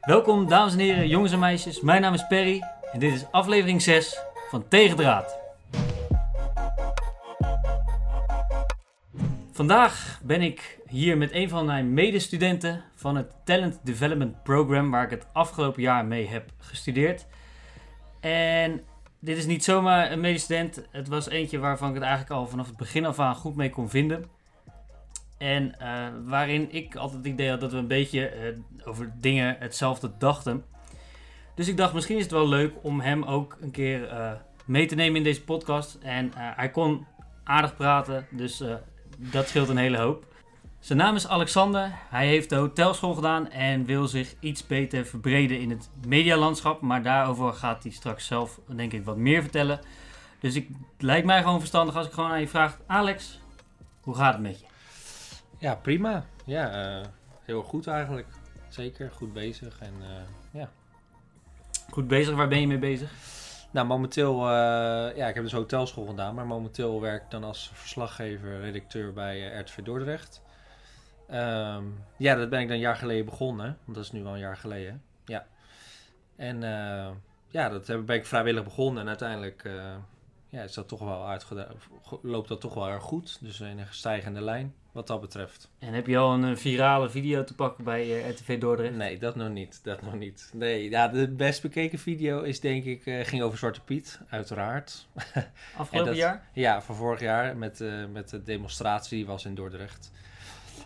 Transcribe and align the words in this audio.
Welkom 0.00 0.48
dames 0.48 0.72
en 0.72 0.78
heren, 0.78 1.08
jongens 1.08 1.32
en 1.32 1.38
meisjes. 1.38 1.80
Mijn 1.80 2.00
naam 2.00 2.14
is 2.14 2.26
Perry 2.26 2.62
en 2.92 2.98
dit 2.98 3.12
is 3.12 3.26
aflevering 3.30 3.82
6 3.82 4.18
van 4.50 4.68
Tegendraad. 4.68 5.38
Vandaag 9.52 10.20
ben 10.22 10.42
ik 10.42 10.78
hier 10.86 11.16
met 11.16 11.32
een 11.32 11.48
van 11.48 11.66
mijn 11.66 11.94
medestudenten 11.94 12.84
van 12.94 13.16
het 13.16 13.32
Talent 13.44 13.80
Development 13.82 14.42
Program 14.42 14.90
waar 14.90 15.04
ik 15.04 15.10
het 15.10 15.26
afgelopen 15.32 15.82
jaar 15.82 16.04
mee 16.04 16.28
heb 16.28 16.50
gestudeerd. 16.58 17.26
En 18.20 18.84
dit 19.18 19.36
is 19.36 19.46
niet 19.46 19.64
zomaar 19.64 20.12
een 20.12 20.20
medestudent, 20.20 20.88
het 20.90 21.08
was 21.08 21.28
eentje 21.28 21.58
waarvan 21.58 21.88
ik 21.88 21.94
het 21.94 22.02
eigenlijk 22.02 22.32
al 22.32 22.46
vanaf 22.46 22.66
het 22.66 22.76
begin 22.76 23.06
af 23.06 23.18
aan 23.18 23.34
goed 23.34 23.56
mee 23.56 23.70
kon 23.70 23.88
vinden. 23.88 24.39
En 25.40 25.74
uh, 25.82 26.06
waarin 26.24 26.72
ik 26.74 26.96
altijd 26.96 27.18
het 27.18 27.32
idee 27.32 27.50
had 27.50 27.60
dat 27.60 27.72
we 27.72 27.78
een 27.78 27.86
beetje 27.86 28.32
uh, 28.36 28.88
over 28.88 29.12
dingen 29.20 29.56
hetzelfde 29.58 30.10
dachten. 30.18 30.64
Dus 31.54 31.68
ik 31.68 31.76
dacht, 31.76 31.94
misschien 31.94 32.16
is 32.16 32.22
het 32.22 32.32
wel 32.32 32.48
leuk 32.48 32.74
om 32.82 33.00
hem 33.00 33.22
ook 33.22 33.56
een 33.60 33.70
keer 33.70 34.12
uh, 34.12 34.32
mee 34.64 34.86
te 34.86 34.94
nemen 34.94 35.16
in 35.16 35.22
deze 35.22 35.44
podcast. 35.44 35.98
En 36.02 36.32
hij 36.34 36.70
kon 36.70 37.06
aardig 37.44 37.76
praten, 37.76 38.26
dus 38.30 38.62
dat 39.18 39.48
scheelt 39.48 39.68
een 39.68 39.76
hele 39.76 39.98
hoop. 39.98 40.24
Zijn 40.78 40.98
naam 40.98 41.14
is 41.14 41.28
Alexander. 41.28 41.92
Hij 42.08 42.26
heeft 42.26 42.48
de 42.48 42.56
hotelschool 42.56 43.14
gedaan 43.14 43.50
en 43.50 43.84
wil 43.84 44.06
zich 44.06 44.34
iets 44.40 44.66
beter 44.66 45.06
verbreden 45.06 45.60
in 45.60 45.70
het 45.70 45.90
medialandschap. 46.06 46.80
Maar 46.80 47.02
daarover 47.02 47.52
gaat 47.52 47.82
hij 47.82 47.92
straks 47.92 48.26
zelf, 48.26 48.60
denk 48.66 48.92
ik, 48.92 49.04
wat 49.04 49.16
meer 49.16 49.42
vertellen. 49.42 49.80
Dus 50.40 50.54
ik, 50.54 50.68
het 50.92 51.02
lijkt 51.02 51.26
mij 51.26 51.42
gewoon 51.42 51.58
verstandig 51.58 51.96
als 51.96 52.06
ik 52.06 52.12
gewoon 52.12 52.30
aan 52.30 52.40
je 52.40 52.48
vraag: 52.48 52.78
Alex, 52.86 53.40
hoe 54.00 54.14
gaat 54.14 54.32
het 54.32 54.42
met 54.42 54.60
je? 54.60 54.69
Ja, 55.60 55.74
prima. 55.74 56.24
Ja, 56.44 56.98
uh, 57.00 57.06
heel 57.44 57.62
goed 57.62 57.86
eigenlijk. 57.86 58.26
Zeker, 58.68 59.10
goed 59.10 59.32
bezig 59.32 59.80
en 59.80 59.94
uh, 60.00 60.60
ja. 60.60 60.70
Goed 61.90 62.08
bezig, 62.08 62.34
waar 62.34 62.48
ben 62.48 62.60
je 62.60 62.66
mee 62.66 62.78
bezig? 62.78 63.12
Nou, 63.70 63.86
momenteel, 63.86 64.34
uh, 64.34 65.16
ja, 65.16 65.28
ik 65.28 65.34
heb 65.34 65.42
dus 65.42 65.52
hotelschool 65.52 66.06
gedaan, 66.06 66.34
maar 66.34 66.46
momenteel 66.46 67.00
werk 67.00 67.22
ik 67.22 67.30
dan 67.30 67.44
als 67.44 67.70
verslaggever, 67.74 68.60
redacteur 68.60 69.12
bij 69.12 69.58
RTV 69.60 69.78
Dordrecht. 69.78 70.42
Um, 71.30 72.04
ja, 72.16 72.34
dat 72.34 72.50
ben 72.50 72.60
ik 72.60 72.66
dan 72.66 72.76
een 72.76 72.82
jaar 72.82 72.96
geleden 72.96 73.24
begonnen, 73.24 73.78
want 73.84 73.96
dat 73.96 74.04
is 74.04 74.12
nu 74.12 74.24
al 74.24 74.32
een 74.32 74.38
jaar 74.38 74.56
geleden. 74.56 75.02
Ja. 75.24 75.46
En 76.36 76.60
ja, 77.46 77.68
dat 77.68 77.86
ben 77.86 78.16
ik 78.16 78.26
vrijwillig 78.26 78.64
begonnen 78.64 79.02
en 79.02 79.08
uiteindelijk 79.08 79.70
ja, 80.48 80.62
is 80.62 80.74
dat 80.74 80.88
toch 80.88 81.00
wel 81.00 81.28
uitgedaan, 81.28 81.74
loopt 82.22 82.48
dat 82.48 82.60
toch 82.60 82.74
wel 82.74 82.88
erg 82.88 83.02
goed. 83.02 83.38
Dus 83.40 83.60
in 83.60 83.78
een 83.78 83.86
stijgende 83.90 84.40
lijn 84.40 84.74
wat 84.92 85.06
dat 85.06 85.20
betreft. 85.20 85.70
En 85.78 85.92
heb 85.92 86.06
je 86.06 86.16
al 86.16 86.32
een 86.32 86.58
virale 86.58 87.10
video 87.10 87.44
te 87.44 87.54
pakken 87.54 87.84
bij 87.84 88.06
uh, 88.06 88.28
eh, 88.28 88.34
RTV 88.34 88.58
Dordrecht? 88.58 88.94
Nee, 88.94 89.18
dat 89.18 89.36
nog 89.36 89.48
niet. 89.48 89.80
Dat 89.82 90.02
nog 90.02 90.14
niet. 90.14 90.50
Nee, 90.54 90.90
ja, 90.90 91.08
de 91.08 91.28
best 91.28 91.62
bekeken 91.62 91.98
video 91.98 92.42
is 92.42 92.60
denk 92.60 92.84
ik, 92.84 93.06
uh, 93.06 93.24
ging 93.24 93.42
over 93.42 93.58
Zwarte 93.58 93.80
Piet, 93.80 94.20
uiteraard. 94.28 95.06
Afgelopen 95.76 96.14
jaar? 96.14 96.48
Ja, 96.52 96.82
van 96.82 96.94
vorig 96.94 97.20
jaar 97.20 97.56
met, 97.56 97.80
uh, 97.80 98.04
met 98.12 98.28
de 98.28 98.42
demonstratie 98.42 99.16
die 99.16 99.26
was 99.26 99.44
in 99.44 99.54
Dordrecht. 99.54 100.10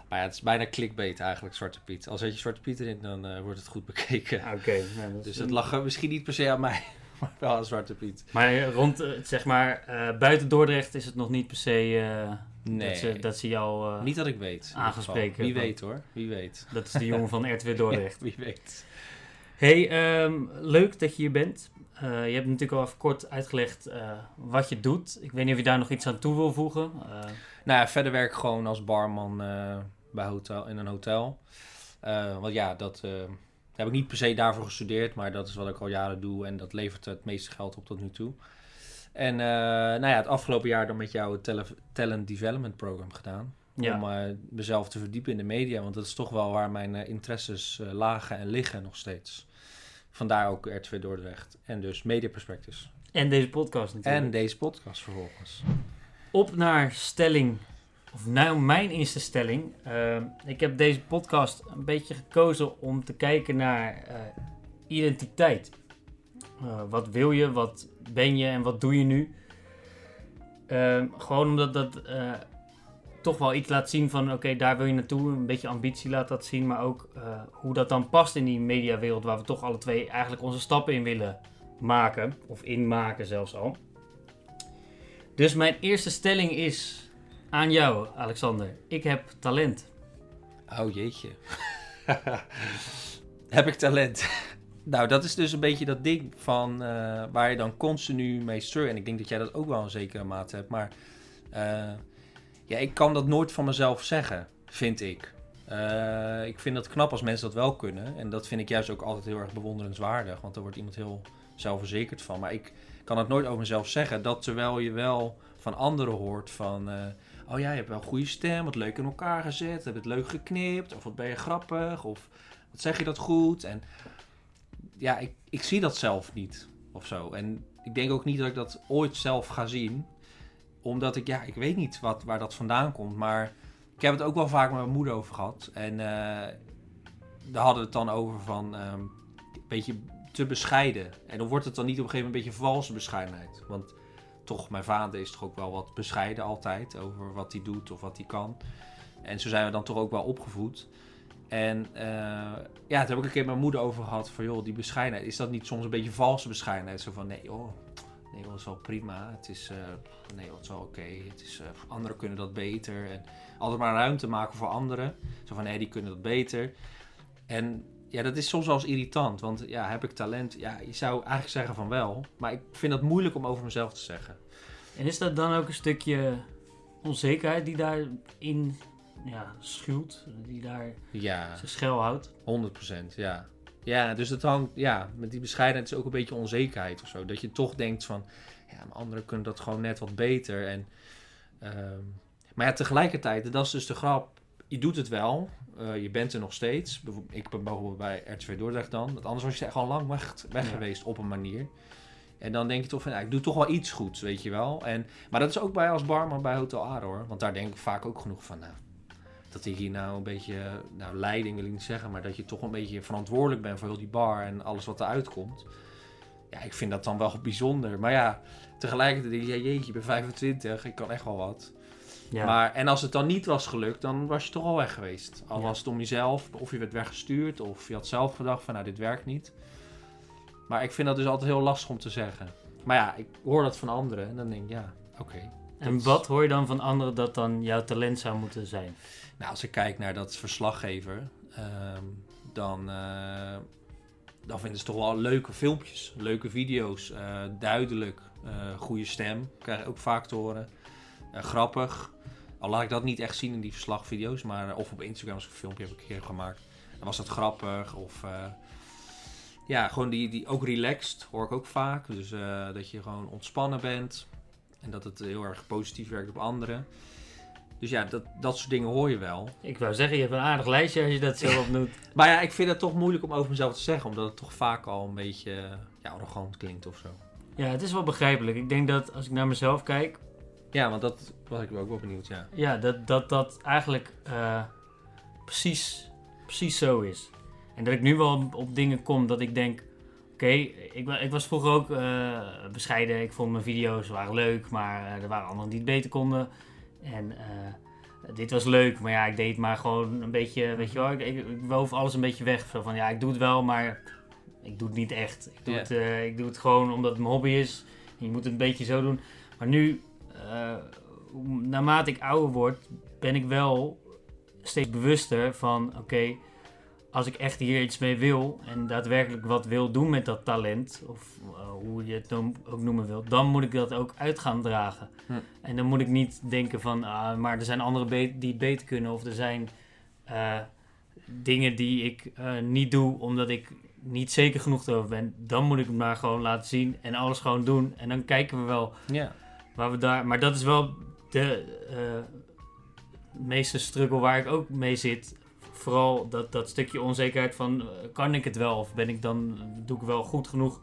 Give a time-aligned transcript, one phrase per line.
[0.08, 2.08] Maar ja, het is bijna clickbait eigenlijk, Zwarte Piet.
[2.08, 4.38] Als zet je Zwarte Piet erin, dan wordt het goed bekeken.
[4.38, 4.54] Oké.
[4.54, 6.82] Okay, nou, dus het lag misschien niet per se aan mij
[7.20, 8.24] maar wel aan Zwarte Piet.
[8.30, 9.84] Maar rond, zeg maar,
[10.18, 12.88] buiten Dordrecht is het nog niet per se nee.
[12.88, 14.72] dat, ze, dat ze jou uh, Niet dat ik weet.
[15.44, 16.66] Wie weet hoor, wie weet.
[16.72, 18.20] Dat is de jongen van RTW Dordrecht.
[18.20, 18.84] wie weet.
[19.56, 21.70] Hey, um, leuk dat je hier bent.
[22.00, 23.88] je hebt natuurlijk al even kort uitgelegd
[24.34, 25.18] wat je doet.
[25.20, 26.92] Ik weet niet of je daar nog iets aan toe wil voegen.
[27.64, 29.36] nou ja, verder werk ik gewoon als barman
[30.10, 31.38] bij hotel, in een hotel.
[32.40, 33.02] want ja, dat
[33.74, 36.46] heb ik niet per se daarvoor gestudeerd, maar dat is wat ik al jaren doe
[36.46, 38.32] en dat levert het meeste geld op tot nu toe.
[39.14, 43.54] En uh, nou ja, het afgelopen jaar dan met jou het Talent Development Program gedaan.
[43.76, 46.94] Om uh, mezelf te verdiepen in de media, want dat is toch wel waar mijn
[46.94, 49.46] uh, interesses lagen en liggen nog steeds.
[50.10, 52.90] Vandaar ook R2 Dordrecht en dus Media Perspectives.
[53.12, 54.24] En deze podcast natuurlijk.
[54.24, 55.62] En deze podcast vervolgens.
[56.30, 57.58] Op naar stelling
[58.14, 59.72] of nou mijn eerste stelling.
[59.86, 60.16] Uh,
[60.46, 64.14] ik heb deze podcast een beetje gekozen om te kijken naar uh,
[64.86, 65.70] identiteit.
[66.62, 69.34] Uh, wat wil je, wat ben je en wat doe je nu?
[70.66, 72.32] Ehm, gewoon omdat dat eh,
[73.22, 75.30] toch wel iets laat zien van oké, daar wil je naartoe.
[75.32, 77.08] Een beetje ambitie laat dat zien, maar ook
[77.50, 80.94] hoe dat dan past in die mediawereld waar we toch alle twee eigenlijk onze stappen
[80.94, 81.38] in willen
[81.78, 82.34] maken.
[82.46, 83.76] Of inmaken zelfs al.
[85.34, 87.10] Dus mijn eerste stelling is
[87.50, 88.76] aan jou, Alexander.
[88.88, 89.92] Ik heb talent.
[90.78, 91.28] Oh jeetje.
[93.48, 94.28] heb ik talent?
[94.84, 98.60] Nou, dat is dus een beetje dat ding van uh, waar je dan continu mee
[98.60, 98.92] struggelt.
[98.92, 100.68] En ik denk dat jij dat ook wel een zekere mate hebt.
[100.68, 100.90] Maar
[101.54, 101.92] uh,
[102.66, 105.34] ja, ik kan dat nooit van mezelf zeggen, vind ik.
[105.72, 108.18] Uh, ik vind het knap als mensen dat wel kunnen.
[108.18, 110.40] En dat vind ik juist ook altijd heel erg bewonderenswaardig.
[110.40, 111.20] Want daar wordt iemand heel
[111.54, 112.40] zelfverzekerd van.
[112.40, 112.72] Maar ik
[113.04, 114.22] kan het nooit over mezelf zeggen.
[114.22, 116.88] Dat terwijl je wel van anderen hoort van
[117.48, 120.04] oh ja, je hebt wel een goede stem, wat leuk in elkaar gezet, heb het
[120.04, 122.28] leuk geknipt, of wat ben je grappig, of
[122.70, 123.64] wat zeg je dat goed.
[123.64, 123.82] En
[124.96, 127.32] ja, ik, ik zie dat zelf niet, of zo.
[127.32, 130.06] En ik denk ook niet dat ik dat ooit zelf ga zien,
[130.82, 133.52] omdat ik, ja, ik weet niet wat, waar dat vandaan komt, maar
[133.96, 135.70] ik heb het ook wel vaak met mijn moeder over gehad.
[135.72, 139.10] En uh, daar hadden we het dan over van um,
[139.54, 139.98] een beetje
[140.32, 141.12] te bescheiden.
[141.26, 143.62] En dan wordt het dan niet op een gegeven moment een beetje valse bescheidenheid.
[143.68, 143.94] Want
[144.44, 148.00] toch, mijn vader is toch ook wel wat bescheiden altijd over wat hij doet of
[148.00, 148.56] wat hij kan.
[149.22, 150.88] En zo zijn we dan toch ook wel opgevoed.
[151.54, 152.02] En uh,
[152.86, 155.36] ja, toen heb ik een keer mijn moeder over gehad van, joh, die bescheidenheid, is
[155.36, 157.00] dat niet soms een beetje valse bescheidenheid?
[157.00, 157.72] Zo van, nee, oh,
[158.32, 159.30] nee, dat is wel prima.
[159.36, 159.78] Het is, uh,
[160.36, 161.06] nee, dat is wel oké.
[161.28, 163.10] Het is, uh, anderen kunnen dat beter.
[163.10, 163.24] En
[163.58, 165.16] altijd maar ruimte maken voor anderen.
[165.44, 166.72] Zo van, nee, die kunnen dat beter.
[167.46, 169.40] En ja, dat is soms wel eens irritant.
[169.40, 170.54] Want ja, heb ik talent?
[170.58, 172.24] Ja, je zou eigenlijk zeggen van wel.
[172.36, 174.36] Maar ik vind dat moeilijk om over mezelf te zeggen.
[174.96, 176.38] En is dat dan ook een stukje
[177.02, 178.76] onzekerheid die daarin
[179.24, 180.26] ja, schuwt?
[180.46, 181.56] Die daar ja.
[181.56, 182.32] zijn schuil houdt?
[182.32, 183.46] 100%, ja.
[183.82, 187.24] Ja, dus het hangt, ja, met die bescheidenheid is ook een beetje onzekerheid of zo.
[187.24, 188.24] Dat je toch denkt van,
[188.70, 190.68] ja, maar anderen kunnen dat gewoon net wat beter.
[190.68, 190.86] En,
[191.62, 192.20] um,
[192.54, 195.48] maar ja, tegelijkertijd, dat is dus de grap je doet het wel.
[195.78, 197.02] Eh, je bent er nog steeds.
[197.30, 199.14] Ik ben bijvoorbeeld bij RTV Dordrecht dan.
[199.14, 200.70] Want anders was je echt al lang weg, weg Ja.
[200.70, 201.66] geweest op een manier.
[202.38, 204.50] En dan denk je toch van, ja, ik doe toch wel iets goeds, weet je
[204.50, 204.82] wel.
[204.84, 207.26] En, maar dat is ook bij als barman bij Hotel hoor.
[207.28, 208.72] Want daar denk ik vaak ook genoeg van, nou,
[209.54, 210.56] dat ik hier nou een beetje,
[210.96, 213.88] nou leiding wil ik niet zeggen, maar dat je toch een beetje verantwoordelijk bent voor
[213.88, 215.66] heel die bar en alles wat eruit komt.
[216.50, 217.98] Ja, ik vind dat dan wel bijzonder.
[217.98, 218.40] Maar ja,
[218.78, 221.72] tegelijkertijd denk je, ja, jeetje, ik ben 25, ik kan echt wel wat.
[222.30, 222.44] Ja.
[222.44, 225.42] Maar, en als het dan niet was gelukt, dan was je toch al weg geweest.
[225.46, 225.62] Al Ja.
[225.62, 228.86] was het om jezelf, of je werd weggestuurd, of je had zelf gedacht van, nou,
[228.86, 229.52] dit werkt niet.
[230.68, 232.48] Maar ik vind dat dus altijd heel lastig om te zeggen.
[232.84, 235.50] Maar ja, ik hoor dat van anderen en dan denk ik, ja, oké.
[235.78, 238.96] en wat hoor je dan van anderen dat dan jouw talent zou moeten zijn?
[239.38, 242.04] Nou, als ik kijk naar dat verslaggever, ehm,
[242.52, 243.56] dan, eh,
[244.46, 249.80] dan vinden ze toch wel leuke filmpjes, leuke video's, eh, duidelijk, eh, goede stem, krijg
[249.80, 250.68] ik ook vaak te horen.
[251.32, 252.12] Grappig.
[252.58, 255.44] Al laat ik dat niet echt zien in die verslagvideo's, maar of op Instagram als
[255.44, 256.60] ik een filmpje heb ik een keer gemaakt.
[256.96, 258.24] Dan was dat grappig of
[259.66, 262.06] ja, gewoon die, die ook relaxed hoor ik ook vaak.
[262.06, 262.28] Dus
[262.74, 264.26] dat je gewoon ontspannen bent
[264.80, 266.86] en dat het heel erg positief werkt op anderen.
[267.78, 269.48] Dus ja, dat, dat soort dingen hoor je wel.
[269.60, 271.90] Ik wou zeggen, je hebt een aardig lijstje als je dat zo opnoemt.
[272.14, 274.52] Maar ja, ik vind het toch moeilijk om over mezelf te zeggen, omdat het toch
[274.52, 275.62] vaak al een beetje eh,
[276.02, 277.08] ja, arrogant klinkt of zo.
[277.56, 278.56] Ja, het is wel begrijpelijk.
[278.56, 280.18] Ik denk dat als ik naar mezelf kijk,
[280.70, 282.48] Ja, want dat was ik ook wel benieuwd, ja.
[282.52, 284.62] ja, dat dat, dat eigenlijk eh,
[285.44, 286.10] precies,
[286.46, 287.30] precies zo is.
[287.74, 289.82] En dat ik nu wel op, dingen kom dat ik denk,
[290.32, 292.40] oké, ik, ik was vroeger ook eh,
[292.72, 293.22] bescheiden.
[293.22, 296.48] Ik vond mijn video's waren leuk, maar er waren anderen die het beter konden.
[297.04, 300.98] En eh, dit was leuk, maar ja, ik deed maar gewoon een beetje, weet je
[300.98, 302.66] wel, ik, ik, ik woof alles een beetje weg.
[302.66, 304.02] Zo van, ja, ik doe het wel, maar
[304.62, 305.50] ik doe het niet echt.
[305.54, 307.84] Ik doe, het, eh, ik doe het gewoon omdat het mijn hobby is.
[308.18, 309.20] Je moet het een beetje zo doen.
[309.58, 310.00] Maar nu,
[310.32, 310.76] eh,
[311.62, 312.88] naarmate ik ouder word,
[313.20, 313.98] ben ik wel
[314.62, 316.36] steeds bewuster van: oké,
[317.14, 321.02] als ik echt hier iets mee wil en daadwerkelijk wat wil doen met dat talent,
[321.06, 324.38] of eh, hoe je het dan ook noemen wil, dan moet ik dat ook uit
[324.38, 325.08] gaan dragen.
[325.26, 325.32] Hm.
[325.62, 328.86] En dan moet ik niet denken van: ah, maar er zijn anderen die het beter
[328.86, 329.68] kunnen, of er zijn
[330.24, 330.58] eh,
[331.26, 335.34] dingen die ik eh, niet doe omdat ik niet zeker genoeg erover ben.
[335.36, 337.94] Dan moet ik het maar gewoon laten zien en alles gewoon doen.
[337.96, 338.92] En dan kijken we wel
[339.74, 340.94] Waar we daar, maar dat is wel
[341.30, 341.64] de
[343.32, 345.36] meeste struggle waar ik ook mee zit.
[345.84, 349.58] Vooral dat, dat stukje onzekerheid van eh, kan ik het wel of ben ik dan,
[349.86, 350.80] doe ik wel goed genoeg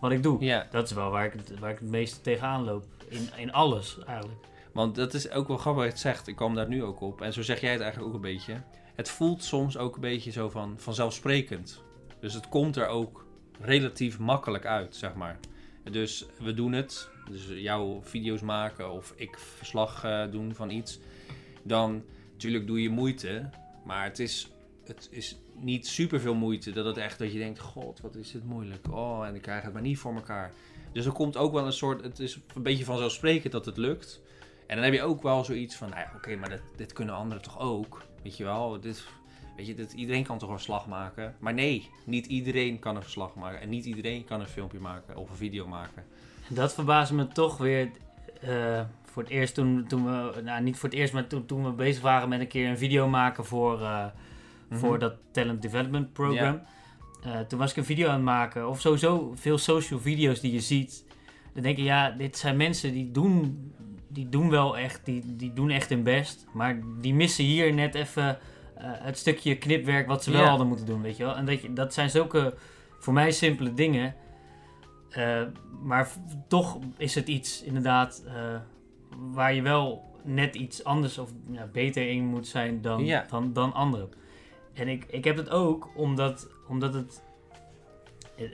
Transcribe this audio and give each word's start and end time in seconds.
wat 0.00 0.10
ik 0.10 0.22
doe. 0.22 0.44
ja. 0.44 0.66
Dat 0.70 0.86
is 0.86 0.92
wel 0.92 1.10
waar 1.10 1.24
ik, 1.24 1.32
het, 1.32 1.58
waar 1.58 1.70
ik 1.70 1.78
het 1.78 1.88
meeste 1.88 2.20
tegenaan 2.20 2.64
loop. 2.64 2.84
In, 3.08 3.28
in 3.36 3.52
alles 3.52 3.98
eigenlijk. 4.04 4.40
Want 4.72 4.94
dat 4.94 5.14
is 5.14 5.30
ook 5.30 5.48
wel 5.48 5.56
grappig 5.56 5.82
wat 5.82 5.84
je 5.84 5.98
het 5.98 6.00
zegt. 6.00 6.26
Ik 6.26 6.36
kwam 6.36 6.54
daar 6.54 6.68
nu 6.68 6.82
ook 6.84 7.00
op. 7.00 7.20
En 7.20 7.32
zo 7.32 7.42
zeg 7.42 7.60
jij 7.60 7.72
het 7.72 7.80
eigenlijk 7.80 8.10
ook 8.10 8.16
een 8.16 8.30
beetje. 8.30 8.62
Het 8.94 9.08
voelt 9.08 9.44
soms 9.44 9.78
ook 9.78 9.94
een 9.94 10.00
beetje 10.00 10.30
zo 10.30 10.48
van 10.48 10.74
vanzelfsprekend. 10.76 11.82
Dus 12.20 12.34
het 12.34 12.48
komt 12.48 12.76
er 12.76 12.86
ook 12.86 13.26
relatief 13.60 14.18
makkelijk 14.18 14.66
uit, 14.66 14.96
zeg 14.96 15.14
maar. 15.14 15.38
Dus 15.90 16.26
we 16.42 16.54
doen 16.54 16.72
het. 16.72 17.08
Dus 17.30 17.46
jouw 17.48 18.00
video's 18.02 18.40
maken 18.40 18.92
of 18.92 19.12
ik 19.16 19.38
verslag 19.38 20.04
eh, 20.04 20.30
doen 20.30 20.54
van 20.54 20.70
iets. 20.70 20.98
Dan, 21.62 22.02
natuurlijk 22.32 22.66
doe 22.66 22.82
je 22.82 22.90
moeite. 22.90 23.50
Maar 23.86 24.04
het 24.04 24.18
is, 24.18 24.50
het 24.84 25.08
is 25.10 25.38
niet 25.54 25.86
super 25.86 26.20
veel 26.20 26.34
moeite. 26.34 26.72
Dat 26.72 26.84
het 26.84 26.96
echt 26.96 27.18
dat 27.18 27.32
je 27.32 27.38
denkt, 27.38 27.58
god, 27.58 28.00
wat 28.00 28.14
is 28.14 28.30
dit 28.30 28.44
moeilijk. 28.44 28.86
Oh, 28.90 29.26
en 29.26 29.34
ik 29.34 29.42
krijg 29.42 29.62
het 29.62 29.72
maar 29.72 29.82
niet 29.82 29.98
voor 29.98 30.14
elkaar. 30.14 30.52
Dus 30.92 31.06
er 31.06 31.12
komt 31.12 31.36
ook 31.36 31.52
wel 31.52 31.66
een 31.66 31.72
soort, 31.72 32.02
het 32.02 32.18
is 32.18 32.38
een 32.54 32.62
beetje 32.62 32.84
vanzelfsprekend 32.84 33.52
dat 33.52 33.66
het 33.66 33.76
lukt. 33.76 34.20
En 34.66 34.76
dan 34.76 34.84
heb 34.84 34.94
je 34.94 35.02
ook 35.02 35.22
wel 35.22 35.44
zoiets 35.44 35.76
van, 35.76 35.88
nou 35.88 36.00
ja, 36.00 36.12
oké, 36.16 36.36
maar 36.36 36.48
dit, 36.48 36.62
dit 36.76 36.92
kunnen 36.92 37.14
anderen 37.14 37.42
toch 37.42 37.58
ook? 37.58 38.02
Weet 38.22 38.36
je 38.36 38.44
wel, 38.44 38.80
dit, 38.80 39.04
weet 39.56 39.66
je, 39.66 39.74
dit, 39.74 39.92
iedereen 39.92 40.24
kan 40.24 40.38
toch 40.38 40.48
een 40.48 40.54
verslag 40.54 40.86
maken? 40.86 41.36
Maar 41.38 41.54
nee, 41.54 41.90
niet 42.04 42.26
iedereen 42.26 42.78
kan 42.78 42.96
een 42.96 43.02
verslag 43.02 43.34
maken. 43.34 43.60
En 43.60 43.68
niet 43.68 43.84
iedereen 43.84 44.24
kan 44.24 44.40
een 44.40 44.46
filmpje 44.46 44.78
maken 44.78 45.16
of 45.16 45.30
een 45.30 45.36
video 45.36 45.66
maken. 45.66 46.04
En 46.48 46.54
dat 46.54 46.74
verbaasde 46.74 47.14
me 47.14 47.28
toch 47.28 47.56
weer 47.56 47.90
eh, 48.40 48.84
voor 49.16 49.24
het 49.24 49.34
eerst 49.34 49.54
toen, 49.54 49.84
toen 49.86 50.04
we, 50.04 50.40
nou 50.44 50.62
niet 50.62 50.76
voor 50.76 50.88
het 50.88 50.98
eerst, 50.98 51.12
maar 51.12 51.26
toen, 51.26 51.46
toen 51.46 51.64
we 51.64 51.70
bezig 51.70 52.02
waren 52.02 52.28
met 52.28 52.40
een 52.40 52.48
keer 52.48 52.68
een 52.68 52.78
video 52.78 53.08
maken 53.08 53.44
voor, 53.44 53.82
eh, 53.82 54.04
voor 54.70 54.90
Mhm. 54.90 54.98
dat 54.98 55.14
Talent 55.30 55.62
Development 55.62 56.12
Program. 56.12 56.60
Eh, 57.22 57.40
toen 57.40 57.58
was 57.58 57.70
ik 57.70 57.76
een 57.76 57.84
video 57.84 58.08
aan 58.08 58.14
het 58.14 58.22
maken, 58.22 58.68
of 58.68 58.80
sowieso 58.80 59.32
veel 59.34 59.58
social 59.58 60.00
video's 60.00 60.40
die 60.40 60.52
je 60.52 60.60
ziet. 60.60 61.04
Dan 61.54 61.62
denk 61.62 61.76
je, 61.76 61.82
ja, 61.82 62.10
dit 62.10 62.36
zijn 62.36 62.56
mensen 62.56 62.92
die 62.92 63.10
doen, 63.10 63.72
die 64.08 64.28
doen 64.28 64.50
wel 64.50 64.78
echt, 64.78 65.04
die, 65.04 65.36
die 65.36 65.52
doen 65.52 65.70
echt 65.70 65.88
hun 65.88 66.02
best. 66.02 66.46
Maar 66.52 66.80
die 67.00 67.14
missen 67.14 67.44
hier 67.44 67.74
net 67.74 67.94
even 67.94 68.28
eh, 68.28 68.84
het 68.84 69.18
stukje 69.18 69.58
knipwerk 69.58 70.06
wat 70.06 70.24
ze 70.24 70.30
wel 70.30 70.44
hadden 70.44 70.66
moeten 70.66 70.86
doen, 70.86 71.02
weet 71.02 71.16
je 71.16 71.24
wel. 71.24 71.36
En 71.36 71.46
dat, 71.46 71.62
je, 71.62 71.72
dat 71.72 71.94
zijn 71.94 72.10
zulke, 72.10 72.54
voor 72.98 73.12
mij 73.12 73.30
simpele 73.30 73.74
dingen. 73.74 74.14
Maar 75.82 76.08
toch 76.48 76.78
is 76.96 77.14
het 77.14 77.28
iets 77.28 77.62
inderdaad 77.62 78.24
waar 79.18 79.54
je 79.54 79.62
wel 79.62 80.04
net 80.24 80.54
iets 80.54 80.84
anders 80.84 81.18
of 81.18 81.30
ja, 81.50 81.68
beter 81.72 82.08
in 82.10 82.24
moet 82.24 82.46
zijn 82.46 82.80
dan, 82.82 83.04
Ja. 83.04 83.26
dan, 83.30 83.52
dan 83.52 83.72
anderen. 83.72 84.08
En 84.72 84.88
ik, 84.88 85.04
ik 85.08 85.24
heb 85.24 85.36
het 85.36 85.50
ook 85.50 85.88
omdat, 85.96 86.48
omdat 86.68 86.94
het. 86.94 87.24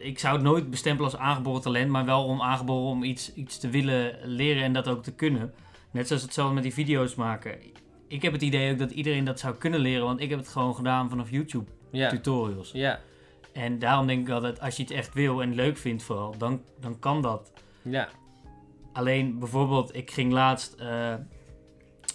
Ik 0.01 0.19
zou 0.19 0.35
het 0.35 0.43
nooit 0.45 0.71
bestempelen 0.71 1.11
als 1.11 1.21
aangeboren 1.21 1.63
talent, 1.63 1.91
maar 1.91 2.05
wel 2.05 2.25
om 2.25 2.43
aangeboren 2.43 2.91
om 2.91 3.03
iets, 3.03 3.35
iets 3.35 3.59
te 3.59 3.69
willen 3.69 4.19
leren 4.25 4.63
en 4.63 4.73
dat 4.73 4.89
ook 4.89 5.03
te 5.03 5.15
kunnen. 5.15 5.55
Net 5.91 6.07
zoals 6.07 6.23
hetzelfde 6.23 6.55
met 6.55 6.63
die 6.63 6.73
video's 6.73 7.15
maken. 7.15 7.59
Ik 8.09 8.23
heb 8.23 8.33
het 8.33 8.43
idee 8.43 8.73
ook 8.73 8.79
dat 8.79 8.91
iedereen 8.91 9.25
dat 9.25 9.41
zou 9.41 9.55
kunnen 9.55 9.81
leren, 9.81 10.05
want 10.05 10.21
ik 10.21 10.31
heb 10.31 10.39
het 10.39 10.49
gewoon 10.49 10.75
gedaan 10.75 11.09
vanaf 11.09 11.31
YouTube 11.31 11.71
Ja, 11.91 12.09
tutorials. 12.09 12.71
ja, 12.73 13.01
En 13.53 13.79
daarom 13.79 14.07
denk 14.07 14.29
ik 14.29 14.35
altijd, 14.35 14.61
als 14.61 14.77
je 14.77 14.83
het 14.83 14.93
echt 14.93 15.15
wil 15.15 15.43
en 15.43 15.55
leuk 15.55 15.77
vindt 15.77 16.03
vooral, 16.03 16.35
dan, 16.39 16.63
dan 16.81 16.99
kan 16.99 17.23
dat. 17.23 17.53
ja, 17.83 18.09
Alleen 18.93 19.39
bijvoorbeeld, 19.39 19.97
ik 19.97 20.11
ging 20.11 20.33
laatst 20.33 20.73
eh, 20.75 21.15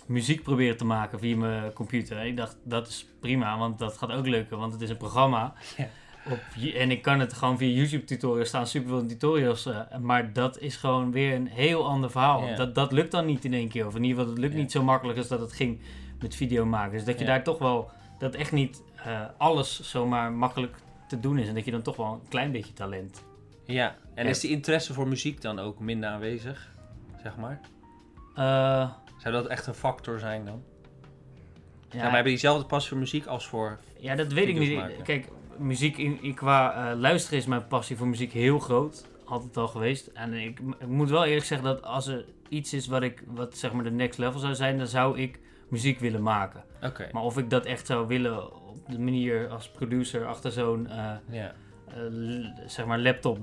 muziek 0.05 0.43
proberen 0.43 0.77
te 0.77 0.86
maken 0.86 1.19
via 1.19 1.38
mijn 1.38 1.74
computer. 1.74 2.25
Ik 2.25 2.38
dacht, 2.38 2.57
dat 2.63 2.88
is 2.88 3.07
prima, 3.19 3.57
want 3.57 3.79
dat 3.79 3.98
gaat 3.98 4.12
ook 4.12 4.27
lukken, 4.27 4.57
want 4.57 4.74
het 4.74 4.81
is 4.81 4.89
een 4.89 4.98
programma. 4.98 5.53
Ja. 5.77 5.88
Op, 6.31 6.39
en 6.75 6.91
ik 6.91 7.01
kan 7.01 7.19
het 7.19 7.34
gewoon 7.34 7.57
via 7.57 7.75
YouTube 7.75 8.03
tutorials 8.03 8.48
staan, 8.48 8.67
superveel 8.67 9.05
tutorials. 9.05 9.65
eh, 9.65 9.79
maar 10.01 10.34
dat 10.34 10.60
is 10.60 10.75
gewoon 10.75 11.12
weer 11.12 11.34
een 11.36 11.48
heel 11.48 11.86
ander 11.88 12.12
verhaal. 12.12 12.46
Ja. 12.48 12.55
Dat, 12.55 12.75
dat 12.75 12.91
lukt 12.91 13.12
dan 13.12 13.25
niet 13.25 13.46
in 13.46 13.53
één 13.53 13.67
keer. 13.69 13.88
Of 13.88 13.96
in 13.96 14.03
ieder 14.03 14.17
geval, 14.17 14.31
het 14.34 14.41
lukt 14.41 14.53
Ja. 14.53 14.60
niet 14.60 14.72
zo 14.72 14.84
makkelijk 14.84 15.17
als 15.17 15.27
dat 15.27 15.39
het 15.39 15.53
ging 15.53 15.79
met 16.22 16.36
video 16.36 16.65
maken. 16.65 16.91
Dus 16.91 17.05
dat 17.05 17.19
je 17.19 17.25
daar 17.25 17.43
toch 17.43 17.57
wel, 17.57 17.89
dat 18.19 18.36
echt 18.36 18.51
niet 18.51 18.84
eh, 18.96 19.22
alles 19.38 19.81
zomaar 19.81 20.31
makkelijk 20.31 20.75
te 21.07 21.19
doen 21.19 21.38
is. 21.39 21.48
En 21.48 21.53
dat 21.55 21.65
je 21.65 21.72
dan 21.72 21.81
toch 21.81 21.96
wel 21.96 22.05
een 22.13 22.27
klein 22.29 22.51
beetje 22.51 22.74
talent 22.74 23.24
ja. 23.68 23.96
En 24.14 24.24
Ja. 24.24 24.30
is 24.30 24.40
die 24.40 24.52
interesse 24.52 24.94
voor 24.94 25.08
muziek 25.08 25.42
dan 25.42 25.60
ook 25.60 25.80
minder 25.80 26.10
aanwezig, 26.10 26.70
zeg 27.24 27.38
maar? 27.38 27.60
Eh, 28.36 28.90
Zou 29.18 29.34
dat 29.34 29.48
echt 29.48 29.68
een 29.68 29.74
factor 29.74 30.20
zijn 30.20 30.46
dan? 30.46 30.64
Ja, 31.90 32.04
maar 32.04 32.12
hebben 32.14 32.24
diezelfde 32.32 32.66
passie 32.66 32.90
voor 32.90 33.00
muziek 33.00 33.26
als 33.26 33.48
voor... 33.48 33.80
Ja, 34.00 34.16
dat 34.16 34.34
weet 34.34 34.48
ik 34.48 34.58
niet. 34.60 34.76
maken. 34.76 35.04
Kijk, 35.04 35.28
muziek 35.58 35.98
in, 35.98 36.22
in- 36.22 36.34
qua 36.34 36.92
eh, 36.92 36.98
luisteren 37.00 37.40
is 37.40 37.46
mijn 37.46 37.68
passie 37.68 37.98
voor 37.98 38.08
muziek 38.08 38.32
heel 38.34 38.60
groot. 38.60 39.06
Altijd 39.26 39.58
al 39.58 39.68
geweest. 39.68 40.08
En 40.08 40.34
ik, 40.34 40.60
ik 40.80 40.88
moet 40.88 41.10
wel 41.10 41.26
eerlijk 41.26 41.46
zeggen 41.46 41.68
dat 41.68 41.84
als 41.84 42.08
er 42.08 42.26
iets 42.50 42.74
is 42.74 42.88
wat, 42.88 43.02
ik, 43.02 43.24
wat 43.28 43.58
zeg 43.58 43.74
maar 43.74 43.84
de 43.84 43.92
next 43.92 44.18
level 44.20 44.40
zou 44.40 44.56
zijn, 44.56 44.78
dan 44.78 44.88
zou 44.88 45.20
ik 45.20 45.40
muziek 45.70 46.00
willen 46.00 46.22
maken. 46.24 46.64
Oké, 46.84 47.10
Maar 47.12 47.24
of 47.24 47.38
ik 47.38 47.50
dat 47.50 47.66
echt 47.66 47.86
zou 47.88 48.08
willen 48.08 48.68
op 48.68 48.78
de 48.90 49.00
manier 49.00 49.48
als 49.50 49.70
producer 49.70 50.26
achter 50.26 50.52
zo'n 50.52 50.88
eh, 50.88 51.12
zeg 52.66 52.86
maar 52.86 53.00
laptop 53.00 53.40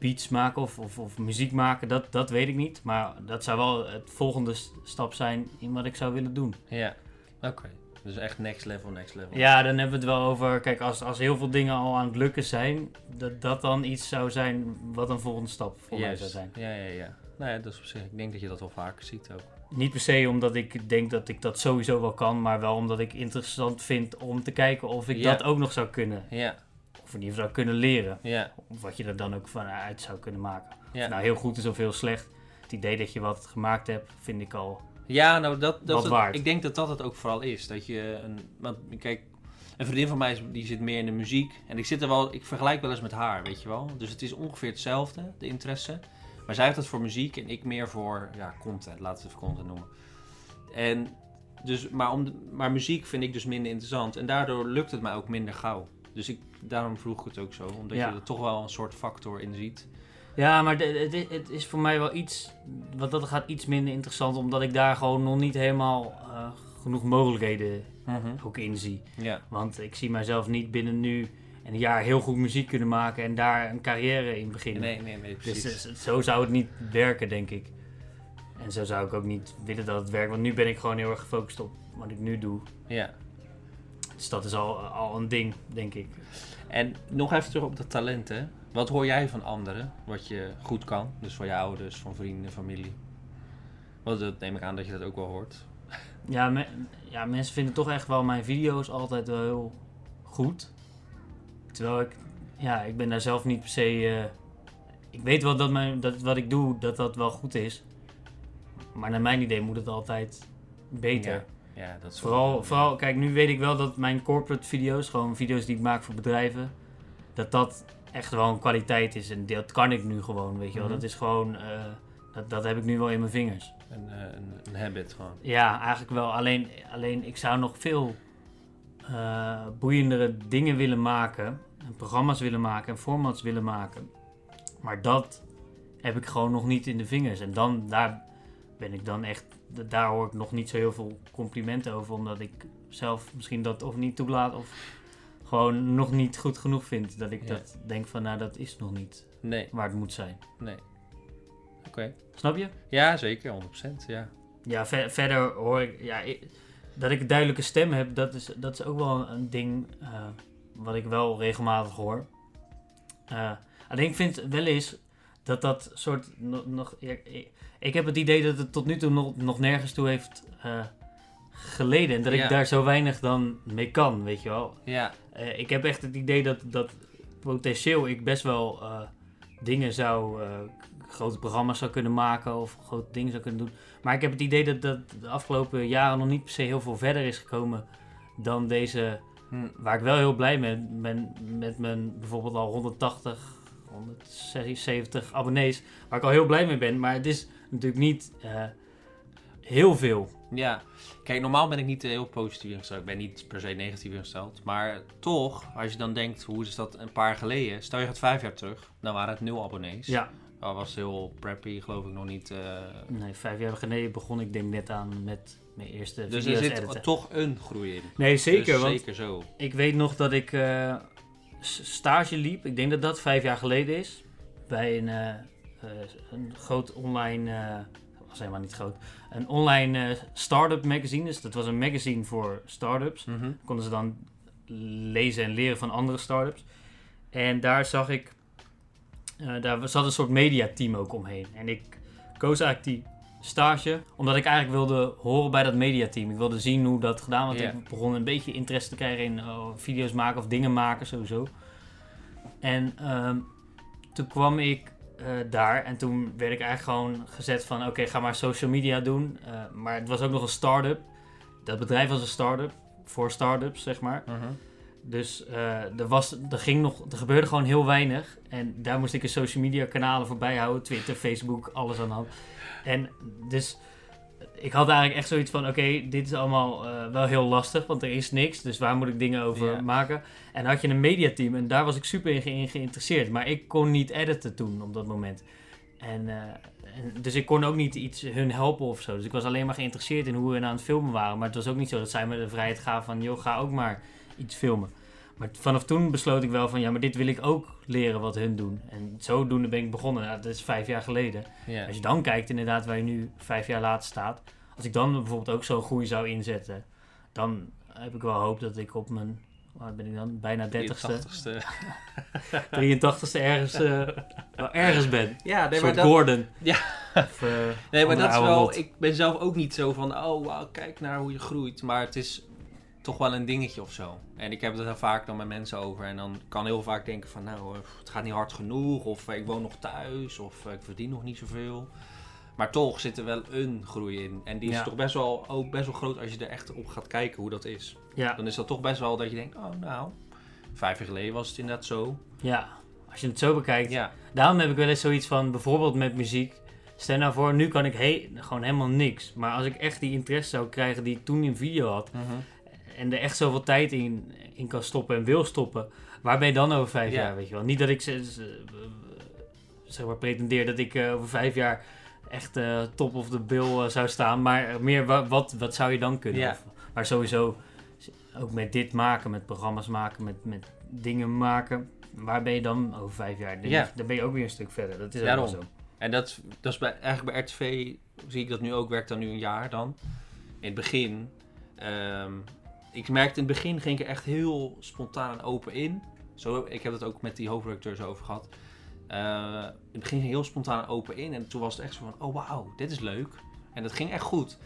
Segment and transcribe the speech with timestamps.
[0.00, 2.80] beats maken of, of, of muziek maken, dat, dat weet ik niet.
[2.82, 4.54] Maar dat zou wel het volgende
[4.84, 6.54] stap zijn in wat ik zou willen doen.
[6.68, 6.94] Ja,
[7.42, 7.70] oké.
[8.02, 9.36] Dus echt next level, next level.
[9.38, 10.60] Ja, dan hebben we het wel over.
[10.60, 14.08] Kijk, als, als heel veel dingen al aan het lukken zijn, dat dat dan iets
[14.08, 16.18] zou zijn wat een volgende stap voor mij Juist.
[16.20, 16.50] zou zijn.
[16.54, 17.16] Ja, ja, ja.
[17.38, 19.40] Nou ja, dat is op zich, ik denk dat je dat wel vaker ziet ook.
[19.68, 22.98] Niet per se omdat ik denk dat ik dat sowieso wel kan, maar wel omdat
[22.98, 25.30] ik interessant vind om te kijken of ik Ja.
[25.30, 26.24] dat ook nog zou kunnen.
[26.30, 26.54] Ja,
[27.10, 28.18] Of in ieder geval zou kunnen leren.
[28.22, 30.76] ja, wat je er dan ook vanuit zou kunnen maken.
[30.92, 31.08] ja.
[31.08, 32.28] Nou heel goed is of heel slecht.
[32.60, 34.80] Het idee dat je wat gemaakt hebt, vind ik al.
[35.06, 36.34] Ja, nou, dat, dat het- waard.
[36.36, 37.66] ik denk dat dat het ook vooral is.
[37.66, 39.22] Dat je een, want kijk,
[39.76, 41.52] een vriendin van mij is, die zit meer in de muziek.
[41.68, 43.90] En ik zit er wel, ik vergelijk wel eens met haar, weet je wel.
[43.98, 46.00] Dus het is ongeveer hetzelfde, de interesse.
[46.46, 49.00] Maar zij heeft het voor muziek en ik meer voor, ja, content.
[49.00, 49.86] Laten we het even content noemen.
[50.74, 51.06] En
[51.64, 54.16] dus, maar, om, de- maar muziek vind ik dus minder interessant.
[54.16, 55.88] En daardoor lukt het mij ook minder gauw.
[56.14, 57.66] Dus ik, daarom vroeg ik het ook zo.
[57.80, 58.08] Omdat Ja.
[58.08, 59.86] je er toch wel een soort factor in ziet.
[60.36, 62.50] Ja, maar het, is- het is voor mij wel iets.
[62.96, 66.50] Wat dat gaat iets minder interessant, omdat ik daar gewoon nog niet helemaal eh,
[66.82, 67.84] genoeg mogelijkheden
[68.44, 69.02] ook in zie.
[69.16, 71.28] Ja, Want ik zie mijzelf niet binnen nu
[71.62, 74.82] en een jaar heel goed muziek kunnen maken en daar een carrière in beginnen.
[74.82, 75.82] nee, nee, nee, dus precies.
[75.82, 77.66] dus zo zou het niet werken, denk ik.
[78.64, 80.98] En zo zou ik ook niet willen dat het werkt, want nu ben ik gewoon
[80.98, 82.60] heel erg gefocust op wat ik nu doe.
[82.86, 83.14] Ja.
[84.20, 86.06] Dus dat is al, al een ding, denk ik.
[86.68, 88.46] En nog even terug op dat talent, hè.
[88.72, 91.10] Wat hoor jij van anderen, wat je goed kan?
[91.20, 92.92] Dus van je ouders, van vrienden, familie.
[94.02, 95.56] Want dat neem ik aan dat je dat ook wel hoort.
[96.28, 96.66] Ja, me-
[97.08, 99.72] ja, mensen vinden toch echt wel mijn video's altijd wel heel
[100.22, 100.70] goed.
[101.72, 102.16] Terwijl ik,
[102.56, 103.82] ja, ik ben daar zelf niet per se.
[103.82, 104.24] eh,
[105.10, 107.82] ik weet wel dat, mijn, dat wat ik doe, dat dat wel goed is.
[108.92, 110.48] Maar naar mijn idee moet het altijd
[110.88, 111.32] beter.
[111.32, 114.66] Ja, ja dat is Vooral, wel- vooral, kijk, nu weet ik wel dat mijn corporate
[114.68, 116.72] video's, gewoon video's die ik maak voor bedrijven,
[117.34, 119.30] dat dat echt wel een kwaliteit is.
[119.30, 120.88] En dat kan ik nu gewoon, weet je wel.
[120.88, 120.94] Mhm.
[120.94, 121.84] Dat is gewoon, eh,
[122.32, 123.72] dat, dat heb ik nu wel in mijn vingers.
[123.90, 125.32] Een, eh, een, een habit gewoon.
[125.40, 126.32] Ja, eigenlijk wel.
[126.32, 128.14] Alleen, alleen ik zou nog veel
[129.06, 131.60] eh, boeiendere dingen willen maken.
[131.86, 134.10] En programma's willen maken en formats willen maken.
[134.80, 135.42] Maar dat
[136.00, 137.40] heb ik gewoon nog niet in de vingers.
[137.40, 138.22] En dan, daar
[138.78, 139.44] ben ik dan echt...
[139.88, 142.14] Daar hoor ik nog niet zo heel veel complimenten over.
[142.14, 142.50] Omdat ik
[142.88, 144.98] zelf misschien dat of niet toelaat of
[145.44, 147.18] gewoon nog niet goed genoeg vind.
[147.18, 147.48] Dat ik Ja.
[147.48, 150.38] dat denk van, nou dat is nog niet Nee, waar het moet zijn.
[150.58, 150.76] nee.
[151.86, 152.14] Oké.
[152.34, 152.68] Snap je?
[152.90, 154.04] Ja, zeker, 100%.
[154.06, 154.28] Ja.
[154.62, 156.46] Ja, ver- verder hoor ik, ja, ik-
[156.94, 160.26] dat ik een duidelijke stem heb, dat is, dat is ook wel een, ding eh,
[160.72, 162.26] wat ik wel regelmatig hoor.
[163.26, 163.52] Eh,
[163.88, 164.96] alleen ik vind wel eens
[165.42, 167.48] dat dat soort nog, nog ik,
[167.80, 170.80] ik- heb het idee dat het tot nu toe nog, nog nergens toe heeft eh,
[171.52, 172.42] geleden en dat Ja.
[172.42, 174.74] ik daar zo weinig dan mee kan, weet je wel.
[174.84, 176.94] Ja, Eh, ik heb echt het idee dat, dat
[177.40, 179.00] potentieel ik best wel eh,
[179.60, 180.42] dingen zou,
[181.08, 183.70] grote programma's zou kunnen maken of grote dingen zou kunnen doen.
[184.02, 186.80] Maar ik heb het idee dat dat de afgelopen jaren nog niet per se heel
[186.80, 187.84] veel verder is gekomen
[188.36, 189.20] dan deze,
[189.50, 189.66] hm.
[189.76, 193.38] waar ik wel heel blij mee ben met mijn bijvoorbeeld al 180,
[193.86, 196.98] 170 abonnees, waar ik al heel blij mee ben.
[196.98, 198.64] Maar het is natuurlijk niet eh,
[199.60, 200.30] heel veel.
[200.54, 200.82] ja.
[201.24, 203.00] Kijk, normaal ben ik niet eh, heel positief ingesteld.
[203.00, 204.60] Ik ben niet per se negatief ingesteld.
[204.64, 207.82] Maar toch, als je dan denkt, hoe is dat een paar jaar geleden?
[207.82, 210.06] Stel je gaat vijf jaar terug, dan waren het nul abonnees.
[210.06, 212.50] Ja, Dat was heel preppy, geloof ik nog niet.
[212.50, 216.42] eh, nee, vijf jaar geleden begon ik denk net aan met mijn eerste dus er
[216.42, 217.02] video's zit editen.
[217.02, 218.02] toch een groei in.
[218.16, 218.64] Nee, zeker.
[218.72, 219.42] Dus want zeker zo.
[219.56, 220.50] ik weet nog dat ik
[221.60, 222.66] stage liep.
[222.66, 224.24] Ik denk dat dat vijf jaar geleden is.
[224.68, 225.08] Bij een,
[226.30, 227.50] een groot online.
[227.52, 227.74] eh,
[228.18, 228.96] dat was helemaal niet groot.
[229.30, 231.24] Een online eh start-up magazine.
[231.24, 233.24] Dus dat was een magazine voor start-ups.
[233.24, 233.50] Mhm.
[233.64, 234.16] Konden ze dan
[235.12, 236.64] lezen en leren van andere start-ups.
[237.30, 238.32] En daar zag ik.
[239.38, 241.46] eh, daar zat een soort mediateam ook omheen.
[241.54, 241.82] En ik
[242.38, 244.00] koos eigenlijk die stage.
[244.16, 246.30] Omdat ik eigenlijk wilde horen bij dat mediateam.
[246.30, 247.58] Ik wilde zien hoe dat gedaan was.
[247.58, 247.70] Ja.
[247.70, 251.46] Ik begon een beetje interesse te krijgen in oh, video's maken of dingen maken sowieso.
[252.60, 253.36] En ehm,
[254.12, 254.89] toen kwam ik
[255.20, 257.86] eh, daar en toen werd ik eigenlijk gewoon gezet van...
[257.86, 259.38] Oké, ga maar social media doen.
[259.44, 261.00] Eh, maar het was ook nog een start-up.
[261.64, 262.72] Dat bedrijf was een start-up.
[263.04, 264.22] Voor start-ups, zeg maar.
[264.26, 264.52] Mhm.
[265.02, 268.38] Dus eh, er, was, er, ging nog, er gebeurde gewoon heel weinig.
[268.48, 270.82] En daar moest ik een social media kanalen voorbij houden.
[270.82, 272.28] Twitter, Facebook, alles aan de hand.
[272.84, 273.10] En
[273.48, 273.78] dus
[274.54, 278.02] ik had eigenlijk echt zoiets van: oké, dit is allemaal eh, wel heel lastig, want
[278.02, 278.62] er is niks.
[278.62, 279.80] Dus waar moet ik dingen over Ja.
[279.80, 280.22] maken?
[280.52, 283.30] En had je een mediateam en daar was ik super in geïnteresseerd.
[283.30, 285.44] Maar ik kon niet editen toen op dat moment.
[285.98, 286.34] En, eh,
[286.82, 289.16] en, dus ik kon ook niet iets hun helpen of zo.
[289.16, 291.38] Dus ik was alleen maar geïnteresseerd in hoe we aan het filmen waren.
[291.38, 293.56] Maar het was ook niet zo dat zij me de vrijheid gaven van: joh, ga
[293.56, 294.02] ook maar
[294.36, 294.90] iets filmen.
[295.40, 298.34] Maar vanaf toen besloot ik wel van: ja, maar dit wil ik ook leren wat
[298.34, 298.80] hun doen.
[298.88, 300.28] En zodoende ben ik begonnen.
[300.28, 301.44] Dat is vijf jaar geleden.
[301.86, 304.42] Als je dan kijkt inderdaad waar je nu vijf jaar later staat.
[304.76, 306.84] Als ik dan bijvoorbeeld ook zo'n groei zou inzetten.
[307.32, 309.40] Dan heb ik wel hoop dat ik op mijn...
[309.72, 310.40] Waar ben ik dan?
[310.40, 311.64] Bijna 30ste, 80ste.
[312.70, 314.08] 83ste ergens, eh,
[314.54, 315.36] wel ergens ben.
[315.44, 316.46] Ja, Een nee, maar dat, Gordon.
[316.58, 316.76] Ja.
[317.14, 317.48] Of, eh,
[317.90, 318.58] nee, maar dat is wel...
[318.58, 318.76] rot.
[318.76, 320.16] Ik ben zelf ook niet zo van...
[320.16, 321.82] Oh, wauw, kijk naar hoe je groeit.
[321.82, 322.42] Maar het is
[323.00, 324.18] toch wel een dingetje of zo.
[324.36, 326.04] En ik heb het er vaak dan met mensen over.
[326.04, 327.44] En dan kan heel vaak denken van...
[327.44, 329.04] Nou, eh, het gaat niet hard genoeg.
[329.04, 330.38] Of eh, ik woon nog thuis.
[330.38, 331.88] Of eh, ik verdien nog niet zoveel.
[332.56, 334.40] Maar toch zit er wel een groei in.
[334.44, 334.82] En die is Ja.
[334.82, 337.50] toch best wel, ook best wel groot als je er echt op gaat kijken hoe
[337.50, 337.96] dat is.
[338.14, 339.56] ja, Dan is dat toch best wel dat je denkt...
[339.56, 340.08] Oh, nou...
[340.72, 342.16] Vijf jaar geleden was het inderdaad zo.
[342.40, 342.68] ja,
[343.10, 343.90] als je het zo bekijkt.
[343.90, 346.54] Ja, Daarom heb ik wel eens zoiets van, bijvoorbeeld met muziek.
[346.96, 349.32] Stel nou voor, nu kan ik he- gewoon helemaal niks.
[349.34, 352.10] Maar als ik echt die interesse zou krijgen die ik toen in video had.
[353.00, 355.88] En er echt zoveel tijd in, in kan stoppen en wil stoppen,
[356.22, 357.22] waar ben je dan over vijf Ja.
[357.22, 357.64] jaar, weet je wel?
[357.64, 358.64] Niet dat ik ze- ze-
[359.84, 361.84] zeg maar pretendeer dat ik eh, over vijf jaar
[362.28, 365.92] echt eh, top of de bill eh, zou staan, maar meer wa- wat, wat zou
[365.92, 366.40] je dan kunnen?
[366.40, 366.50] Ja.
[366.50, 366.64] Of-
[366.94, 367.56] maar sowieso,
[368.38, 372.94] ook met dit maken, met programma's maken, met, met dingen maken, waar ben je dan
[372.96, 373.60] over vijf jaar?
[373.60, 373.90] Dan, Ja.
[373.94, 375.58] dan ben je ook weer een stuk verder, dat is ook wel zo.
[375.98, 377.94] En dat, dat is bij, eigenlijk bij RTV,
[378.26, 379.96] zie ik dat nu ook, werkt dan nu een jaar dan.
[380.60, 381.30] In het begin,
[381.76, 382.32] ehm,
[382.92, 386.02] ik merkte in het begin ging ik er echt heel spontaan en open in.
[386.34, 388.48] Zo, ik heb het ook met die hoofdredacteur zo over gehad.
[389.06, 389.18] Eh,
[389.62, 392.00] in het begin ging heel spontaan en open in en toen was het echt zo
[392.04, 393.28] van, oh wauw, dit is leuk.
[393.74, 394.58] En dat ging echt goed.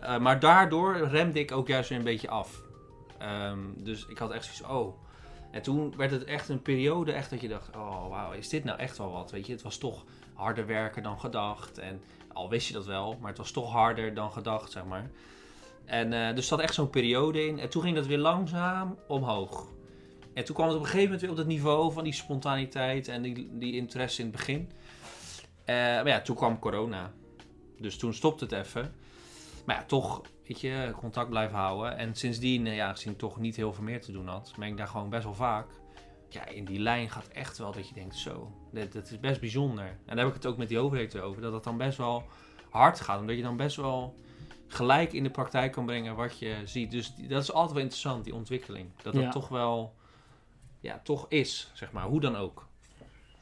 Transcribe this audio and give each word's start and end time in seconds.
Eh, 0.00 0.18
maar 0.18 0.40
daardoor 0.40 0.96
remde 0.96 1.40
ik 1.40 1.52
ook 1.52 1.68
juist 1.68 1.88
weer 1.88 1.98
een 1.98 2.04
beetje 2.04 2.30
af. 2.30 2.62
Ehm, 3.18 3.58
dus 3.76 4.06
ik 4.06 4.18
had 4.18 4.30
echt 4.30 4.44
zoiets, 4.44 4.62
oh. 4.62 5.00
En 5.50 5.62
toen 5.62 5.96
werd 5.96 6.10
het 6.10 6.24
echt 6.24 6.48
een 6.48 6.62
periode 6.62 7.12
echt 7.12 7.30
dat 7.30 7.40
je 7.40 7.48
dacht, 7.48 7.76
oh 7.76 8.08
wauw, 8.08 8.32
is 8.32 8.48
dit 8.48 8.64
nou 8.64 8.78
echt 8.78 8.98
wel 8.98 9.10
wat? 9.10 9.30
Weet 9.30 9.46
je, 9.46 9.52
het 9.52 9.62
was 9.62 9.78
toch 9.78 10.04
harder 10.34 10.66
werken 10.66 11.02
dan 11.02 11.20
gedacht. 11.20 11.78
En 11.78 12.02
al 12.32 12.48
wist 12.48 12.66
je 12.66 12.72
dat 12.72 12.86
wel, 12.86 13.16
maar 13.20 13.28
het 13.28 13.38
was 13.38 13.50
toch 13.50 13.72
harder 13.72 14.14
dan 14.14 14.32
gedacht, 14.32 14.72
zeg 14.72 14.84
maar. 14.84 15.10
En 15.92 16.12
eh, 16.12 16.34
dus 16.34 16.46
zat 16.46 16.60
echt 16.60 16.74
zo'n 16.74 16.90
periode 16.90 17.46
in. 17.46 17.58
En 17.58 17.68
toen 17.68 17.82
ging 17.82 17.96
dat 17.96 18.06
weer 18.06 18.18
langzaam 18.18 18.98
omhoog. 19.08 19.68
En 20.34 20.44
toen 20.44 20.54
kwam 20.54 20.66
het 20.66 20.76
op 20.76 20.82
een 20.82 20.88
gegeven 20.88 21.04
moment 21.04 21.20
weer 21.20 21.30
op 21.30 21.36
dat 21.36 21.46
niveau 21.46 21.92
van 21.92 22.04
die 22.04 22.12
spontaniteit 22.12 23.08
en 23.08 23.22
die, 23.22 23.50
die 23.52 23.72
interesse 23.72 24.20
in 24.20 24.26
het 24.26 24.36
begin. 24.36 24.70
Eh, 25.64 25.74
maar 25.76 26.08
ja, 26.08 26.20
toen 26.20 26.36
kwam 26.36 26.58
corona. 26.58 27.12
Dus 27.78 27.96
toen 27.96 28.14
stopte 28.14 28.44
het 28.44 28.52
even. 28.52 28.94
Maar 29.66 29.76
ja, 29.76 29.84
toch, 29.84 30.22
weet 30.46 30.60
je, 30.60 30.92
contact 30.96 31.28
blijven 31.28 31.58
houden. 31.58 31.96
En 31.96 32.14
sindsdien, 32.14 32.66
eh, 32.66 32.76
ja, 32.76 32.88
aangezien 32.88 33.12
ik 33.12 33.18
toch 33.18 33.38
niet 33.38 33.56
heel 33.56 33.72
veel 33.72 33.84
meer 33.84 34.00
te 34.00 34.12
doen 34.12 34.26
had, 34.26 34.52
ben 34.58 34.68
ik 34.68 34.76
daar 34.76 34.88
gewoon 34.88 35.10
best 35.10 35.24
wel 35.24 35.34
vaak. 35.34 35.66
Ja, 36.28 36.46
in 36.46 36.64
die 36.64 36.78
lijn 36.78 37.10
gaat 37.10 37.28
echt 37.28 37.58
wel 37.58 37.72
dat 37.72 37.88
je 37.88 37.94
denkt, 37.94 38.16
zo, 38.16 38.52
dit, 38.70 38.92
dit 38.92 39.10
is 39.10 39.20
best 39.20 39.40
bijzonder. 39.40 39.86
En 39.86 40.16
daar 40.16 40.24
heb 40.24 40.28
ik 40.28 40.34
het 40.34 40.46
ook 40.46 40.56
met 40.56 40.68
die 40.68 40.78
hoofdredacteur 40.78 41.22
over, 41.22 41.42
dat 41.42 41.52
het 41.52 41.64
dan 41.64 41.76
best 41.76 41.98
wel 41.98 42.24
hard 42.70 43.00
gaat. 43.00 43.20
Omdat 43.20 43.36
je 43.36 43.42
dan 43.42 43.56
best 43.56 43.76
wel 43.76 44.14
gelijk 44.74 45.12
in 45.12 45.22
de 45.22 45.30
praktijk 45.30 45.72
kan 45.72 45.86
brengen 45.86 46.16
wat 46.16 46.38
je 46.38 46.56
ziet. 46.64 46.90
Dus 46.90 47.14
die- 47.14 47.28
dat 47.28 47.42
is 47.42 47.52
altijd 47.52 47.72
wel 47.72 47.82
interessant, 47.82 48.24
die 48.24 48.34
ontwikkeling. 48.34 48.88
Dat 49.02 49.12
dat 49.14 49.22
Ja. 49.22 49.30
toch 49.30 49.48
wel, 49.48 49.94
ja, 50.80 51.00
toch 51.04 51.26
is, 51.28 51.70
zeg 51.72 51.92
maar, 51.92 52.04
hoe 52.04 52.20
dan 52.20 52.36
ook. 52.36 52.66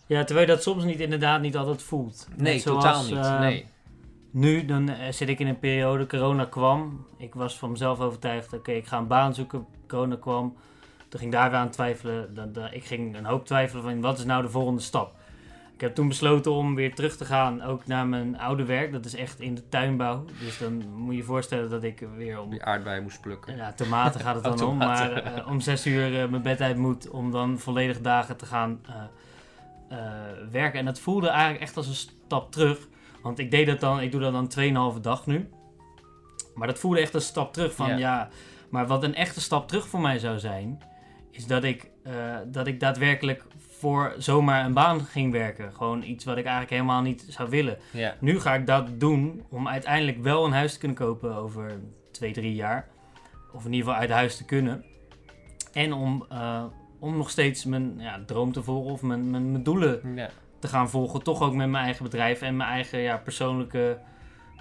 Ja, 0.06 0.24
terwijl 0.24 0.46
je 0.46 0.52
dat 0.52 0.62
soms 0.62 0.84
niet 0.84 1.00
inderdaad 1.00 1.40
niet 1.40 1.56
altijd 1.56 1.82
voelt. 1.82 2.26
Net 2.30 2.38
Nee, 2.40 2.58
zoals, 2.58 2.84
totaal 2.84 3.02
niet. 3.04 3.14
eh, 3.16 3.38
nee. 3.40 3.66
Nu 4.30 4.64
dan 4.64 4.88
eh, 4.88 5.12
zit 5.12 5.28
ik 5.28 5.38
in 5.38 5.46
een 5.46 5.58
periode, 5.58 6.06
corona 6.06 6.44
kwam. 6.44 7.06
Ik 7.16 7.34
was 7.34 7.58
van 7.58 7.70
mezelf 7.70 8.00
overtuigd, 8.00 8.52
oké, 8.52 8.72
ik 8.72 8.86
ga 8.86 8.98
een 8.98 9.06
baan 9.06 9.34
zoeken. 9.34 9.66
Corona 9.88 10.16
kwam. 10.16 10.56
Toen 11.08 11.20
ging 11.20 11.32
ik 11.32 11.38
daar 11.38 11.50
weer 11.50 11.58
aan 11.58 11.70
twijfelen. 11.70 12.34
Dan, 12.34 12.52
dan- 12.52 12.72
ik 12.72 12.84
ging 12.84 13.16
een 13.16 13.24
hoop 13.24 13.46
twijfelen 13.46 13.82
van 13.82 14.00
wat 14.00 14.18
is 14.18 14.24
nou 14.24 14.42
de 14.42 14.48
volgende 14.48 14.80
stap. 14.80 15.14
Ik 15.80 15.86
heb 15.86 15.94
toen 15.94 16.08
besloten 16.08 16.52
om 16.52 16.74
weer 16.74 16.94
terug 16.94 17.16
te 17.16 17.24
gaan, 17.24 17.62
ook 17.62 17.86
naar 17.86 18.06
mijn 18.06 18.38
oude 18.38 18.64
werk. 18.64 18.92
Dat 18.92 19.04
is 19.04 19.14
echt 19.14 19.40
in 19.40 19.54
de 19.54 19.68
tuinbouw. 19.68 20.24
Dus 20.40 20.58
dan 20.58 20.88
moet 20.94 21.10
je 21.10 21.16
je 21.16 21.24
voorstellen 21.24 21.70
dat 21.70 21.82
ik 21.82 22.06
weer 22.16 22.40
om 22.40 22.50
Die 22.50 22.64
aardbeien 22.64 23.02
moest 23.02 23.20
plukken. 23.20 23.56
ja, 23.56 23.72
tomaten 23.72 24.20
gaat 24.20 24.34
het 24.34 24.44
dan 24.44 24.68
om. 24.68 24.76
Maar 24.76 25.12
eh, 25.12 25.48
om 25.48 25.60
zes 25.60 25.86
uur 25.86 26.20
eh, 26.20 26.28
mijn 26.28 26.42
bed 26.42 26.60
uit 26.60 26.76
moet 26.76 27.10
om 27.10 27.30
dan 27.30 27.58
volledig 27.58 28.00
dagen 28.00 28.36
te 28.36 28.46
gaan 28.46 28.80
eh, 29.88 29.96
werken. 30.50 30.78
En 30.78 30.84
dat 30.84 31.00
voelde 31.00 31.28
eigenlijk 31.28 31.62
echt 31.62 31.76
als 31.76 31.86
een 31.86 31.94
stap 31.94 32.52
terug. 32.52 32.88
Want 33.22 33.38
ik 33.38 33.50
deed 33.50 33.66
dat 33.66 33.80
dan, 33.80 34.00
ik 34.00 34.12
doe 34.12 34.20
dat 34.20 34.52
dan 34.52 34.94
2,5 34.94 35.00
dag 35.00 35.26
nu. 35.26 35.48
Maar 36.54 36.66
dat 36.66 36.78
voelde 36.78 37.00
echt 37.00 37.14
een 37.14 37.20
stap 37.20 37.52
terug 37.52 37.74
van 37.74 37.88
Ja. 37.88 37.96
ja. 37.96 38.28
Maar 38.70 38.86
wat 38.86 39.02
een 39.02 39.14
echte 39.14 39.40
stap 39.40 39.68
terug 39.68 39.88
voor 39.88 40.00
mij 40.00 40.18
zou 40.18 40.38
zijn, 40.38 40.78
is 41.30 41.46
dat 41.46 41.64
ik, 41.64 41.90
dat 42.46 42.66
ik 42.66 42.80
daadwerkelijk 42.80 43.44
voor 43.80 44.14
zomaar 44.18 44.64
een 44.64 44.72
baan 44.72 45.00
ging 45.00 45.32
werken. 45.32 45.72
Gewoon 45.74 46.02
iets 46.02 46.24
wat 46.24 46.36
ik 46.36 46.44
eigenlijk 46.44 46.72
helemaal 46.72 47.02
niet 47.02 47.24
zou 47.28 47.50
willen. 47.50 47.78
Ja. 47.92 48.16
Nu 48.20 48.40
ga 48.40 48.54
ik 48.54 48.66
dat 48.66 49.00
doen 49.00 49.42
om 49.48 49.68
uiteindelijk 49.68 50.22
wel 50.22 50.44
een 50.44 50.52
huis 50.52 50.72
te 50.72 50.78
kunnen 50.78 50.96
kopen 50.96 51.34
over 51.34 51.80
twee, 52.12 52.32
drie 52.32 52.54
jaar. 52.54 52.88
Of 53.52 53.64
in 53.64 53.72
ieder 53.72 53.86
geval 53.86 54.00
uit 54.00 54.10
huis 54.10 54.36
te 54.36 54.44
kunnen. 54.44 54.84
En 55.72 55.92
om, 55.92 56.26
eh, 56.28 56.64
om 56.98 57.16
nog 57.16 57.30
steeds 57.30 57.64
mijn 57.64 57.94
ja, 57.98 58.22
droom 58.26 58.52
te 58.52 58.62
volgen 58.62 58.92
of 58.92 59.02
mijn, 59.02 59.30
mijn, 59.30 59.50
mijn 59.50 59.62
doelen 59.62 60.00
ja. 60.14 60.30
te 60.58 60.68
gaan 60.68 60.90
volgen. 60.90 61.22
Toch 61.22 61.42
ook 61.42 61.54
met 61.54 61.68
mijn 61.68 61.84
eigen 61.84 62.04
bedrijf 62.04 62.42
en 62.42 62.56
mijn 62.56 62.70
eigen 62.70 62.98
ja, 62.98 63.16
persoonlijke 63.16 63.98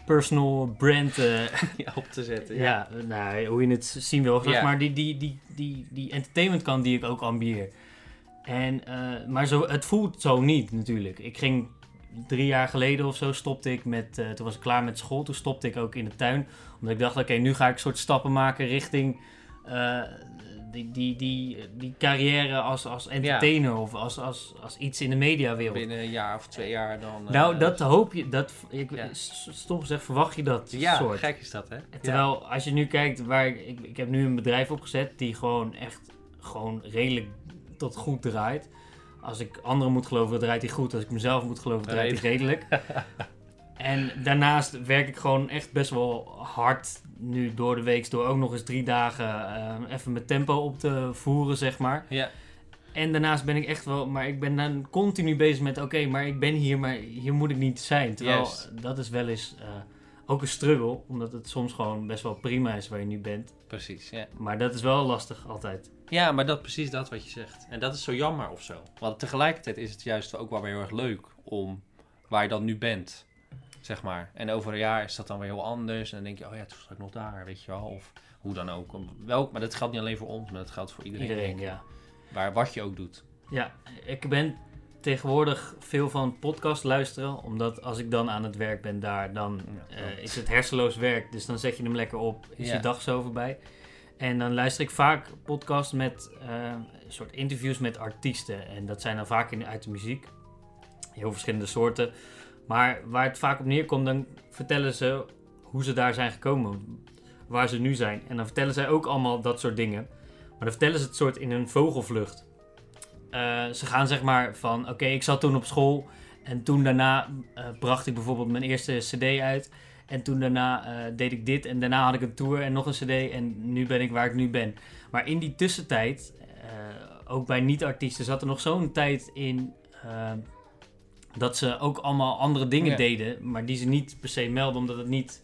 personal 0.05 0.75
brand. 0.77 1.17
eh, 1.17 1.45
Ja, 1.85 1.91
op 1.95 2.05
te 2.05 2.23
zetten. 2.23 2.55
ja, 2.55 2.87
nou, 3.07 3.45
hoe 3.45 3.61
je 3.61 3.67
het 3.67 3.85
zien 3.85 4.23
wil. 4.23 4.43
Maar 4.63 4.77
die, 4.77 4.93
die, 4.93 5.17
die, 5.17 5.39
die, 5.55 5.87
die 5.89 6.11
entertainment 6.11 6.61
kan 6.61 6.81
die 6.81 6.97
ik 6.97 7.03
ook 7.03 7.21
ambieer. 7.21 7.69
En, 8.43 8.85
eh, 8.85 9.27
maar 9.27 9.45
zo, 9.45 9.67
het 9.67 9.85
voelt 9.85 10.21
zo 10.21 10.41
niet 10.41 10.71
natuurlijk. 10.71 11.19
Ik 11.19 11.37
ging 11.37 11.67
drie 12.27 12.45
jaar 12.45 12.67
geleden 12.67 13.05
of 13.05 13.15
zo 13.15 13.31
stopte 13.31 13.71
ik 13.71 13.85
met, 13.85 14.17
eh, 14.17 14.29
toen 14.29 14.45
was 14.45 14.55
ik 14.55 14.61
klaar 14.61 14.83
met 14.83 14.97
school. 14.97 15.23
Toen 15.23 15.35
stopte 15.35 15.67
ik 15.67 15.77
ook 15.77 15.95
in 15.95 16.05
de 16.05 16.15
tuin. 16.15 16.47
Omdat 16.75 16.93
ik 16.93 16.99
dacht, 16.99 17.17
oké, 17.17 17.33
nu 17.33 17.53
ga 17.53 17.67
ik 17.67 17.77
soort 17.77 17.97
stappen 17.97 18.31
maken 18.31 18.67
richting 18.67 19.19
eh, 19.65 20.01
die, 20.71 20.91
die, 20.91 21.15
die, 21.15 21.57
die 21.77 21.93
carrière 21.97 22.59
als, 22.59 22.85
als 22.85 23.07
entertainer. 23.07 23.75
Of 23.75 23.93
als, 23.93 24.19
als, 24.19 24.53
als 24.61 24.77
iets 24.77 25.01
in 25.01 25.09
de 25.09 25.15
mediawereld. 25.15 25.73
Binnen 25.77 25.97
een 25.99 26.09
jaar 26.09 26.35
of 26.35 26.47
twee 26.47 26.69
jaar 26.69 26.99
dan... 26.99 27.27
Nou, 27.29 27.57
dat 27.57 27.79
hoop 27.79 28.13
je. 28.13 28.29
Dat, 28.29 28.53
ik, 28.69 28.91
Ja. 28.95 29.07
Stom 29.11 29.79
gezegd, 29.79 30.03
verwacht 30.03 30.35
je 30.35 30.43
dat 30.43 30.71
Ja, 30.71 30.95
soort. 30.95 31.19
gek 31.19 31.37
is 31.39 31.51
dat, 31.51 31.69
hè? 31.69 31.77
Terwijl 32.01 32.47
als 32.47 32.63
je 32.63 32.71
nu 32.71 32.85
kijkt 32.85 33.25
waar 33.25 33.47
ik, 33.47 33.67
ik, 33.67 33.79
ik 33.79 33.97
heb 33.97 34.09
nu 34.09 34.25
een 34.25 34.35
bedrijf 34.35 34.71
opgezet 34.71 35.17
die 35.17 35.35
gewoon 35.35 35.75
echt 35.75 35.99
gewoon 36.39 36.81
redelijk 36.83 37.27
tot 37.79 37.95
goed 37.95 38.21
draait. 38.21 38.69
Als 39.21 39.39
ik 39.39 39.57
anderen 39.63 39.93
moet 39.93 40.05
geloven, 40.05 40.39
draait 40.39 40.61
hij 40.61 40.71
goed. 40.71 40.93
Als 40.93 41.03
ik 41.03 41.11
mezelf 41.11 41.43
moet 41.43 41.59
geloven, 41.59 41.87
draait 41.87 42.19
hij 42.19 42.31
redelijk. 42.31 42.65
en 43.77 44.11
daarnaast 44.23 44.85
werk 44.85 45.07
ik 45.07 45.17
gewoon 45.17 45.49
echt 45.49 45.71
best 45.71 45.89
wel 45.89 46.35
hard 46.37 47.01
nu 47.17 47.53
door 47.53 47.75
de 47.75 47.83
week. 47.83 48.11
Door 48.11 48.25
ook 48.25 48.37
nog 48.37 48.51
eens 48.51 48.63
drie 48.63 48.83
dagen 48.83 49.55
eh, 49.55 49.93
even 49.93 50.11
mijn 50.11 50.25
tempo 50.25 50.55
op 50.55 50.79
te 50.79 51.09
voeren, 51.13 51.57
zeg 51.57 51.79
maar. 51.79 52.05
Ja. 52.09 52.29
En 52.93 53.11
daarnaast 53.11 53.45
ben 53.45 53.55
ik 53.55 53.65
echt 53.65 53.85
wel, 53.85 54.07
maar 54.07 54.27
ik 54.27 54.39
ben 54.39 54.55
dan 54.55 54.87
continu 54.89 55.35
bezig 55.35 55.61
met, 55.61 55.77
oké, 55.77 56.05
maar 56.05 56.27
ik 56.27 56.39
ben 56.39 56.53
hier, 56.53 56.79
maar 56.79 56.93
hier 56.93 57.33
moet 57.33 57.49
ik 57.49 57.57
niet 57.57 57.79
zijn. 57.79 58.15
Terwijl 58.15 58.47
dat 58.81 58.97
is 58.97 59.09
wel 59.09 59.27
eens 59.27 59.55
eh, 59.59 59.67
ook 60.25 60.41
een 60.41 60.47
struggle, 60.47 60.99
omdat 61.07 61.31
het 61.31 61.49
soms 61.49 61.73
gewoon 61.73 62.07
best 62.07 62.23
wel 62.23 62.33
prima 62.33 62.75
is 62.75 62.87
waar 62.87 62.99
je 62.99 63.05
nu 63.05 63.19
bent. 63.19 63.53
Precies, 63.67 64.09
ja. 64.09 64.27
Maar 64.37 64.57
dat 64.57 64.73
is 64.73 64.81
wel 64.81 65.05
lastig 65.05 65.47
altijd. 65.47 65.91
Ja, 66.09 66.31
maar 66.31 66.45
dat 66.45 66.61
precies 66.61 66.89
dat 66.89 67.09
wat 67.09 67.23
je 67.23 67.29
zegt. 67.29 67.67
En 67.69 67.79
dat 67.79 67.93
is 67.93 68.03
zo 68.03 68.13
jammer 68.13 68.49
of 68.49 68.61
zo. 68.61 68.83
Want 68.99 69.19
tegelijkertijd 69.19 69.77
is 69.77 69.91
het 69.91 70.03
juist 70.03 70.35
ook 70.37 70.49
wel 70.49 70.61
weer 70.61 70.71
heel 70.71 70.81
erg 70.81 70.91
leuk 70.91 71.25
om 71.43 71.83
waar 72.27 72.43
je 72.43 72.49
dan 72.49 72.63
nu 72.63 72.77
bent, 72.77 73.25
zeg 73.81 74.03
maar. 74.03 74.31
En 74.33 74.49
over 74.49 74.71
een 74.71 74.77
jaar 74.79 75.03
is 75.03 75.15
dat 75.15 75.27
dan 75.27 75.39
weer 75.39 75.49
heel 75.49 75.63
anders. 75.65 76.09
En 76.11 76.15
dan 76.17 76.25
denk 76.25 76.37
je, 76.37 76.47
oh 76.49 76.55
ja, 76.55 76.65
toen 76.65 76.77
sta 76.79 76.91
ik 76.93 76.97
nog 76.97 77.11
daar, 77.11 77.45
weet 77.45 77.63
je 77.63 77.71
wel. 77.71 77.81
Of 77.83 78.13
hoe 78.39 78.53
dan 78.53 78.69
ook. 78.69 78.91
Welk, 79.25 79.51
maar 79.51 79.61
dat 79.61 79.75
geldt 79.75 79.93
niet 79.93 80.01
alleen 80.01 80.17
voor 80.17 80.27
ons, 80.27 80.51
maar 80.51 80.59
dat 80.61 80.71
geldt 80.71 80.91
voor 80.91 81.03
iedereen. 81.03 81.27
Iedereen, 81.29 81.59
ja. 81.59 81.81
Waar 82.29 82.53
wat 82.53 82.73
je 82.73 82.81
ook 82.81 82.95
doet. 82.95 83.23
Ja, 83.49 83.73
ik 84.05 84.29
ben 84.29 84.57
tegenwoordig 85.01 85.75
veel 85.79 86.09
van 86.09 86.39
podcast 86.39 86.83
luisteren. 86.83 87.43
Omdat 87.43 87.81
als 87.81 87.97
ik 87.97 88.11
dan 88.11 88.29
aan 88.29 88.43
het 88.43 88.55
werk 88.55 88.81
ben 88.81 88.99
daar, 88.99 89.33
dan 89.33 89.61
Ja, 89.89 89.95
eh, 89.95 90.17
is 90.17 90.35
het 90.35 90.47
hersenloos 90.47 90.95
werk. 90.95 91.31
Dus 91.31 91.45
dan 91.45 91.59
zet 91.59 91.77
je 91.77 91.83
hem 91.83 91.95
lekker 91.95 92.17
op, 92.17 92.45
is 92.55 92.67
Ja. 92.67 92.73
je 92.75 92.79
dag 92.79 93.01
zo 93.01 93.21
voorbij. 93.21 93.57
En 94.19 94.39
dan 94.39 94.53
luister 94.53 94.83
ik 94.83 94.91
vaak 94.91 95.27
podcasts 95.45 95.93
met 95.93 96.31
een 96.41 96.85
soort 97.07 97.31
interviews 97.31 97.77
met 97.77 97.97
artiesten. 97.97 98.67
En 98.67 98.85
dat 98.85 99.01
zijn 99.01 99.15
dan 99.15 99.27
vaak 99.27 99.51
in, 99.51 99.65
uit 99.65 99.83
de 99.83 99.89
muziek. 99.89 100.27
Heel 101.11 101.31
verschillende 101.31 101.65
soorten. 101.65 102.11
Maar 102.67 103.01
waar 103.05 103.23
het 103.23 103.37
vaak 103.37 103.59
op 103.59 103.65
neerkomt, 103.65 104.05
dan 104.05 104.25
vertellen 104.49 104.93
ze 104.93 105.25
hoe 105.61 105.83
ze 105.83 105.93
daar 105.93 106.13
zijn 106.13 106.31
gekomen. 106.31 107.03
Waar 107.47 107.67
ze 107.69 107.79
nu 107.79 107.93
zijn. 107.93 108.21
En 108.27 108.35
dan 108.35 108.45
vertellen 108.45 108.73
zij 108.73 108.87
ook 108.87 109.05
allemaal 109.05 109.41
dat 109.41 109.59
soort 109.59 109.75
dingen. 109.75 110.07
Maar 110.49 110.59
dan 110.59 110.69
vertellen 110.69 110.99
ze 110.99 111.05
het 111.05 111.15
soort 111.15 111.37
in 111.37 111.51
een 111.51 111.69
vogelvlucht. 111.69 112.45
Eh, 113.29 113.69
ze 113.69 113.85
gaan 113.85 114.07
zeg 114.07 114.21
maar 114.21 114.55
van, 114.55 114.89
oké, 114.89 115.05
ik 115.05 115.23
zat 115.23 115.41
toen 115.41 115.55
op 115.55 115.65
school. 115.65 116.07
En 116.43 116.63
toen 116.63 116.83
daarna 116.83 117.27
eh, 117.53 117.65
bracht 117.79 118.07
ik 118.07 118.13
bijvoorbeeld 118.13 118.51
mijn 118.51 118.63
eerste 118.63 118.97
cd 118.97 119.39
uit. 119.39 119.71
En 120.09 120.21
toen 120.23 120.39
daarna 120.39 120.85
eh, 120.85 121.11
deed 121.15 121.31
ik 121.31 121.45
dit. 121.45 121.65
En 121.65 121.79
daarna 121.79 122.03
had 122.05 122.13
ik 122.13 122.21
een 122.21 122.33
tour 122.33 122.61
en 122.61 122.73
nog 122.73 122.85
een 122.85 122.91
cd. 122.91 123.31
En 123.31 123.71
nu 123.73 123.87
ben 123.87 124.01
ik 124.01 124.11
waar 124.11 124.25
ik 124.25 124.33
nu 124.35 124.49
ben. 124.49 124.75
Maar 125.11 125.27
in 125.27 125.39
die 125.39 125.55
tussentijd, 125.55 126.33
eh, 126.61 126.67
ook 127.25 127.47
bij 127.47 127.61
niet-artiesten, 127.61 128.25
zat 128.25 128.41
er 128.41 128.47
nog 128.47 128.61
zo'n 128.61 128.91
tijd 128.91 129.29
in... 129.33 129.73
eh, 130.03 130.31
dat 131.37 131.57
ze 131.57 131.79
ook 131.79 131.97
allemaal 131.97 132.39
andere 132.39 132.67
dingen 132.67 132.89
Ja. 132.91 132.95
deden. 132.97 133.51
Maar 133.51 133.65
die 133.65 133.75
ze 133.77 133.87
niet 133.87 134.17
per 134.19 134.29
se 134.29 134.47
melden, 134.49 134.79
omdat 134.81 134.97
het 134.97 135.07
niet 135.07 135.43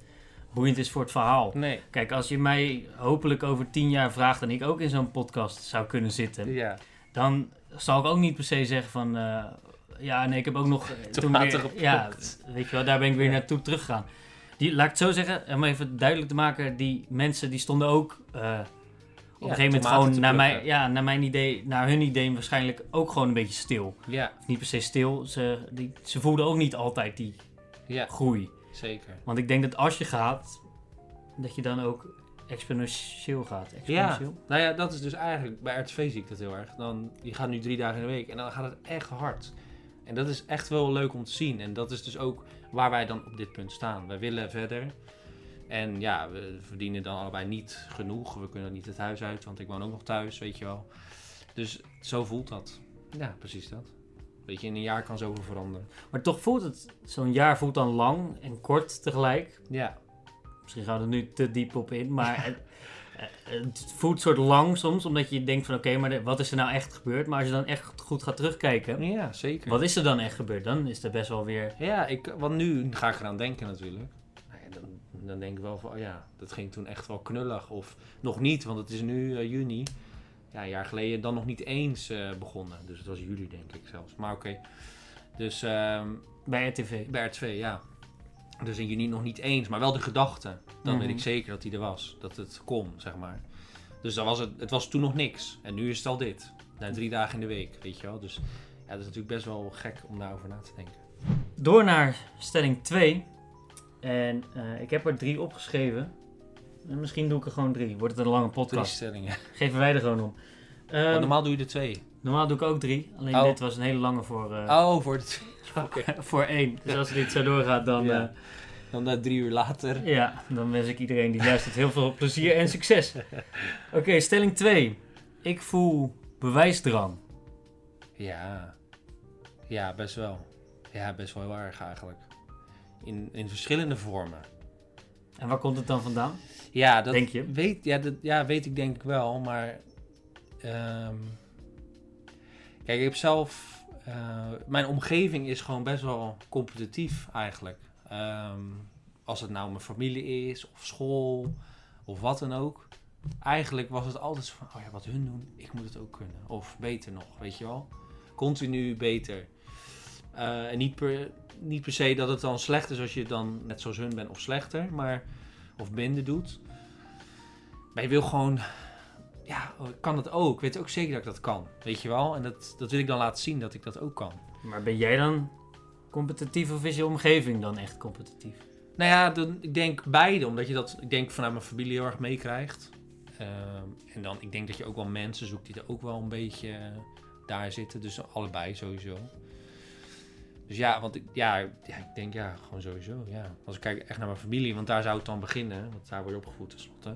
boeiend 0.54 0.78
is 0.78 0.92
voor 0.92 1.02
het 1.02 1.12
verhaal. 1.12 1.52
Nee. 1.54 1.80
Kijk, 1.90 2.12
als 2.12 2.28
je 2.28 2.38
mij 2.38 2.86
hopelijk 2.96 3.44
over 3.44 3.70
tien 3.70 3.90
jaar 3.90 4.12
vraagt 4.12 4.42
en 4.42 4.52
ik 4.52 4.64
ook 4.64 4.82
in 4.82 4.90
zo'n 4.90 5.12
podcast 5.12 5.64
zou 5.64 5.86
kunnen 5.86 6.12
zitten, 6.12 6.52
Ja. 6.54 6.78
dan 7.12 7.50
zal 7.76 8.00
ik 8.00 8.06
ook 8.06 8.18
niet 8.18 8.36
per 8.36 8.44
se 8.44 8.66
zeggen 8.66 8.92
van, 8.92 9.14
ja, 10.00 10.26
nee, 10.26 10.40
ik 10.40 10.46
heb 10.46 10.56
ook 10.56 10.68
nog 10.68 10.92
toen 11.12 11.32
weer, 11.40 11.72
ja, 11.82 12.10
weet 12.46 12.70
je 12.70 12.76
wel, 12.76 12.86
daar 12.86 13.00
ben 13.00 13.10
ik 13.10 13.16
weer 13.16 13.26
Ja. 13.26 13.32
naartoe 13.32 13.62
teruggegaan. 13.62 14.06
Die, 14.58 14.76
laat 14.76 14.84
ik 14.84 14.90
het 14.90 15.00
zo 15.00 15.12
zeggen, 15.12 15.56
om 15.56 15.64
even 15.64 15.98
duidelijk 15.98 16.30
te 16.30 16.36
maken, 16.36 16.78
die 16.78 17.06
mensen 17.10 17.50
die 17.50 17.60
stonden 17.60 17.88
ook 17.88 18.22
eh, 18.32 18.60
op 19.40 19.50
een 19.50 19.56
gegeven 19.56 19.66
moment 19.66 19.86
gewoon 19.86 20.20
naar 20.20 20.66
ja, 20.66 20.88
naar 20.88 21.04
mijn 21.04 21.24
idee, 21.24 21.64
naar 21.66 21.88
hun 21.88 22.02
idee 22.02 22.34
waarschijnlijk 22.34 22.82
ook 22.92 23.12
gewoon 23.12 23.28
een 23.28 23.34
beetje 23.34 23.54
stil. 23.54 23.96
Ja, 24.08 24.32
Of 24.40 24.48
niet 24.48 24.58
per 24.58 24.68
se 24.68 24.80
stil, 24.80 25.26
ze, 25.26 25.60
die, 25.72 25.92
ze 26.04 26.22
voelden 26.22 26.46
ook 26.46 26.58
niet 26.58 26.76
altijd 26.76 27.18
die 27.18 27.36
ja, 27.88 28.06
groei. 28.06 28.50
zeker. 28.72 29.18
Want 29.24 29.38
ik 29.38 29.48
denk 29.48 29.64
dat 29.64 29.78
als 29.78 29.98
je 29.98 30.06
gaat, 30.06 30.62
dat 31.38 31.56
je 31.56 31.62
dan 31.62 31.80
ook 31.80 32.24
exponentieel 32.48 33.44
gaat. 33.44 33.72
Ja, 33.72 33.78
Exponentieel? 33.78 34.34
nou 34.48 34.62
ja, 34.62 34.74
dat 34.74 34.94
is 34.94 35.02
dus 35.02 35.14
eigenlijk, 35.14 35.62
bij 35.62 35.80
RTV 35.80 36.12
zie 36.12 36.22
ik 36.22 36.28
dat 36.28 36.40
heel 36.40 36.56
erg. 36.56 36.70
Dan, 36.78 37.12
je 37.22 37.34
gaat 37.34 37.50
nu 37.50 37.60
drie 37.60 37.78
dagen 37.78 37.96
in 37.96 38.08
de 38.08 38.14
week 38.14 38.28
en 38.28 38.38
dan 38.38 38.52
gaat 38.52 38.64
het 38.64 38.78
echt 38.82 39.10
hard. 39.10 39.54
En 40.04 40.16
dat 40.16 40.28
is 40.30 40.46
echt 40.46 40.68
wel 40.68 40.92
leuk 40.92 41.14
om 41.14 41.24
te 41.24 41.32
zien. 41.32 41.60
En 41.60 41.74
dat 41.74 41.92
is 41.92 42.04
dus 42.04 42.18
ook 42.18 42.44
waar 42.76 42.90
wij 42.90 43.06
dan 43.06 43.26
op 43.26 43.38
dit 43.38 43.52
punt 43.52 43.72
staan. 43.72 44.08
Wij 44.08 44.20
willen 44.20 44.50
verder. 44.50 44.94
En 45.68 46.00
ja, 46.00 46.30
we 46.30 46.58
verdienen 46.62 47.04
dan 47.04 47.18
allebei 47.18 47.46
niet 47.46 47.86
genoeg. 47.90 48.34
We 48.34 48.50
kunnen 48.50 48.74
niet 48.74 48.86
het 48.86 48.98
huis 48.98 49.24
uit, 49.24 49.46
want 49.46 49.60
ik 49.60 49.68
woon 49.68 49.84
ook 49.84 49.92
nog 49.92 50.04
thuis, 50.04 50.40
weet 50.40 50.58
je 50.58 50.66
wel. 50.66 50.88
Dus 51.54 51.82
zo 52.02 52.26
voelt 52.26 52.48
dat. 52.48 52.80
Ja, 53.18 53.36
precies 53.40 53.70
dat. 53.70 53.94
Weet 54.46 54.62
je, 54.62 54.68
in 54.68 54.76
een 54.76 54.82
jaar 54.82 55.04
kan 55.04 55.18
zoveel 55.18 55.44
veranderen. 55.44 55.88
Maar 56.12 56.22
toch 56.22 56.40
voelt 56.40 56.62
het, 56.62 56.94
zo'n 57.04 57.34
jaar 57.34 57.58
voelt 57.58 57.74
dan 57.74 57.90
lang 57.90 58.42
en 58.42 58.62
kort 58.62 59.04
tegelijk. 59.04 59.62
Ja, 59.70 59.98
Misschien 60.66 60.84
gaan 60.84 60.98
we 60.98 61.04
er 61.04 61.10
nu 61.10 61.34
te 61.34 61.52
diep 61.52 61.76
op 61.76 61.92
in, 61.92 62.14
maar 62.14 62.36
het, 63.44 63.94
voelt 63.96 64.22
soort 64.22 64.38
lang 64.38 64.78
soms, 64.78 65.06
omdat 65.06 65.30
je 65.30 65.44
denkt 65.44 65.66
van 65.66 65.76
oké, 65.76 65.98
maar 65.98 66.10
de- 66.10 66.22
wat 66.24 66.40
is 66.40 66.52
er 66.52 66.58
nou 66.58 66.72
echt 66.72 66.94
gebeurd? 66.94 67.28
Maar 67.28 67.38
als 67.40 67.48
je 67.48 67.54
dan 67.54 67.66
echt 67.66 68.02
goed 68.02 68.24
gaat 68.24 68.38
terugkijken, 68.38 69.04
ja 69.12 69.32
zeker. 69.34 69.70
wat 69.70 69.82
is 69.82 69.96
er 69.96 70.04
dan 70.04 70.20
echt 70.20 70.36
gebeurd? 70.36 70.64
Dan 70.64 70.88
is 70.88 71.04
er 71.04 71.12
best 71.12 71.30
wel 71.30 71.46
weer... 71.46 71.74
Ja, 71.80 72.06
ik, 72.08 72.34
want 72.38 72.56
nu 72.56 72.88
ga 72.92 73.10
ik 73.10 73.20
eraan 73.20 73.38
denken 73.38 73.68
natuurlijk. 73.68 74.04
Nou 74.50 74.62
ja, 74.64 74.80
dan, 74.80 74.90
dan 75.28 75.40
denk 75.40 75.58
ik 75.58 75.64
wel 75.64 75.78
van, 75.80 75.92
oh 75.92 75.98
ja, 75.98 76.28
dat 76.38 76.52
ging 76.52 76.72
toen 76.72 76.88
echt 76.88 77.08
wel 77.08 77.20
knullig. 77.20 77.70
Of 77.70 77.96
nog 78.20 78.40
niet, 78.40 78.64
want 78.64 78.80
het 78.80 78.90
is 78.90 79.02
nu 79.02 79.38
eh, 79.38 79.50
juni. 79.50 79.84
Ja, 80.54 80.62
een 80.64 80.70
jaar 80.70 80.86
geleden 80.86 81.22
dan 81.22 81.34
nog 81.34 81.46
niet 81.46 81.66
eens 81.66 82.10
eh, 82.10 82.30
begonnen. 82.40 82.78
Dus 82.86 82.98
het 82.98 83.08
was 83.08 83.20
juli 83.20 83.48
denk 83.48 83.74
ik 83.74 83.88
zelfs. 83.92 84.16
Maar 84.16 84.34
oké. 84.34 84.58
Dus 85.38 85.64
ehm, 85.64 86.08
Bij 86.44 86.68
RTV. 86.68 87.06
bij 87.08 87.32
R2, 87.32 87.48
ja. 87.58 87.82
Dus 88.64 88.78
in 88.78 88.88
juni 88.88 89.08
nog 89.08 89.24
niet 89.24 89.38
eens, 89.38 89.68
maar 89.68 89.80
wel 89.80 89.92
de 89.92 90.02
gedachte. 90.02 90.58
Dan 90.84 90.94
weet 90.98 91.08
Mhm. 91.08 91.16
ik 91.18 91.22
zeker 91.24 91.50
dat 91.52 91.64
hij 91.64 91.72
er 91.72 91.80
was. 91.80 92.16
Dat 92.20 92.36
het 92.36 92.62
kon, 92.66 92.94
zeg 92.98 93.16
maar. 93.16 93.42
Dus 94.02 94.14
dan 94.14 94.26
was 94.26 94.40
het, 94.40 94.50
het 94.58 94.70
was 94.70 94.88
toen 94.90 95.02
nog 95.02 95.14
niks. 95.14 95.60
En 95.62 95.74
nu 95.74 95.90
is 95.90 95.98
het 95.98 96.08
al 96.08 96.18
dit. 96.18 96.52
Na 96.80 96.92
drie 96.92 97.10
dagen 97.10 97.34
in 97.34 97.40
de 97.40 97.46
week, 97.54 97.78
weet 97.82 98.00
je 98.00 98.08
wel. 98.08 98.20
Dus 98.20 98.36
ja, 98.86 98.92
dat 98.92 99.00
is 99.00 99.06
natuurlijk 99.06 99.34
best 99.34 99.46
wel 99.46 99.70
gek 99.74 100.02
om 100.08 100.20
daarover 100.20 100.50
na 100.50 100.60
te 100.60 100.72
denken. 100.76 100.94
Door 101.56 101.84
naar 101.84 102.16
stelling 102.38 102.84
2. 102.84 103.26
En 104.00 104.44
eh, 104.56 104.82
ik 104.82 104.90
heb 104.90 105.06
er 105.06 105.18
drie 105.18 105.42
opgeschreven. 105.42 106.12
En 106.90 107.00
misschien 107.00 107.30
doe 107.30 107.38
ik 107.40 107.46
er 107.46 107.52
gewoon 107.52 107.74
drie. 107.74 107.98
Wordt 107.98 108.16
het 108.18 108.26
een 108.26 108.32
lange 108.32 108.50
Drie 108.50 108.64
podcast. 108.66 108.94
stellingen. 108.96 109.36
Geven 109.54 109.80
wij 109.80 109.94
er 109.94 110.00
gewoon 110.00 110.22
om. 110.22 110.34
Ehm, 110.88 111.20
normaal 111.20 111.44
doe 111.44 111.52
je 111.52 111.58
er 111.58 111.68
twee. 111.68 112.02
Normaal 112.26 112.48
doe 112.48 112.58
ik 112.58 112.64
ook 112.64 112.80
drie. 112.80 113.14
Alleen 113.18 113.36
Oh. 113.36 113.44
dit 113.44 113.60
was 113.60 113.76
een 113.78 113.82
hele 113.84 114.00
lange 114.00 114.24
voor, 114.24 114.56
eh, 114.56 114.64
Oh, 114.78 115.02
voor 115.02 115.18
de 115.18 115.24
twee. 115.94 116.04
Voor 116.20 116.44
één. 116.44 116.80
Dus 116.84 116.96
als 116.96 117.10
dit 117.12 117.32
zo 117.32 117.44
doorgaat, 117.44 117.86
dan, 117.86 118.04
Ja. 118.04 118.14
ja. 118.20 118.32
Dan 118.92 119.10
eh, 119.10 119.18
drie 119.18 119.38
uur 119.40 119.52
later. 119.52 120.08
ja, 120.08 120.44
dan 120.48 120.72
wens 120.72 120.88
ik 120.88 121.00
iedereen 121.00 121.32
die 121.32 121.44
luistert 121.44 121.76
heel 121.76 121.92
veel 121.92 122.14
plezier 122.14 122.56
en 122.56 122.70
succes. 122.70 123.14
Oké, 123.94 124.20
stelling 124.20 124.56
2. 124.56 124.98
Ik 125.42 125.62
voel 125.62 126.16
bewijsdrang. 126.40 127.18
Ja. 128.14 128.76
Ja, 129.68 129.94
best 129.94 130.16
wel. 130.16 130.46
Ja, 130.92 131.14
best 131.14 131.34
wel 131.34 131.44
heel 131.44 131.58
erg 131.58 131.82
eigenlijk. 131.82 132.18
In, 133.04 133.30
in 133.32 133.50
verschillende 133.50 133.96
vormen. 133.98 134.40
En 135.38 135.48
waar 135.48 135.58
komt 135.58 135.78
het 135.78 135.88
dan 135.88 136.02
vandaan? 136.02 136.32
Ja, 136.72 137.02
dat 137.02 137.14
Denk 137.14 137.30
je? 137.30 137.46
Weet, 137.52 137.84
ja, 137.86 137.98
dat, 137.98 138.14
ja, 138.22 138.46
weet 138.46 138.66
ik 138.66 138.76
denk 138.76 138.96
ik 138.96 139.04
wel, 139.04 139.40
maar... 139.40 139.80
ehm, 140.62 141.16
kijk, 142.86 142.98
ik 142.98 143.04
heb 143.04 143.16
zelf... 143.16 143.84
eh, 144.04 144.52
mijn 144.68 144.88
omgeving 144.88 145.48
is 145.48 145.62
gewoon 145.62 145.84
best 145.84 146.04
wel 146.04 146.38
competitief 146.50 147.28
eigenlijk. 147.34 147.80
Ehm, 148.10 148.62
als 149.24 149.42
het 149.42 149.50
nou 149.50 149.70
mijn 149.70 149.82
familie 149.82 150.50
is, 150.50 150.72
of 150.72 150.86
school, 150.86 151.54
of 152.06 152.20
wat 152.20 152.40
dan 152.40 152.54
ook. 152.54 152.88
Eigenlijk 153.40 153.90
was 153.90 154.06
het 154.06 154.20
altijd 154.20 154.50
van, 154.50 154.68
oh 154.76 154.82
ja, 154.82 154.92
wat 154.92 155.06
hun 155.06 155.26
doen, 155.26 155.54
ik 155.56 155.74
moet 155.74 155.84
het 155.84 155.98
ook 155.98 156.12
kunnen. 156.12 156.36
Of 156.48 156.78
beter 156.80 157.12
nog, 157.12 157.26
weet 157.40 157.58
je 157.58 157.66
wel. 157.66 157.88
Continu 158.36 158.96
beter. 158.96 159.48
Eh, 160.32 160.72
en 160.72 160.78
niet 160.78 160.96
per, 160.96 161.32
niet 161.60 161.82
per 161.82 161.92
se 161.92 162.14
dat 162.14 162.30
het 162.30 162.42
dan 162.42 162.60
slecht 162.60 162.90
is 162.90 163.00
als 163.00 163.14
je 163.14 163.26
dan 163.26 163.66
net 163.66 163.82
zoals 163.82 163.98
hun 163.98 164.16
bent 164.16 164.30
of 164.30 164.40
slechter, 164.40 164.94
maar 164.94 165.24
of 165.78 165.92
minder 165.92 166.24
doet. 166.24 166.60
Maar 167.94 168.04
je 168.04 168.10
wil 168.10 168.22
gewoon, 168.22 168.60
ja, 169.46 169.74
oh, 169.80 169.88
ik 169.88 170.02
kan 170.02 170.18
het 170.18 170.32
ook. 170.32 170.54
Ik 170.56 170.62
weet 170.62 170.78
ook 170.78 170.90
zeker 170.90 171.12
dat 171.12 171.20
ik 171.20 171.26
dat 171.26 171.40
kan, 171.40 171.68
weet 171.84 172.02
je 172.02 172.10
wel. 172.10 172.36
En 172.36 172.42
dat, 172.42 172.76
dat 172.78 172.92
wil 172.92 173.00
ik 173.00 173.08
dan 173.08 173.18
laten 173.18 173.44
zien 173.44 173.60
dat 173.60 173.74
ik 173.74 173.84
dat 173.84 174.00
ook 174.00 174.16
kan. 174.16 174.32
Maar 174.64 174.84
ben 174.84 174.98
jij 174.98 175.18
dan 175.18 175.52
competitief 176.10 176.72
of 176.72 176.86
is 176.86 176.96
je 176.96 177.06
omgeving 177.06 177.62
dan 177.62 177.78
echt 177.78 177.98
competitief? 177.98 178.58
Nou 178.96 179.10
ja, 179.10 179.30
dan, 179.30 179.58
ik 179.62 179.74
denk 179.74 180.04
beide, 180.06 180.48
omdat 180.48 180.68
je 180.68 180.74
dat, 180.74 180.98
ik 181.02 181.10
denk 181.10 181.32
vanuit 181.32 181.54
mijn 181.54 181.66
familie 181.66 181.92
heel 181.92 182.06
erg 182.06 182.20
meekrijgt. 182.20 182.90
Ehm, 183.38 183.90
en 184.14 184.22
dan, 184.22 184.38
ik 184.40 184.52
denk 184.52 184.68
dat 184.68 184.78
je 184.78 184.86
ook 184.86 184.96
wel 184.96 185.06
mensen 185.06 185.48
zoekt 185.48 185.66
die 185.66 185.76
er 185.76 185.84
ook 185.88 186.02
wel 186.02 186.18
een 186.18 186.30
beetje 186.30 186.72
eh, 186.72 186.98
daar 187.46 187.72
zitten. 187.72 188.02
Dus 188.02 188.34
allebei 188.34 188.76
sowieso. 188.76 189.18
Dus 190.68 190.78
ja, 190.78 191.02
want 191.02 191.16
ik, 191.16 191.24
ja, 191.34 191.58
ja, 191.58 191.98
ik 191.98 192.16
denk 192.16 192.34
ja, 192.34 192.56
gewoon 192.64 192.82
sowieso. 192.82 193.26
Ja. 193.30 193.56
Als 193.66 193.76
ik 193.76 193.82
kijk 193.82 194.00
echt 194.00 194.18
naar 194.18 194.28
mijn 194.28 194.40
familie, 194.40 194.76
want 194.76 194.88
daar 194.88 195.04
zou 195.04 195.18
het 195.18 195.26
dan 195.26 195.40
beginnen. 195.40 195.90
Want 195.92 196.10
daar 196.10 196.22
word 196.22 196.32
je 196.32 196.38
opgevoed 196.38 196.70
tenslotte. 196.70 197.16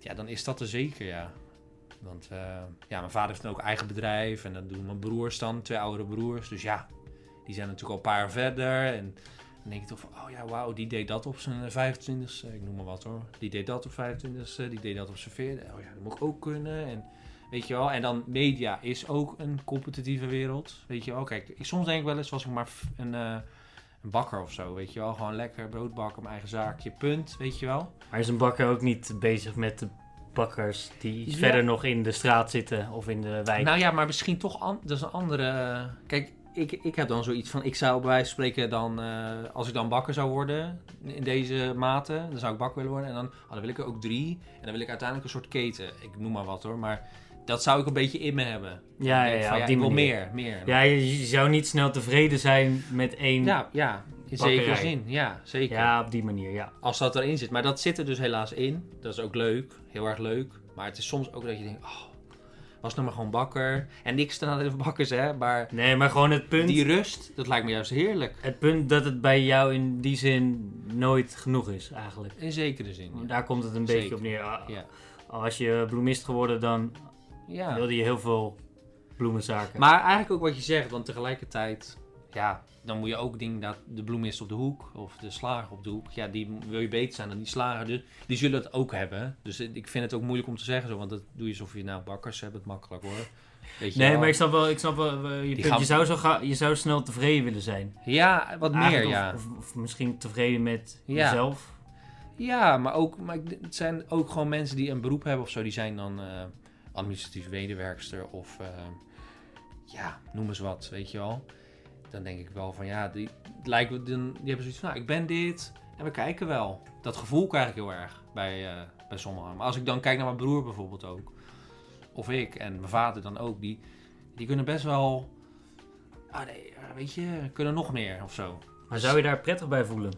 Ja, 0.00 0.14
dan 0.14 0.28
is 0.28 0.44
dat 0.44 0.60
er 0.60 0.66
zeker, 0.66 1.06
ja. 1.06 1.32
Want 2.00 2.28
eh, 2.30 2.38
ja, 2.88 2.98
mijn 2.98 3.10
vader 3.10 3.28
heeft 3.28 3.42
dan 3.42 3.50
ook 3.50 3.60
eigen 3.60 3.86
bedrijf. 3.86 4.44
En 4.44 4.52
dan 4.52 4.66
doen 4.66 4.84
mijn 4.84 4.98
broers 4.98 5.38
dan, 5.38 5.62
twee 5.62 5.78
oudere 5.78 6.08
broers. 6.08 6.48
Dus 6.48 6.62
ja, 6.62 6.88
die 7.44 7.54
zijn 7.54 7.68
natuurlijk 7.68 7.90
al 7.90 8.12
een 8.12 8.18
paar 8.18 8.30
verder. 8.30 8.94
En 8.94 9.14
dan 9.62 9.70
denk 9.70 9.80
je 9.80 9.88
toch 9.88 9.98
van, 9.98 10.10
oh 10.24 10.30
ja, 10.30 10.46
wauw, 10.46 10.72
die 10.72 10.86
deed 10.86 11.08
dat 11.08 11.26
op 11.26 11.38
zijn 11.38 11.70
25ste. 11.70 12.54
Ik 12.54 12.62
noem 12.62 12.74
maar 12.74 12.84
wat 12.84 13.04
hoor. 13.04 13.24
Die 13.38 13.50
deed 13.50 13.66
dat 13.66 13.86
op 13.86 13.92
25ste, 13.92 14.68
die 14.68 14.80
deed 14.80 14.96
dat 14.96 15.08
op 15.08 15.16
zijn 15.16 15.34
40 15.34 15.72
Oh 15.72 15.80
ja, 15.80 15.92
dat 15.94 16.02
moet 16.02 16.12
ik 16.12 16.22
ook 16.22 16.40
kunnen. 16.40 16.86
En 16.86 17.04
weet 17.50 17.66
je 17.66 17.74
wel, 17.74 17.90
en 17.90 18.02
dan 18.02 18.24
media 18.26 18.80
is 18.80 19.08
ook 19.08 19.34
een 19.38 19.60
competitieve 19.64 20.26
wereld. 20.26 20.84
Weet 20.86 21.04
je 21.04 21.12
wel, 21.12 21.24
kijk, 21.24 21.48
ik, 21.48 21.64
soms 21.64 21.86
denk 21.86 21.98
ik 21.98 22.04
wel 22.04 22.16
eens, 22.16 22.30
was 22.30 22.44
ik 22.44 22.50
maar 22.50 22.68
een, 22.96 23.14
eh, 23.14 23.36
een 24.02 24.10
bakker 24.10 24.40
of 24.42 24.52
zo, 24.52 24.74
weet 24.74 24.92
je 24.92 25.00
wel. 25.00 25.14
Gewoon 25.14 25.34
lekker 25.34 25.68
brood 25.68 25.94
bakken, 25.94 26.18
mijn 26.22 26.32
eigen 26.32 26.48
zaakje, 26.50 26.90
punt, 26.90 27.36
weet 27.38 27.58
je 27.58 27.66
wel. 27.66 27.92
Maar 28.10 28.20
is 28.20 28.28
een 28.28 28.36
bakker 28.36 28.68
ook 28.68 28.80
niet 28.80 29.12
bezig 29.18 29.54
met 29.54 29.78
de 29.78 29.88
bakkers 30.32 30.90
die 30.98 31.30
Ja. 31.30 31.36
verder 31.36 31.64
nog 31.64 31.84
in 31.84 32.02
de 32.02 32.12
straat 32.12 32.50
zitten 32.50 32.90
of 32.90 33.08
in 33.08 33.20
de 33.20 33.40
wijk? 33.44 33.64
Nou 33.64 33.78
ja, 33.78 33.90
maar 33.90 34.06
misschien 34.06 34.38
toch, 34.38 34.58
dat 34.82 34.96
is 34.96 35.02
een 35.02 35.10
andere... 35.10 35.48
eh, 35.48 35.84
Kijk, 36.06 36.32
ik, 36.52 36.72
ik 36.72 36.94
heb 36.94 37.08
dan 37.08 37.24
zoiets 37.24 37.50
van, 37.50 37.64
ik 37.64 37.74
zou 37.74 37.98
bij 38.00 38.08
wijze 38.08 38.24
van 38.24 38.32
spreken 38.44 38.70
dan, 38.70 39.00
eh, 39.00 39.32
als 39.52 39.68
ik 39.68 39.74
dan 39.74 39.88
bakker 39.88 40.14
zou 40.14 40.30
worden 40.30 40.80
in 41.02 41.24
deze 41.24 41.72
mate, 41.76 42.26
dan 42.30 42.38
zou 42.38 42.52
ik 42.52 42.58
bakker 42.58 42.76
willen 42.76 42.90
worden. 42.92 43.08
En 43.10 43.14
dan, 43.16 43.26
oh, 43.26 43.50
dan 43.50 43.60
wil 43.60 43.68
ik 43.68 43.78
er 43.78 43.84
ook 43.84 44.00
drie. 44.00 44.38
En 44.54 44.62
dan 44.62 44.72
wil 44.72 44.80
ik 44.80 44.88
uiteindelijk 44.88 45.26
een 45.28 45.32
soort 45.40 45.48
keten. 45.48 45.86
Ik 45.86 46.18
noem 46.18 46.32
maar 46.32 46.44
wat 46.44 46.62
hoor, 46.62 46.78
maar 46.78 47.08
dat 47.50 47.62
zou 47.62 47.80
ik 47.80 47.86
een 47.86 47.92
beetje 47.92 48.18
in 48.18 48.34
me 48.34 48.42
hebben. 48.42 48.82
ja, 48.98 49.24
ja, 49.24 49.34
ja, 49.34 49.48
van, 49.48 49.66
die 49.66 49.74
ik 49.74 49.80
wil 49.80 49.90
meer, 49.90 50.30
meer. 50.34 50.62
Ja, 50.66 50.80
je, 50.80 51.18
je 51.18 51.24
zou 51.26 51.48
niet 51.48 51.66
snel 51.66 51.90
tevreden 51.90 52.38
zijn 52.38 52.84
met 52.92 53.14
één. 53.16 53.44
ja, 53.44 53.68
ja, 53.72 54.04
in 54.28 54.36
zekere 54.36 54.76
zin. 54.76 55.02
Ja, 55.06 55.40
zeker. 55.44 55.76
Ja, 55.76 56.00
op 56.00 56.10
die 56.10 56.24
manier, 56.24 56.50
ja. 56.50 56.72
Als 56.80 56.98
dat 56.98 57.16
erin 57.16 57.38
zit. 57.38 57.50
Maar 57.50 57.62
dat 57.62 57.80
zit 57.80 57.98
er 57.98 58.04
dus 58.06 58.18
helaas 58.18 58.52
in. 58.52 58.84
Dat 59.00 59.12
is 59.12 59.20
ook 59.20 59.34
leuk. 59.34 59.72
Heel 59.88 60.06
erg 60.06 60.18
leuk. 60.18 60.52
Maar 60.74 60.86
het 60.86 60.98
is 60.98 61.06
soms 61.06 61.32
ook 61.32 61.44
dat 61.44 61.58
je 61.58 61.64
denkt, 61.64 61.84
oh, 61.84 62.00
was 62.80 62.92
nou 62.94 63.06
maar 63.06 63.14
gewoon 63.14 63.30
bakker. 63.30 63.86
En 64.02 64.14
niks 64.14 64.38
ten 64.38 64.48
aanzien 64.48 64.70
van 64.70 64.78
bakkers, 64.78 65.10
hè. 65.10 65.32
Maar 65.34 65.68
Nee, 65.72 65.96
maar 65.96 66.10
gewoon 66.10 66.30
het 66.30 66.48
punt, 66.48 66.68
die 66.68 66.84
rust, 66.84 67.32
dat 67.36 67.46
lijkt 67.48 67.64
me 67.64 67.70
juist 67.70 67.90
heerlijk. 67.90 68.34
het 68.40 68.58
punt 68.58 68.88
dat 68.88 69.04
het 69.04 69.20
bij 69.20 69.42
jou 69.42 69.74
in 69.74 70.00
die 70.00 70.16
zin 70.16 70.72
nooit 70.94 71.36
genoeg 71.36 71.70
is, 71.70 71.90
eigenlijk. 71.90 72.34
In 72.36 72.52
zekere 72.52 72.94
zin. 72.94 73.10
Ja. 73.20 73.26
Daar 73.26 73.44
komt 73.44 73.64
het 73.64 73.74
een 73.74 73.86
Zeker. 73.86 74.00
beetje 74.02 74.16
op 74.16 74.22
neer. 74.22 74.40
Ah, 74.42 74.68
Ja. 74.68 74.84
Als 75.26 75.58
je 75.58 75.84
bloemist 75.88 76.24
geworden, 76.24 76.60
dan 76.60 76.92
ja. 77.50 77.74
wilde 77.74 77.96
je 77.96 78.02
heel 78.02 78.18
veel 78.18 78.56
bloemenzaken. 79.16 79.80
Maar 79.80 80.00
eigenlijk 80.00 80.30
ook 80.30 80.40
wat 80.40 80.56
je 80.56 80.62
zegt, 80.62 80.90
want 80.90 81.04
tegelijkertijd, 81.04 81.98
ja, 82.32 82.62
dan 82.82 82.98
moet 82.98 83.08
je 83.08 83.16
ook 83.16 83.38
dingen 83.38 83.60
dat 83.60 83.76
de 83.86 84.02
bloemist 84.04 84.40
op 84.40 84.48
de 84.48 84.54
hoek 84.54 84.90
of 84.94 85.16
de 85.16 85.30
slager 85.30 85.72
op 85.72 85.84
de 85.84 85.90
hoek, 85.90 86.10
ja, 86.10 86.26
die 86.26 86.58
wil 86.68 86.80
je 86.80 86.88
beter 86.88 87.14
zijn 87.14 87.28
dan 87.28 87.38
die 87.38 87.46
slager. 87.46 87.86
Dus 87.86 88.02
die 88.26 88.36
zullen 88.36 88.62
het 88.62 88.72
ook 88.72 88.92
hebben. 88.92 89.36
Dus 89.42 89.60
ik 89.60 89.88
vind 89.88 90.04
het 90.04 90.14
ook 90.14 90.22
moeilijk 90.22 90.48
om 90.48 90.56
te 90.56 90.64
zeggen 90.64 90.88
zo, 90.88 90.96
want 90.96 91.10
dat 91.10 91.22
doe 91.32 91.46
je 91.46 91.52
alsof 91.52 91.74
je 91.74 91.84
nou 91.84 92.02
bakkers 92.02 92.40
hebt 92.40 92.54
het 92.54 92.64
makkelijk 92.64 93.02
hoor. 93.02 93.26
Weet 93.80 93.92
je 93.92 93.98
nee, 93.98 94.10
wel. 94.10 94.18
maar 94.18 94.28
ik 94.28 94.34
snap 94.34 94.50
wel, 94.50 94.68
ik 94.68 94.78
snap 94.78 94.96
wel 94.96 95.24
eh, 95.30 95.48
je, 95.48 95.54
punt. 95.54 95.66
gaan- 95.66 95.78
je, 95.78 95.84
zou 95.84 96.04
zo 96.04 96.16
ga, 96.16 96.40
je 96.40 96.54
zou 96.54 96.76
snel 96.76 97.02
tevreden 97.02 97.44
willen 97.44 97.60
zijn. 97.62 97.96
Ja, 98.04 98.56
wat 98.58 98.72
meer, 98.72 98.82
Eigenlijk, 98.82 99.10
ja. 99.10 99.32
Of, 99.34 99.46
of, 99.46 99.58
of 99.58 99.74
misschien 99.74 100.18
tevreden 100.18 100.62
met 100.62 101.02
Ja. 101.04 101.14
jezelf. 101.14 101.72
Ja, 102.36 102.76
maar 102.76 102.94
ook, 102.94 103.18
maar 103.18 103.38
het 103.62 103.74
zijn 103.74 104.04
ook 104.08 104.30
gewoon 104.30 104.48
mensen 104.48 104.76
die 104.76 104.90
een 104.90 105.00
beroep 105.00 105.22
hebben 105.24 105.42
of 105.44 105.50
zo, 105.50 105.62
die 105.62 105.72
zijn 105.72 105.96
dan 105.96 106.20
eh, 106.20 106.42
administratief 106.92 107.50
medewerkster 107.50 108.26
of 108.26 108.58
eh, 108.60 108.66
ja, 109.84 110.20
noem 110.32 110.48
eens 110.48 110.58
wat, 110.58 110.88
weet 110.88 111.10
je 111.10 111.18
wel. 111.18 111.44
Dan 112.10 112.22
denk 112.22 112.38
ik 112.38 112.50
wel 112.50 112.72
van 112.72 112.86
ja, 112.86 113.08
die, 113.08 113.28
lijkt, 113.64 113.90
dan, 113.90 114.32
die 114.32 114.46
hebben 114.46 114.62
zoiets 114.62 114.78
van, 114.78 114.88
nou, 114.88 115.00
ik 115.00 115.06
ben 115.06 115.26
dit 115.26 115.72
en 115.96 116.04
we 116.04 116.10
kijken 116.10 116.46
wel. 116.46 116.82
Dat 117.02 117.16
gevoel 117.16 117.46
krijg 117.46 117.68
ik 117.68 117.74
heel 117.74 117.92
erg 117.92 118.22
bij, 118.34 118.68
eh, 118.68 118.82
bij 119.08 119.18
sommigen. 119.18 119.56
Maar 119.56 119.66
als 119.66 119.76
ik 119.76 119.86
dan 119.86 120.00
kijk 120.00 120.16
naar 120.16 120.26
mijn 120.26 120.36
broer 120.36 120.64
bijvoorbeeld 120.64 121.04
ook, 121.04 121.32
of 122.12 122.30
ik 122.30 122.54
en 122.54 122.74
mijn 122.74 122.88
vader 122.88 123.22
dan 123.22 123.38
ook, 123.38 123.60
die, 123.60 123.80
die 124.34 124.46
kunnen 124.46 124.64
best 124.64 124.84
wel, 124.84 125.30
ah, 126.30 126.46
nee, 126.46 126.74
eh, 126.74 126.94
weet 126.94 127.12
je, 127.12 127.50
kunnen 127.52 127.74
nog 127.74 127.92
meer 127.92 128.22
of 128.22 128.34
zo. 128.34 128.58
Maar 128.88 128.98
zou 128.98 129.16
je 129.16 129.22
daar 129.22 129.40
prettig 129.40 129.68
bij 129.68 129.84
voelen? 129.84 130.12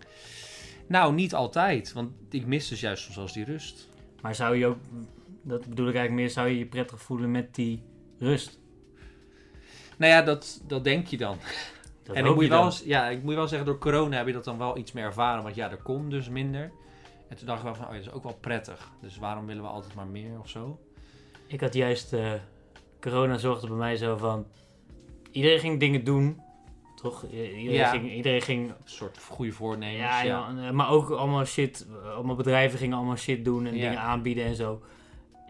Nou, 0.86 1.14
niet 1.14 1.34
altijd, 1.34 1.92
want 1.92 2.12
ik 2.30 2.46
mis 2.46 2.68
dus 2.68 2.80
juist 2.80 3.02
soms 3.04 3.18
als 3.18 3.32
die 3.32 3.44
rust. 3.44 3.88
Maar 4.20 4.34
zou 4.34 4.56
je 4.56 4.66
ook, 4.66 4.78
dat 5.42 5.60
bedoel 5.66 5.88
ik 5.88 5.94
eigenlijk 5.94 6.24
meer, 6.24 6.30
zou 6.30 6.48
je 6.48 6.58
je 6.58 6.66
prettig 6.66 7.00
voelen 7.02 7.30
met 7.30 7.54
die 7.54 7.82
rust? 8.18 8.60
Nou 9.96 10.12
ja, 10.12 10.22
dat, 10.22 10.62
dat 10.66 10.84
denk 10.84 11.06
je 11.06 11.16
dan. 11.16 11.36
Dat 12.04 12.16
en 12.16 12.24
ik 12.26 12.34
moet, 12.34 12.42
je 12.44 12.48
wel, 12.50 12.64
eens- 12.64 12.82
ja, 12.84 13.08
ik 13.08 13.22
moet 13.22 13.34
wel 13.34 13.48
zeggen, 13.48 13.66
door 13.66 13.78
corona 13.78 14.16
heb 14.16 14.26
je 14.26 14.32
dat 14.32 14.44
dan 14.44 14.58
wel 14.58 14.76
iets 14.78 14.92
meer 14.92 15.04
ervaren. 15.04 15.42
Want 15.42 15.54
ja, 15.54 15.70
er 15.70 15.76
komt 15.82 16.10
dus 16.10 16.28
minder. 16.28 16.72
En 17.28 17.36
toen 17.36 17.46
dacht 17.46 17.58
ik 17.58 17.64
wel 17.64 17.74
van, 17.74 17.84
oh 17.86 17.90
ja, 17.90 17.96
dat 17.98 18.06
is 18.06 18.12
ook 18.12 18.22
wel 18.22 18.36
prettig. 18.40 18.90
Dus 19.00 19.18
waarom 19.18 19.46
willen 19.46 19.62
we 19.62 19.68
altijd 19.68 19.94
maar 19.94 20.06
meer 20.06 20.38
of 20.40 20.48
zo? 20.48 20.80
Ik 21.46 21.60
had 21.60 21.74
juist, 21.74 22.12
eh, 22.12 22.32
corona 23.00 23.38
zorgde 23.38 23.66
bij 23.66 23.76
mij 23.76 23.96
zo 23.96 24.16
van, 24.16 24.46
iedereen 25.30 25.58
ging 25.58 25.80
dingen 25.80 26.04
doen, 26.04 26.40
toch? 26.96 27.24
Iedereen, 27.30 27.70
Ja. 27.70 27.88
ging, 27.90 28.12
iedereen 28.12 28.42
ging, 28.42 28.68
Een 28.68 28.74
soort 28.84 29.18
goede 29.28 29.52
voornemens. 29.52 29.98
ja, 29.98 30.22
ja, 30.22 30.54
eh, 30.66 30.70
maar 30.70 30.88
ook 30.90 31.10
allemaal 31.10 31.44
shit, 31.44 31.86
eh, 32.02 32.14
allemaal 32.14 32.36
bedrijven 32.36 32.78
gingen 32.78 32.96
allemaal 32.96 33.16
shit 33.16 33.44
doen 33.44 33.66
en 33.66 33.74
Ja. 33.76 33.80
dingen 33.88 34.00
aanbieden 34.00 34.44
en 34.44 34.54
zo. 34.54 34.82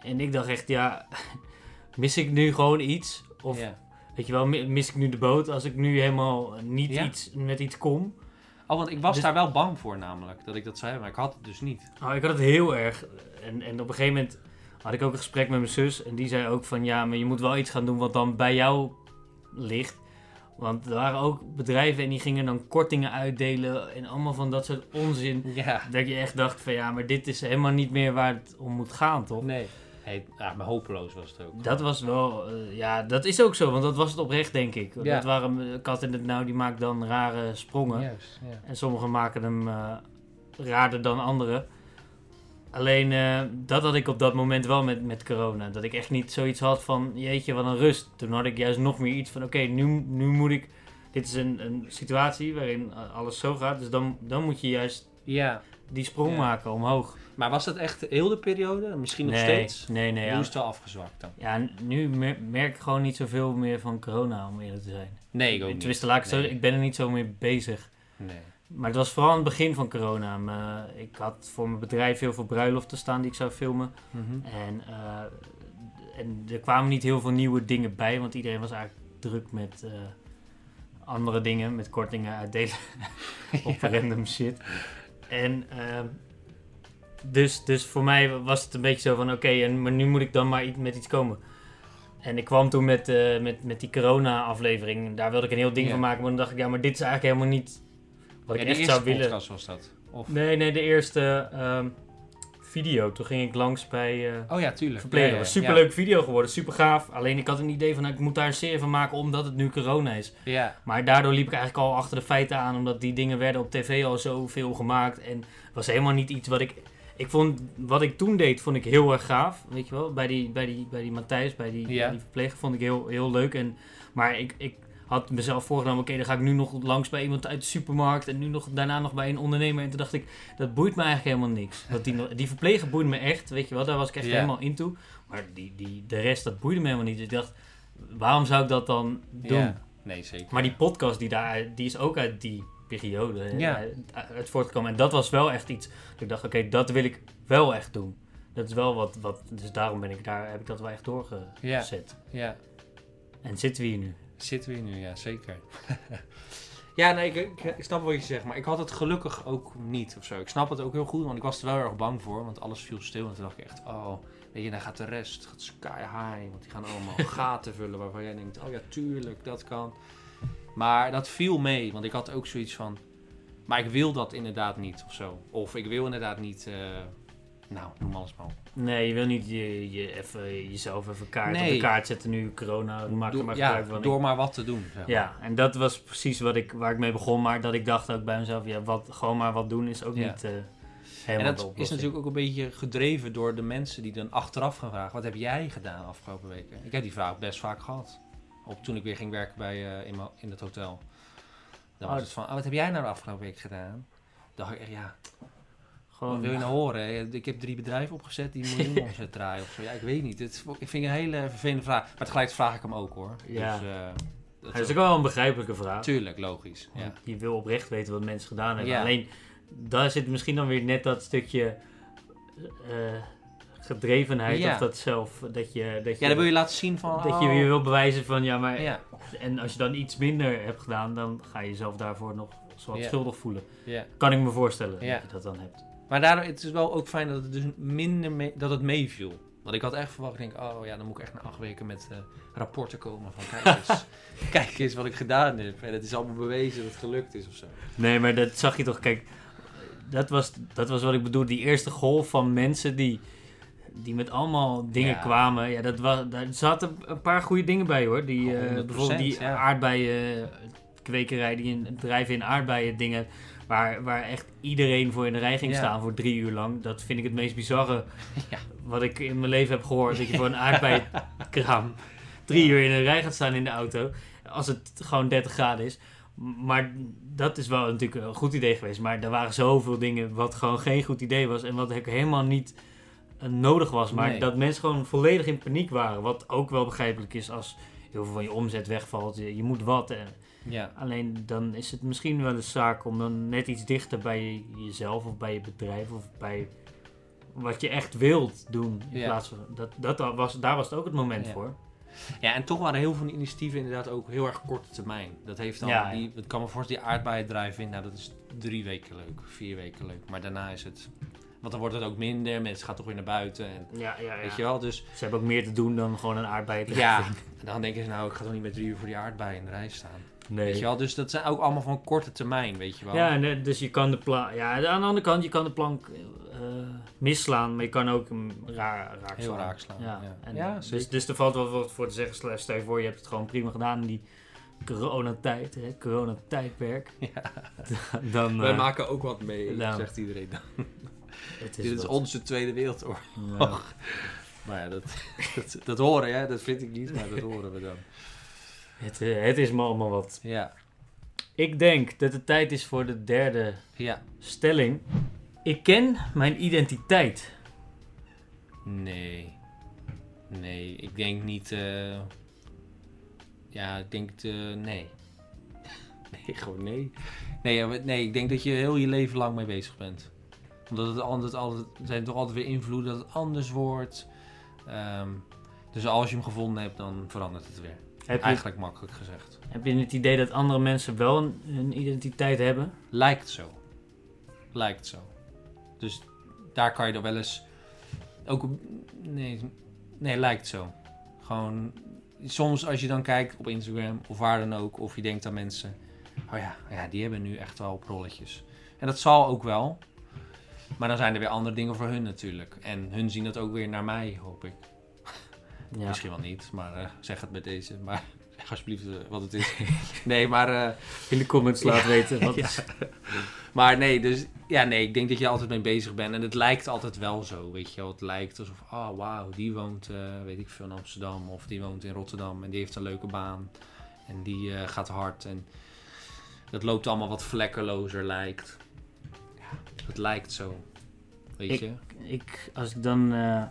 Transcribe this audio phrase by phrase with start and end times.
[0.05, 1.07] En ik dacht echt, ja,
[1.97, 3.25] mis ik nu gewoon iets?
[3.43, 3.79] Of Ja.
[4.17, 7.05] weet je wel, mi- mis ik nu de boot als ik nu helemaal niet Ja.
[7.05, 8.15] iets, met iets kom?
[8.67, 10.99] Oh, want ik was Dus- daar wel bang voor namelijk, dat ik dat zei.
[10.99, 11.91] Maar ik had het dus niet.
[12.01, 13.07] Nou, ik had het heel erg.
[13.43, 14.39] En, en op een gegeven moment
[14.83, 16.03] had ik ook een gesprek met mijn zus.
[16.03, 18.37] En die zei ook van ja, maar je moet wel iets gaan doen wat dan
[18.37, 18.91] bij jou
[19.53, 20.01] ligt.
[20.57, 23.95] Want er waren ook bedrijven en die gingen dan kortingen uitdelen.
[23.95, 25.43] En allemaal van dat soort onzin.
[25.55, 25.83] Ja.
[25.91, 28.73] Dat je echt dacht van ja, maar dit is helemaal niet meer waar het om
[28.73, 29.43] moet gaan, toch?
[29.43, 29.67] Nee.
[30.03, 31.65] Hey, ja, maar hopeloos was het ook.
[31.65, 34.75] Dat was wel, eh, ja, dat is ook zo, want dat was het oprecht, denk
[34.75, 34.95] ik.
[35.03, 35.15] Ja.
[35.15, 38.01] Dat waren, eh, Kat in het Nou, die maakt dan rare sprongen.
[38.01, 38.61] Juist, ja.
[38.65, 39.97] En sommigen maken hem eh
[40.57, 41.67] raarder dan anderen.
[42.71, 45.69] Alleen eh, dat had ik op dat moment wel met, met corona.
[45.69, 48.09] Dat ik echt niet zoiets had van, jeetje, wat een rust.
[48.17, 50.69] Toen had ik juist nog meer iets van, oké, nu, nu moet ik...
[51.11, 53.79] Dit is een, een situatie waarin alles zo gaat.
[53.79, 55.63] Dus dan, dan moet je juist Ja.
[55.91, 56.37] die sprong Ja.
[56.39, 57.17] maken omhoog.
[57.35, 58.97] Maar was dat echt heel de periode?
[58.97, 59.89] Misschien nog nee, steeds?
[59.89, 60.25] nee, nee.
[60.25, 61.31] nu Ja, is het wel afgezwakt dan?
[61.37, 65.09] ja, nu mer- merk ik gewoon niet zoveel meer van corona, om eerlijk te zijn.
[65.31, 65.79] Nee, ik ook niet.
[65.79, 67.91] Tenminste, laat ik, zo, ik ben er niet zo mee bezig.
[68.17, 68.37] Nee.
[68.67, 70.39] Maar het was vooral aan het begin van corona.
[70.39, 73.93] Me- ik had voor mijn bedrijf heel veel bruiloften staan die ik zou filmen.
[74.11, 74.47] Mhm.
[74.67, 79.01] En, eh, en er kwamen niet heel veel nieuwe dingen bij, want iedereen was eigenlijk
[79.19, 79.91] druk met eh,
[81.05, 82.75] andere dingen, met kortingen uitdelen
[83.65, 84.61] op random shit.
[85.29, 86.07] En ehm,
[87.25, 90.21] dus, dus voor mij was het een beetje zo van oké, en maar nu moet
[90.21, 91.39] ik dan maar iets- met iets komen.
[92.21, 95.17] En ik kwam toen met, eh, met, met die corona-aflevering.
[95.17, 95.93] Daar wilde ik een heel ding Ja.
[95.93, 96.21] van maken.
[96.21, 97.83] Maar dan dacht ik, ja, maar dit is eigenlijk helemaal niet
[98.47, 99.21] wat Ja, ik echt zou willen.
[99.21, 99.91] podcast was dat?
[100.11, 100.29] Of...
[100.29, 101.89] Nee, nee, de eerste ehm,
[102.61, 103.13] video.
[103.13, 105.01] Toen ging ik langs bij eh Oh ja, tuurlijk.
[105.01, 105.29] Verpleger.
[105.29, 105.61] Ja, ja, was ja.
[105.61, 107.11] een superleuke video geworden, super gaaf.
[107.11, 109.45] Alleen ik had een idee van, nou, ik moet daar een serie van maken omdat
[109.45, 110.33] het nu corona is.
[110.45, 113.61] Ja, Maar daardoor liep ik eigenlijk al achter de feiten aan, omdat die dingen werden
[113.61, 115.19] op tv al zoveel gemaakt.
[115.21, 116.75] En het was helemaal niet iets wat ik...
[117.17, 120.13] Ik vond, wat ik toen deed, vond ik heel erg gaaf, weet je wel.
[120.13, 122.11] Bij die, bij die, bij die Matthijs, bij die, Ja.
[122.11, 123.55] die verpleger, vond ik heel, heel leuk.
[123.55, 123.77] En,
[124.13, 124.75] maar ik, ik
[125.07, 128.29] had mezelf voorgenomen, oké, dan ga ik nu nog langs bij iemand uit de supermarkt.
[128.29, 129.83] En nu nog, daarna nog bij een ondernemer.
[129.85, 130.25] En toen dacht ik,
[130.57, 131.87] dat boeit me eigenlijk helemaal niks.
[131.91, 133.85] Want die, die verpleger boeide me echt, weet je wel.
[133.85, 134.33] Daar was ik echt Ja.
[134.35, 134.97] helemaal into.
[135.29, 137.17] Maar die, die, de rest, dat boeide me helemaal niet.
[137.17, 137.53] Dus ik dacht,
[138.11, 139.59] waarom zou ik dat dan doen?
[139.59, 139.81] ja.
[140.05, 140.47] Nee, zeker.
[140.51, 142.65] Maar die podcast die daar, die is ook uit die
[142.97, 143.77] periode Ja.
[143.77, 143.97] uit,
[144.35, 144.91] uit voortgekomen.
[144.91, 145.89] En dat was wel echt iets.
[145.89, 148.17] Dat ik dacht, oké, dat wil ik wel echt doen.
[148.55, 149.43] Dat is wel wat, wat.
[149.51, 152.17] Dus daarom ben ik daar, heb ik dat wel echt doorgezet.
[152.31, 152.57] Ja,
[153.43, 154.15] En zitten we hier nu?
[154.37, 155.57] zitten we hier nu, ja, zeker.
[156.97, 159.75] Ja, nee, ik, ik, ik snap wat je zegt, maar ik had het gelukkig ook
[159.75, 160.41] niet of zo.
[160.41, 162.61] Ik snap het ook heel goed, want ik was er wel erg bang voor, want
[162.61, 163.29] alles viel stil.
[163.29, 164.13] En toen dacht ik echt, oh,
[164.53, 167.99] weet je, dan gaat de rest, gaat sky high, want die gaan allemaal gaten vullen
[167.99, 169.95] waarvan jij denkt, oh ja, tuurlijk, dat kan.
[170.75, 172.99] Maar dat viel mee, want ik had ook zoiets van,
[173.67, 175.39] maar ik wil dat inderdaad niet of zo.
[175.51, 176.75] Of ik wil inderdaad niet, eh,
[177.69, 178.53] nou, noem alles maar op.
[178.75, 182.53] Nee, je wil niet je, je even, jezelf even kaart op de kaart zetten nu
[182.55, 183.07] corona.
[183.07, 184.03] Maak er Door- maar ja, gebruik van.
[184.03, 184.85] door maar wat te doen.
[184.85, 185.09] Zeg maar.
[185.11, 187.43] Ja, en dat was precies wat ik, waar ik mee begon.
[187.43, 190.17] Maar dat ik dacht ook bij mezelf, ja, wat, gewoon maar wat doen is ook
[190.17, 190.27] Ja.
[190.31, 190.65] niet En
[191.25, 194.77] helemaal de dat is natuurlijk ook een beetje gedreven door de mensen die dan achteraf
[194.77, 196.85] gaan vragen: wat heb jij gedaan de afgelopen weken?
[196.85, 198.21] Ik heb die vraag best vaak gehad.
[198.65, 200.99] Op, toen ik weer ging werken bij, eh, in, in het hotel.
[201.99, 202.25] Dan was Oh.
[202.25, 204.07] het van: oh, wat heb jij nou de afgelopen week gedaan?
[204.55, 205.49] Dacht ik echt, ja, wat
[206.11, 207.35] Gewoon, wil je nou horen?
[207.35, 209.83] Ik heb drie bedrijven opgezet die een miljoen omzet draaien of zo.
[209.83, 210.39] Ja, ik weet niet.
[210.39, 212.03] Het, ik vind het een hele vervelende vraag.
[212.19, 213.37] Maar tegelijk vraag ik hem ook hoor.
[213.47, 213.79] Ja.
[213.79, 214.07] Dus, eh,
[214.61, 216.03] dat dat is ook wel een begrijpelijke vraag.
[216.03, 216.89] Tuurlijk, logisch.
[216.95, 217.13] Ja.
[217.25, 218.95] Je wil oprecht weten wat mensen gedaan hebben.
[218.95, 219.01] Ja.
[219.01, 219.29] Alleen,
[219.69, 221.77] daar zit misschien dan weer net dat stukje
[222.91, 223.23] eh,
[223.87, 224.59] gedrevenheid.
[224.59, 224.73] Ja.
[224.73, 226.01] Of dat zelf, dat je...
[226.05, 227.15] Dat je, ja, dan wil je laten zien van.
[227.17, 228.83] dat je oh, weer wil bewijzen van, ja, maar...
[228.83, 229.01] Ja,
[229.41, 232.93] En als je dan iets minder hebt gedaan, dan ga je jezelf daarvoor nog zo
[232.93, 233.63] wat schuldig voelen.
[233.85, 234.05] ja.
[234.17, 235.13] Kan ik me voorstellen Ja.
[235.15, 235.85] dat je dat dan hebt.
[236.09, 239.33] Maar daardoor het is wel ook fijn dat het dus minder mee- dat het meeviel.
[239.63, 241.59] Want ik had echt verwacht, ik denk, oh ja, dan moet ik echt na acht
[241.59, 242.17] weken met eh,
[242.55, 244.05] rapporten komen van kijk eens,
[244.51, 245.83] kijk eens wat ik gedaan heb.
[245.83, 247.67] En het is allemaal bewezen dat het gelukt is of zo.
[247.95, 249.25] Nee, maar dat zag je toch, kijk,
[250.11, 253.21] dat was, dat was wat ik bedoel, die eerste golf van mensen die,
[253.95, 255.21] die met allemaal dingen Ja.
[255.21, 255.71] kwamen.
[255.71, 258.25] Ja, dat was, daar zaten een paar goede dingen bij hoor.
[258.25, 259.57] Die, eh, 100%, bijvoorbeeld die ja.
[259.57, 260.49] aardbeien
[261.03, 263.27] kwekerij, die bedrijf in aardbeien dingen,
[263.67, 265.79] waar, waar echt iedereen voor in de rij ging Ja.
[265.79, 266.83] staan voor drie uur lang.
[266.83, 268.05] Dat vind ik het meest bizarre
[268.51, 268.59] Ja.
[268.85, 270.17] wat ik in mijn leven heb gehoord.
[270.17, 271.95] Dat je voor een aardbeienkraam
[272.45, 274.11] drie uur in een rij gaat staan in de auto.
[274.49, 275.99] Als het gewoon 30 graden is.
[276.65, 276.93] Maar
[277.35, 279.01] dat is wel natuurlijk een goed idee geweest.
[279.01, 281.63] Maar er waren zoveel dingen wat gewoon geen goed idee was.
[281.63, 282.83] En wat ook helemaal niet eh,
[283.49, 284.13] nodig was.
[284.13, 284.41] Maar Nee.
[284.41, 286.23] dat mensen gewoon volledig in paniek waren.
[286.23, 287.77] Wat ook wel begrijpelijk is als
[288.11, 289.37] heel veel van je omzet wegvalt.
[289.37, 290.11] Je, je moet wat.
[290.11, 290.27] En
[290.65, 294.65] Ja, alleen dan is het misschien wel een zaak om dan net iets dichter bij
[294.77, 296.69] jezelf of bij je bedrijf of bij
[297.53, 299.03] wat je echt wilt doen.
[299.11, 299.27] In Ja.
[299.27, 301.53] plaats van dat, dat was, daar was het ook het moment Ja.
[301.53, 301.75] voor.
[302.41, 305.31] ja, en toch waren heel veel initiatieven inderdaad ook heel erg korte termijn.
[305.45, 308.13] Dat heeft dan, Ja, die, ik kan me voorstellen, die aardbeien drive in, nou dat
[308.13, 310.31] is drie weken leuk, vier weken leuk.
[310.31, 311.09] Maar daarna is het,
[311.63, 313.67] want dan wordt het ook minder, mensen gaan toch weer naar buiten.
[313.67, 314.41] En, Ja, ja, ja.
[314.41, 316.95] Weet je wel, dus Ze hebben ook meer te doen dan gewoon een aardbei te
[316.95, 317.19] ja.
[317.59, 319.59] En dan denken ze, nou ik ga toch niet met drie uur voor die aardbeien
[319.59, 320.11] in de rij staan.
[320.49, 320.65] Nee.
[320.65, 323.15] Weet je wel, dus dat zijn ook allemaal van korte termijn, weet je wel.
[323.15, 324.55] Ja, eh, dus je kan de plank.
[324.55, 326.09] Ja, aan de andere kant, je kan de plank
[326.53, 326.59] eh,
[327.19, 329.59] misslaan, maar je kan ook hem raar, raak Heel slaan.
[329.59, 330.37] raak slaan, Ja, ja.
[330.41, 332.59] En, Ja, dus, dus er valt wel wat voor te zeggen.
[332.59, 334.23] Stel je voor, je hebt het gewoon prima gedaan in die
[334.85, 337.11] coronatijd, hè, coronatijdperk.
[337.35, 337.43] Ja.
[338.33, 339.97] Dan, Wij eh, maken ook wat mee, nou.
[339.97, 340.87] zegt iedereen dan.
[341.77, 343.21] Dit is onze Tweede Wereldoorlog.
[343.59, 343.79] Ja.
[344.67, 345.05] Maar ja, dat,
[345.55, 346.47] dat, dat horen, hè?
[346.47, 347.97] dat vind ik niet, maar dat horen we dan.
[348.97, 350.41] het, eh, het is me allemaal wat.
[350.43, 350.73] Ja,
[351.55, 354.23] Ik denk dat het tijd is voor de derde ja.
[354.39, 355.01] stelling.
[355.63, 357.53] Ik ken mijn identiteit.
[358.85, 359.53] Nee.
[360.49, 361.73] Nee, ik denk niet.
[361.73, 362.21] eh,
[363.71, 364.31] Ja, ik denk.
[364.43, 365.07] eh, nee.
[366.33, 367.11] Nee, gewoon nee.
[367.63, 370.31] Nee, nee, ik denk dat je heel je leven lang mee bezig bent.
[370.93, 374.29] Omdat het altijd, altijd, zijn toch altijd weer invloeden dat het anders wordt.
[374.87, 375.29] Ehm,
[375.93, 377.99] dus als je hem gevonden hebt, dan verandert het weer.
[378.27, 379.59] Je, Eigenlijk makkelijk gezegd.
[379.69, 382.93] heb je het idee dat andere mensen wel een, een identiteit hebben?
[383.11, 383.71] Lijkt zo.
[384.73, 385.19] Lijkt zo.
[385.99, 386.23] Dus
[386.73, 387.63] daar kan je dan wel eens.
[388.47, 388.69] Ook.
[389.23, 389.61] Nee,
[390.19, 390.93] nee, lijkt zo.
[391.41, 391.93] Gewoon.
[392.45, 395.55] Soms als je dan kijkt op Instagram of waar dan ook, of je denkt aan
[395.55, 395.95] mensen.
[396.53, 398.65] Oh ja, ja die hebben nu echt wel prolletjes.
[398.99, 399.99] En dat zal ook wel.
[400.99, 402.77] Maar dan zijn er weer andere dingen voor hun natuurlijk.
[402.83, 404.73] En hun zien dat ook weer naar mij, hoop ik.
[405.99, 406.07] Ja.
[406.09, 407.99] Misschien wel niet, maar eh, zeg het met deze.
[407.99, 408.23] Maar
[408.59, 409.75] zeg alsjeblieft eh, wat het is.
[410.25, 410.69] nee, maar.
[410.89, 410.95] eh,
[411.31, 412.45] In de comments laat weten.
[412.45, 412.65] Wat Ja.
[412.65, 412.83] is,
[413.73, 416.35] Maar nee, dus ja, nee, ik denk dat je altijd mee bezig bent.
[416.35, 418.11] En het lijkt altijd wel zo, weet je wel.
[418.11, 420.09] Het lijkt alsof, oh wauw, die woont,
[420.45, 421.49] weet ik veel, in Amsterdam.
[421.51, 423.71] Of die woont in Rotterdam en die heeft een leuke baan.
[424.27, 425.45] En die gaat hard.
[425.45, 425.67] En
[426.71, 428.77] dat loopt allemaal wat vlekkelozer, lijkt.
[430.07, 430.77] Het lijkt zo,
[431.57, 431.93] weet je.
[432.19, 433.63] ik, als ik dan eh,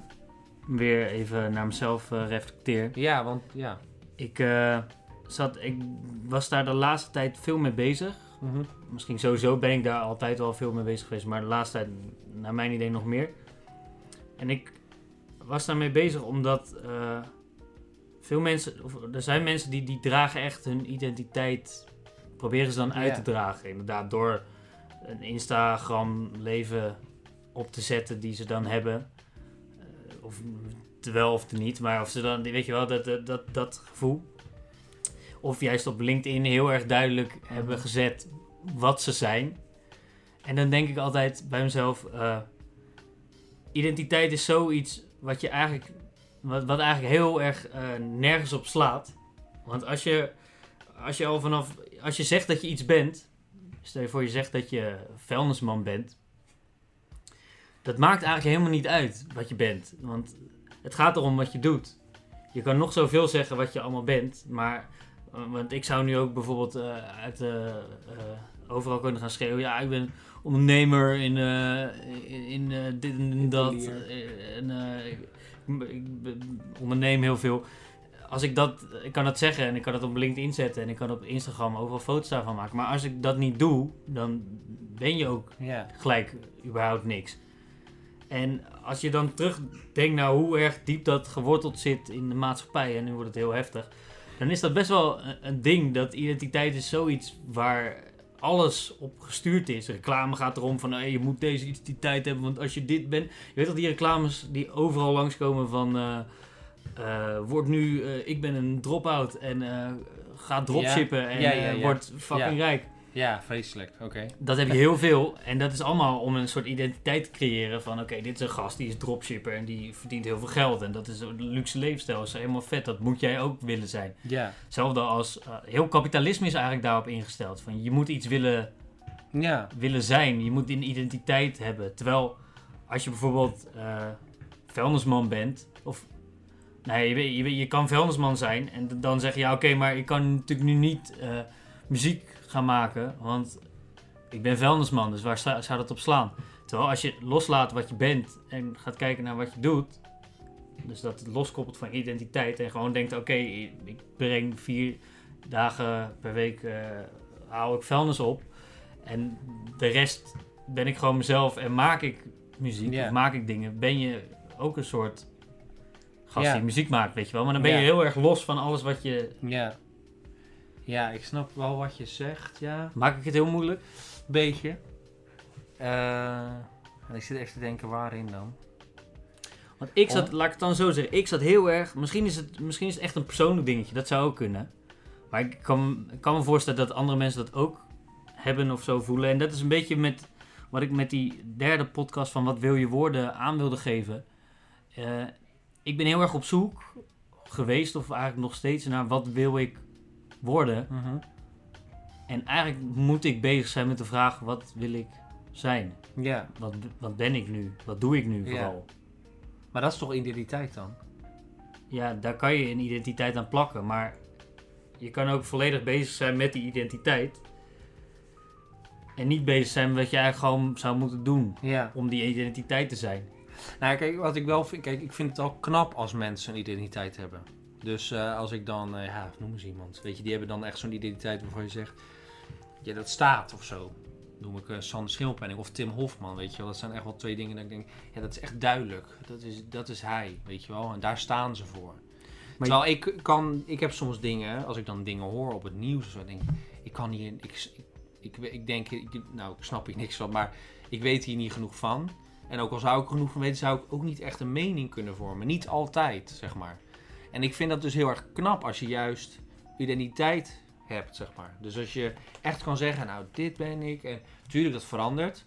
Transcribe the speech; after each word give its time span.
weer 0.68 1.08
even 1.08 1.54
naar 1.54 1.66
mezelf 1.66 2.12
eh, 2.12 2.28
reflecteer. 2.28 2.92
Ja, 2.94 3.24
want 3.24 3.44
ja. 3.54 3.80
Ik, 4.16 4.40
eh, 4.40 4.80
zat, 5.28 5.58
ik 5.62 5.82
was 6.28 6.50
daar 6.50 6.66
de 6.66 6.74
laatste 6.74 7.12
tijd 7.12 7.38
veel 7.38 7.58
mee 7.58 7.72
bezig. 7.72 8.16
Mhm. 8.40 8.64
Misschien 8.90 9.20
sowieso 9.20 9.58
ben 9.58 9.72
ik 9.72 9.84
daar 9.84 10.02
altijd 10.02 10.40
wel 10.40 10.54
veel 10.54 10.72
mee 10.72 10.84
bezig 10.84 11.08
geweest. 11.08 11.26
Maar 11.26 11.42
de 11.42 11.48
laatste 11.48 11.78
tijd, 11.78 11.90
naar 12.34 12.54
mijn 12.54 12.72
idee, 12.72 12.90
nog 12.90 13.06
meer. 13.06 13.30
En 14.38 14.50
ik 14.50 14.72
was 15.38 15.66
daarmee 15.66 15.92
bezig 15.92 16.22
omdat 16.22 16.76
veel 18.22 18.40
mensen... 18.40 18.84
Of, 18.84 18.96
er 19.14 19.22
zijn 19.22 19.44
mensen 19.44 19.72
die, 19.72 19.84
die 19.84 20.00
dragen 20.00 20.42
echt 20.42 20.66
hun 20.66 20.92
identiteit 20.92 21.88
proberen 22.42 22.72
ze 22.72 22.78
dan 22.78 22.94
uit 22.94 23.16
te 23.16 23.22
dragen. 23.22 23.70
Inderdaad, 23.70 24.10
door 24.10 24.42
een 25.06 25.22
Instagram 25.22 26.32
leven 26.38 26.98
op 27.54 27.72
te 27.72 27.82
zetten 27.82 28.20
die 28.20 28.36
ze 28.36 28.46
dan 28.46 28.66
hebben. 28.66 29.12
Eh, 29.80 30.26
of 30.26 30.42
terwijl 31.00 31.34
of 31.34 31.52
niet, 31.52 31.80
maar 31.80 32.02
of 32.02 32.10
ze 32.10 32.22
dan, 32.22 32.44
weet 32.44 32.66
je 32.66 32.72
wel, 32.72 32.88
dat, 32.88 33.06
dat, 33.06 33.26
dat, 33.26 33.54
dat 33.54 33.82
gevoel. 33.86 34.24
Of 35.42 35.60
juist 35.60 35.88
op 35.88 36.00
LinkedIn 36.00 36.44
heel 36.44 36.72
erg 36.72 36.86
duidelijk 36.86 37.38
hebben 37.48 37.80
gezet 37.80 38.28
wat 38.76 39.02
ze 39.02 39.12
zijn. 39.12 39.58
En 40.42 40.56
dan 40.56 40.70
denk 40.70 40.90
ik 40.90 40.98
altijd 40.98 41.46
bij 41.50 41.64
mezelf, 41.64 42.06
eh, 42.06 42.38
identiteit 43.72 44.32
is 44.32 44.46
zoiets 44.46 45.04
wat 45.20 45.42
je 45.42 45.50
eigenlijk, 45.50 45.92
wat, 46.42 46.64
wat 46.64 46.80
eigenlijk 46.80 47.14
heel 47.14 47.42
erg 47.42 47.68
eh, 47.68 47.82
nergens 48.00 48.54
op 48.54 48.66
slaat. 48.66 49.14
Want 49.66 49.86
als 49.86 50.04
je, 50.04 50.32
als 51.06 51.18
je 51.18 51.26
al 51.26 51.40
vanaf, 51.40 51.76
als 52.02 52.18
je 52.18 52.24
zegt 52.24 52.48
dat 52.48 52.62
je 52.62 52.68
iets 52.68 52.86
bent, 52.86 53.31
stel 53.82 54.02
je 54.02 54.08
voor 54.08 54.24
je 54.24 54.30
zegt 54.30 54.52
dat 54.52 54.70
je 54.70 54.96
vuilnisman 55.16 55.84
bent, 55.84 56.18
dat 57.82 57.98
maakt 57.98 58.24
eigenlijk 58.24 58.56
helemaal 58.56 58.78
niet 58.78 58.88
uit 58.88 59.26
wat 59.34 59.50
je 59.50 59.56
bent. 59.56 59.94
Want 60.00 60.36
het 60.82 60.96
gaat 60.96 61.16
erom 61.16 61.36
wat 61.36 61.52
je 61.52 61.60
doet. 61.60 61.98
Je 62.54 62.62
kan 62.62 62.78
nog 62.78 62.94
zoveel 62.94 63.28
zeggen 63.28 63.58
wat 63.58 63.74
je 63.74 63.82
allemaal 63.82 64.04
bent, 64.04 64.46
maar 64.50 64.90
eh, 65.34 65.40
want 65.52 65.72
ik 65.72 65.84
zou 65.84 66.04
nu 66.04 66.18
ook 66.18 66.34
bijvoorbeeld 66.34 66.76
eh, 66.76 67.20
uit 67.20 67.42
eh, 67.42 67.76
overal 68.68 69.00
kunnen 69.00 69.22
gaan 69.22 69.30
schreeuwen. 69.30 69.60
Ja, 69.60 69.80
ik 69.80 69.90
ben 69.90 70.10
ondernemer 70.44 71.16
in, 71.16 71.38
in, 72.28 72.72
in, 72.72 73.00
dit 73.00 73.12
en 73.12 73.50
dat. 73.50 73.90
En, 74.56 74.70
ik, 75.06 75.20
ik 75.88 76.44
onderneem 76.80 77.22
heel 77.22 77.38
veel. 77.38 77.66
Als 78.32 78.44
ik 78.44 78.56
dat, 78.56 78.86
ik 79.04 79.12
kan 79.12 79.26
dat 79.26 79.38
zeggen 79.38 79.66
en 79.66 79.76
ik 79.76 79.82
kan 79.82 79.94
het 79.94 80.04
op 80.04 80.16
LinkedIn 80.16 80.54
zetten 80.54 80.84
en 80.84 80.90
ik 80.90 80.96
kan 80.96 81.12
op 81.12 81.24
Instagram 81.24 81.76
overal 81.76 82.00
foto's 82.00 82.30
daarvan 82.30 82.56
maken. 82.56 82.76
Maar 82.76 82.86
als 82.92 83.04
ik 83.04 83.24
dat 83.24 83.38
niet 83.38 83.60
doe, 83.60 83.90
dan 84.06 84.44
ben 84.98 85.18
je 85.18 85.28
ook 85.28 85.52
Ja. 85.60 85.88
gelijk 85.98 86.36
überhaupt 86.66 87.06
niks. 87.06 87.38
En 88.28 88.62
als 88.84 89.02
je 89.02 89.10
dan 89.10 89.34
terugdenkt 89.34 90.16
naar 90.16 90.32
hoe 90.32 90.60
erg 90.60 90.80
diep 90.84 91.06
dat 91.06 91.28
geworteld 91.28 91.80
zit 91.80 92.10
in 92.10 92.30
de 92.30 92.36
maatschappij, 92.36 92.98
en 92.98 93.04
nu 93.04 93.12
wordt 93.12 93.28
het 93.28 93.36
heel 93.36 93.52
heftig, 93.54 93.90
dan 94.40 94.50
is 94.50 94.60
dat 94.60 94.74
best 94.74 94.90
wel 94.90 95.20
een, 95.42 95.62
ding. 95.62 95.94
Dat 95.94 96.14
identiteit 96.14 96.76
is 96.76 96.90
zoiets 96.90 97.40
waar 97.46 98.04
alles 98.40 98.98
op 98.98 99.20
gestuurd 99.20 99.70
is. 99.70 99.88
Reclame 99.88 100.36
gaat 100.36 100.58
erom 100.58 100.80
van 100.80 100.92
hey, 100.92 101.12
je 101.12 101.20
moet 101.20 101.40
deze 101.40 101.66
identiteit 101.66 102.26
hebben, 102.26 102.44
want 102.44 102.60
als 102.60 102.74
je 102.74 102.86
dit 102.86 103.10
bent. 103.10 103.24
Je 103.26 103.32
weet 103.56 103.66
dat 103.66 103.76
die 103.76 103.88
reclames 103.88 104.48
die 104.52 104.72
overal 104.72 105.12
langskomen 105.14 105.70
van. 105.70 105.98
eh 105.98 106.20
eh, 106.98 107.38
word 107.46 107.68
nu, 107.68 108.04
eh, 108.04 108.28
ik 108.28 108.42
ben 108.42 108.56
een 108.56 108.82
drop-out 108.82 109.34
en 109.34 109.62
eh, 109.62 109.92
ga 110.36 110.64
dropshippen 110.64 111.30
en 111.30 111.42
Ja, 111.42 111.52
ja, 111.52 111.62
eh, 111.62 111.76
ja. 111.76 111.82
word 111.82 112.12
fucking 112.18 112.58
rijk. 112.58 112.84
Ja, 113.14 113.42
vreselijk. 113.42 113.92
Oké. 114.00 114.26
Dat 114.38 114.58
heb 114.58 114.68
je 114.68 114.74
heel 114.78 114.98
veel. 114.98 115.38
En 115.46 115.58
dat 115.58 115.72
is 115.72 115.82
allemaal 115.82 116.20
om 116.20 116.36
een 116.36 116.48
soort 116.48 116.66
identiteit 116.66 117.24
te 117.24 117.32
creëren 117.32 117.82
van... 117.82 118.00
Oké, 118.00 118.22
dit 118.22 118.36
is 118.36 118.40
een 118.48 118.50
gast, 118.54 118.78
die 118.78 118.88
is 118.88 118.98
dropshipper 118.98 119.54
en 119.54 119.66
die 119.66 119.96
verdient 119.96 120.26
heel 120.26 120.38
veel 120.40 120.48
geld. 120.48 120.82
En 120.82 120.92
dat 120.92 121.08
is 121.08 121.20
een 121.20 121.50
luxe 121.50 121.78
leefstijl. 121.78 122.18
Dat 122.18 122.28
is 122.28 122.34
helemaal 122.34 122.62
vet. 122.62 122.86
Dat 122.86 123.00
moet 123.00 123.20
jij 123.20 123.40
ook 123.42 123.62
willen 123.62 123.88
zijn. 123.88 124.14
Ja. 124.22 124.54
Hetzelfde 124.66 125.00
als... 125.00 125.40
heel 125.66 125.88
kapitalisme 125.88 126.48
is 126.48 126.54
eigenlijk 126.54 126.84
daarop 126.84 127.08
ingesteld. 127.08 127.62
Van 127.62 127.84
je 127.84 127.92
moet 127.92 128.10
iets 128.10 128.28
willen, 128.28 128.74
Ja. 129.32 129.68
willen 129.78 130.04
zijn. 130.04 130.44
Je 130.44 130.52
moet 130.52 130.70
een 130.70 130.90
identiteit 130.90 131.60
hebben. 131.60 131.96
Terwijl 131.96 132.36
als 132.88 133.04
je 133.04 133.10
bijvoorbeeld 133.10 133.68
eh 133.76 134.08
vuilnisman 134.68 135.28
bent... 135.30 135.68
Of 135.84 136.06
nee, 136.84 137.36
je, 137.36 137.56
je, 137.56 137.68
kan 137.68 137.88
vuilnisman 137.88 138.38
zijn. 138.38 138.70
En 138.70 139.02
dan 139.02 139.20
zeg 139.20 139.34
je... 139.34 139.40
Ja, 139.40 139.54
oké, 139.54 139.76
maar 139.76 139.98
ik 139.98 140.06
kan 140.06 140.36
natuurlijk 140.36 140.70
nu 140.70 140.76
niet 140.76 141.18
eh, 141.20 141.40
muziek 141.88 142.38
gaan 142.48 142.66
maken. 142.66 143.16
Want 143.20 143.60
ik 144.30 144.42
ben 144.42 144.58
vuilnisman, 144.58 145.12
dus 145.12 145.22
waar 145.22 145.38
zou 145.38 145.78
dat 145.78 145.92
op 145.92 146.00
slaan? 146.00 146.32
Terwijl 146.66 146.90
als 146.90 147.02
je 147.02 147.14
loslaat 147.22 147.72
wat 147.72 147.90
je 147.90 147.96
bent 147.96 148.40
en 148.50 148.76
gaat 148.78 148.96
kijken 148.96 149.24
naar 149.24 149.36
wat 149.36 149.54
je 149.54 149.60
doet, 149.60 150.00
dus 150.84 151.02
dat 151.02 151.20
het 151.20 151.28
loskoppelt 151.28 151.78
van 151.78 151.88
identiteit 151.92 152.60
en 152.60 152.72
gewoon 152.72 152.94
denkt: 152.94 153.14
oké, 153.14 153.34
ik 153.34 154.00
breng 154.18 154.60
vier 154.60 154.98
dagen 155.48 156.16
per 156.22 156.34
week, 156.34 156.64
eh 156.64 156.74
haal 157.52 157.76
ik 157.76 157.84
vuilnis 157.84 158.20
op 158.20 158.44
en 159.04 159.38
de 159.78 159.88
rest 159.88 160.36
ben 160.68 160.88
ik 160.88 160.98
gewoon 160.98 161.18
mezelf 161.18 161.58
en 161.58 161.74
maak 161.74 162.02
ik 162.02 162.24
muziek 162.58 162.94
of 162.94 163.10
maak 163.10 163.34
ik 163.34 163.48
dingen, 163.48 163.80
ben 163.80 164.00
je 164.00 164.22
ook 164.58 164.78
een 164.78 164.84
soort 164.84 165.28
gast 166.32 166.46
Ja. 166.46 166.54
die 166.54 166.62
muziek 166.64 166.90
maakt, 166.90 167.16
weet 167.16 167.26
je 167.26 167.32
wel? 167.34 167.44
Maar 167.44 167.54
dan 167.54 167.62
ben 167.62 167.72
je 167.72 167.78
Ja. 167.78 167.84
heel 167.84 168.06
erg 168.06 168.16
los 168.16 168.46
van 168.46 168.58
alles 168.58 168.82
wat 168.82 169.04
je. 169.04 169.32
Ja. 169.40 169.76
Ja, 170.84 171.10
ik 171.10 171.24
snap 171.26 171.52
wel 171.54 171.78
wat 171.78 171.98
je 171.98 172.06
zegt, 172.06 172.60
ja. 172.60 172.92
Maak 172.94 173.18
ik 173.18 173.24
het 173.26 173.34
heel 173.34 173.46
moeilijk? 173.46 173.82
Beetje. 174.28 174.78
En 175.78 177.16
ik 177.18 177.24
zit 177.24 177.38
even 177.38 177.54
te 177.54 177.60
denken 177.60 177.90
waarin 177.90 178.28
dan. 178.28 178.54
Want 179.78 179.92
ik 179.94 180.10
zat, 180.10 180.30
Om? 180.30 180.36
laat 180.36 180.46
ik 180.46 180.52
het 180.52 180.60
dan 180.60 180.76
zo 180.76 180.92
zeggen, 180.92 181.18
ik 181.18 181.28
zat 181.28 181.42
heel 181.42 181.72
erg, 181.72 181.96
misschien 181.96 182.26
is 182.26 182.36
het, 182.36 182.60
misschien 182.60 182.88
is 182.88 182.94
het 182.94 183.04
echt 183.04 183.16
een 183.16 183.26
persoonlijk 183.26 183.66
dingetje, 183.66 183.94
dat 183.94 184.08
zou 184.08 184.26
ook 184.26 184.36
kunnen. 184.36 184.72
Maar 185.30 185.40
ik 185.42 185.60
kan, 185.62 186.10
ik 186.14 186.22
kan 186.22 186.36
me 186.36 186.44
voorstellen 186.44 186.80
dat 186.88 186.96
andere 186.96 187.18
mensen 187.18 187.46
dat 187.46 187.54
ook 187.54 187.82
hebben 188.34 188.72
of 188.72 188.84
zo 188.84 189.00
voelen. 189.02 189.30
En 189.30 189.38
dat 189.38 189.52
is 189.52 189.62
een 189.62 189.68
beetje 189.68 189.98
met 189.98 190.30
wat 190.70 190.82
ik 190.82 190.92
met 190.92 191.10
die 191.10 191.54
derde 191.58 191.86
podcast 191.86 192.32
van 192.32 192.44
Wat 192.44 192.60
wil 192.60 192.76
je 192.76 192.88
worden 192.88 193.34
aan 193.36 193.58
wilde 193.58 193.78
geven. 193.78 194.26
Eh, 194.96 195.06
ik 195.84 195.98
ben 195.98 196.06
heel 196.06 196.22
erg 196.22 196.34
op 196.34 196.44
zoek 196.44 196.94
geweest, 197.44 197.96
of 197.96 198.10
eigenlijk 198.10 198.42
nog 198.42 198.56
steeds, 198.56 198.86
naar 198.86 199.08
wat 199.08 199.28
wil 199.28 199.58
ik 199.58 199.78
worden. 200.40 200.88
En 202.28 202.46
eigenlijk 202.46 202.96
moet 202.96 203.24
ik 203.24 203.42
bezig 203.42 203.68
zijn 203.68 203.88
met 203.88 203.98
de 203.98 204.06
vraag, 204.06 204.40
wat 204.40 204.74
wil 204.76 204.94
ik 204.94 205.08
zijn? 205.52 205.94
Ja, 206.16 206.48
Wat, 206.60 206.76
wat 206.98 207.16
ben 207.16 207.36
ik 207.36 207.48
nu? 207.48 207.72
Wat 207.86 208.02
doe 208.02 208.18
ik 208.18 208.26
nu 208.26 208.50
vooral? 208.50 208.86
maar 209.72 209.82
dat 209.82 209.92
is 209.92 209.98
toch 209.98 210.14
identiteit 210.14 210.74
dan? 210.74 210.94
Ja, 211.88 212.14
daar 212.14 212.36
kan 212.36 212.54
je 212.54 212.70
een 212.72 212.80
identiteit 212.80 213.38
aan 213.38 213.48
plakken, 213.48 213.86
maar 213.86 214.16
je 214.98 215.10
kan 215.10 215.28
ook 215.28 215.44
volledig 215.44 215.84
bezig 215.84 216.14
zijn 216.14 216.38
met 216.38 216.54
die 216.54 216.64
identiteit. 216.64 217.42
En 219.16 219.28
niet 219.28 219.46
bezig 219.46 219.68
zijn 219.68 219.88
met 219.88 219.98
wat 219.98 220.10
je 220.10 220.18
eigenlijk 220.18 220.54
gewoon 220.54 220.78
zou 220.78 220.98
moeten 220.98 221.24
doen 221.24 221.58
om 221.94 222.10
die 222.10 222.26
identiteit 222.28 222.90
te 222.90 222.96
zijn. 222.96 223.24
Nou, 223.80 223.98
kijk, 223.98 224.18
wat 224.18 224.36
ik 224.36 224.46
wel 224.46 224.64
vind, 224.66 224.82
kijk, 224.82 225.02
ik 225.02 225.14
vind 225.14 225.30
het 225.30 225.40
al 225.40 225.54
knap 225.54 225.94
als 225.94 226.14
mensen 226.14 226.54
een 226.54 226.60
identiteit 226.60 227.18
hebben. 227.18 227.44
Dus 227.84 228.12
eh, 228.12 228.38
als 228.38 228.52
ik 228.52 228.66
dan, 228.66 228.98
eh, 228.98 229.06
ja, 229.06 229.32
noem 229.38 229.52
eens 229.52 229.66
iemand, 229.66 230.02
weet 230.04 230.18
je, 230.18 230.24
die 230.24 230.32
hebben 230.32 230.50
dan 230.50 230.66
echt 230.66 230.78
zo'n 230.78 230.92
identiteit 230.92 231.42
waarvan 231.42 231.64
je 231.64 231.70
zegt, 231.70 232.02
ja, 232.82 232.94
dat 232.94 233.10
staat 233.10 233.54
of 233.54 233.64
zo. 233.64 233.92
Noem 234.40 234.58
ik 234.58 234.70
eh, 234.70 234.80
Sander 234.80 235.10
Schimmelpenning 235.10 235.60
of 235.60 235.70
Tim 235.70 235.90
Hofman, 235.90 236.36
weet 236.36 236.52
je 236.52 236.58
wel. 236.58 236.66
Dat 236.66 236.78
zijn 236.78 236.92
echt 236.92 237.04
wel 237.04 237.16
twee 237.16 237.36
dingen 237.36 237.56
dat 237.56 237.64
ik 237.64 237.70
denk, 237.70 237.88
ja, 238.14 238.22
dat 238.22 238.32
is 238.32 238.40
echt 238.40 238.62
duidelijk. 238.62 239.18
Dat 239.26 239.42
is, 239.42 239.64
dat 239.70 239.90
is 239.90 240.02
hij, 240.02 240.40
weet 240.46 240.64
je 240.64 240.74
wel. 240.74 240.94
En 240.94 241.00
daar 241.00 241.18
staan 241.18 241.56
ze 241.56 241.66
voor. 241.66 241.94
Terwijl 242.60 242.86
ik 242.86 243.14
kan, 243.22 243.64
ik 243.66 243.80
heb 243.80 243.92
soms 243.92 244.20
dingen, 244.20 244.66
als 244.66 244.78
ik 244.78 244.86
dan 244.86 245.04
dingen 245.04 245.24
hoor 245.24 245.54
op 245.54 245.64
het 245.64 245.76
nieuws 245.76 246.06
of 246.06 246.12
zo, 246.12 246.26
denk 246.26 246.42
ik, 246.42 246.50
ik 246.84 246.94
kan 246.94 247.12
hier, 247.12 247.34
ik, 247.42 247.70
ik, 248.20 248.38
ik, 248.38 248.38
ik 248.38 248.68
denk, 248.68 248.90
ik, 248.90 249.22
nou, 249.32 249.56
ik 249.58 249.64
snap 249.64 249.86
hier 249.86 249.98
niks 249.98 250.16
van, 250.16 250.30
maar 250.30 250.56
ik 250.90 251.02
weet 251.02 251.24
hier 251.24 251.36
niet 251.36 251.54
genoeg 251.54 251.76
van. 251.76 252.10
En 252.52 252.60
ook 252.60 252.72
al 252.72 252.80
zou 252.80 253.02
ik 253.02 253.08
genoeg 253.08 253.32
van 253.32 253.42
weten, 253.42 253.58
zou 253.58 253.78
ik 253.78 253.94
ook 253.94 254.04
niet 254.04 254.20
echt 254.20 254.40
een 254.40 254.52
mening 254.52 254.90
kunnen 254.90 255.16
vormen. 255.16 255.48
Niet 255.48 255.68
altijd, 255.68 256.30
zeg 256.30 256.56
maar. 256.56 256.78
En 257.32 257.44
ik 257.44 257.54
vind 257.54 257.70
dat 257.70 257.82
dus 257.82 257.94
heel 257.94 258.10
erg 258.10 258.26
knap 258.34 258.64
als 258.64 258.80
je 258.80 258.88
juist 258.88 259.40
identiteit 259.78 260.64
hebt, 260.86 261.16
zeg 261.16 261.32
maar. 261.36 261.56
Dus 261.60 261.78
als 261.78 261.94
je 261.94 262.14
echt 262.42 262.64
kan 262.64 262.78
zeggen, 262.78 263.08
nou, 263.08 263.26
dit 263.32 263.58
ben 263.58 263.82
ik. 263.82 264.04
En 264.04 264.22
natuurlijk, 264.44 264.74
dat 264.74 264.84
verandert. 264.84 265.46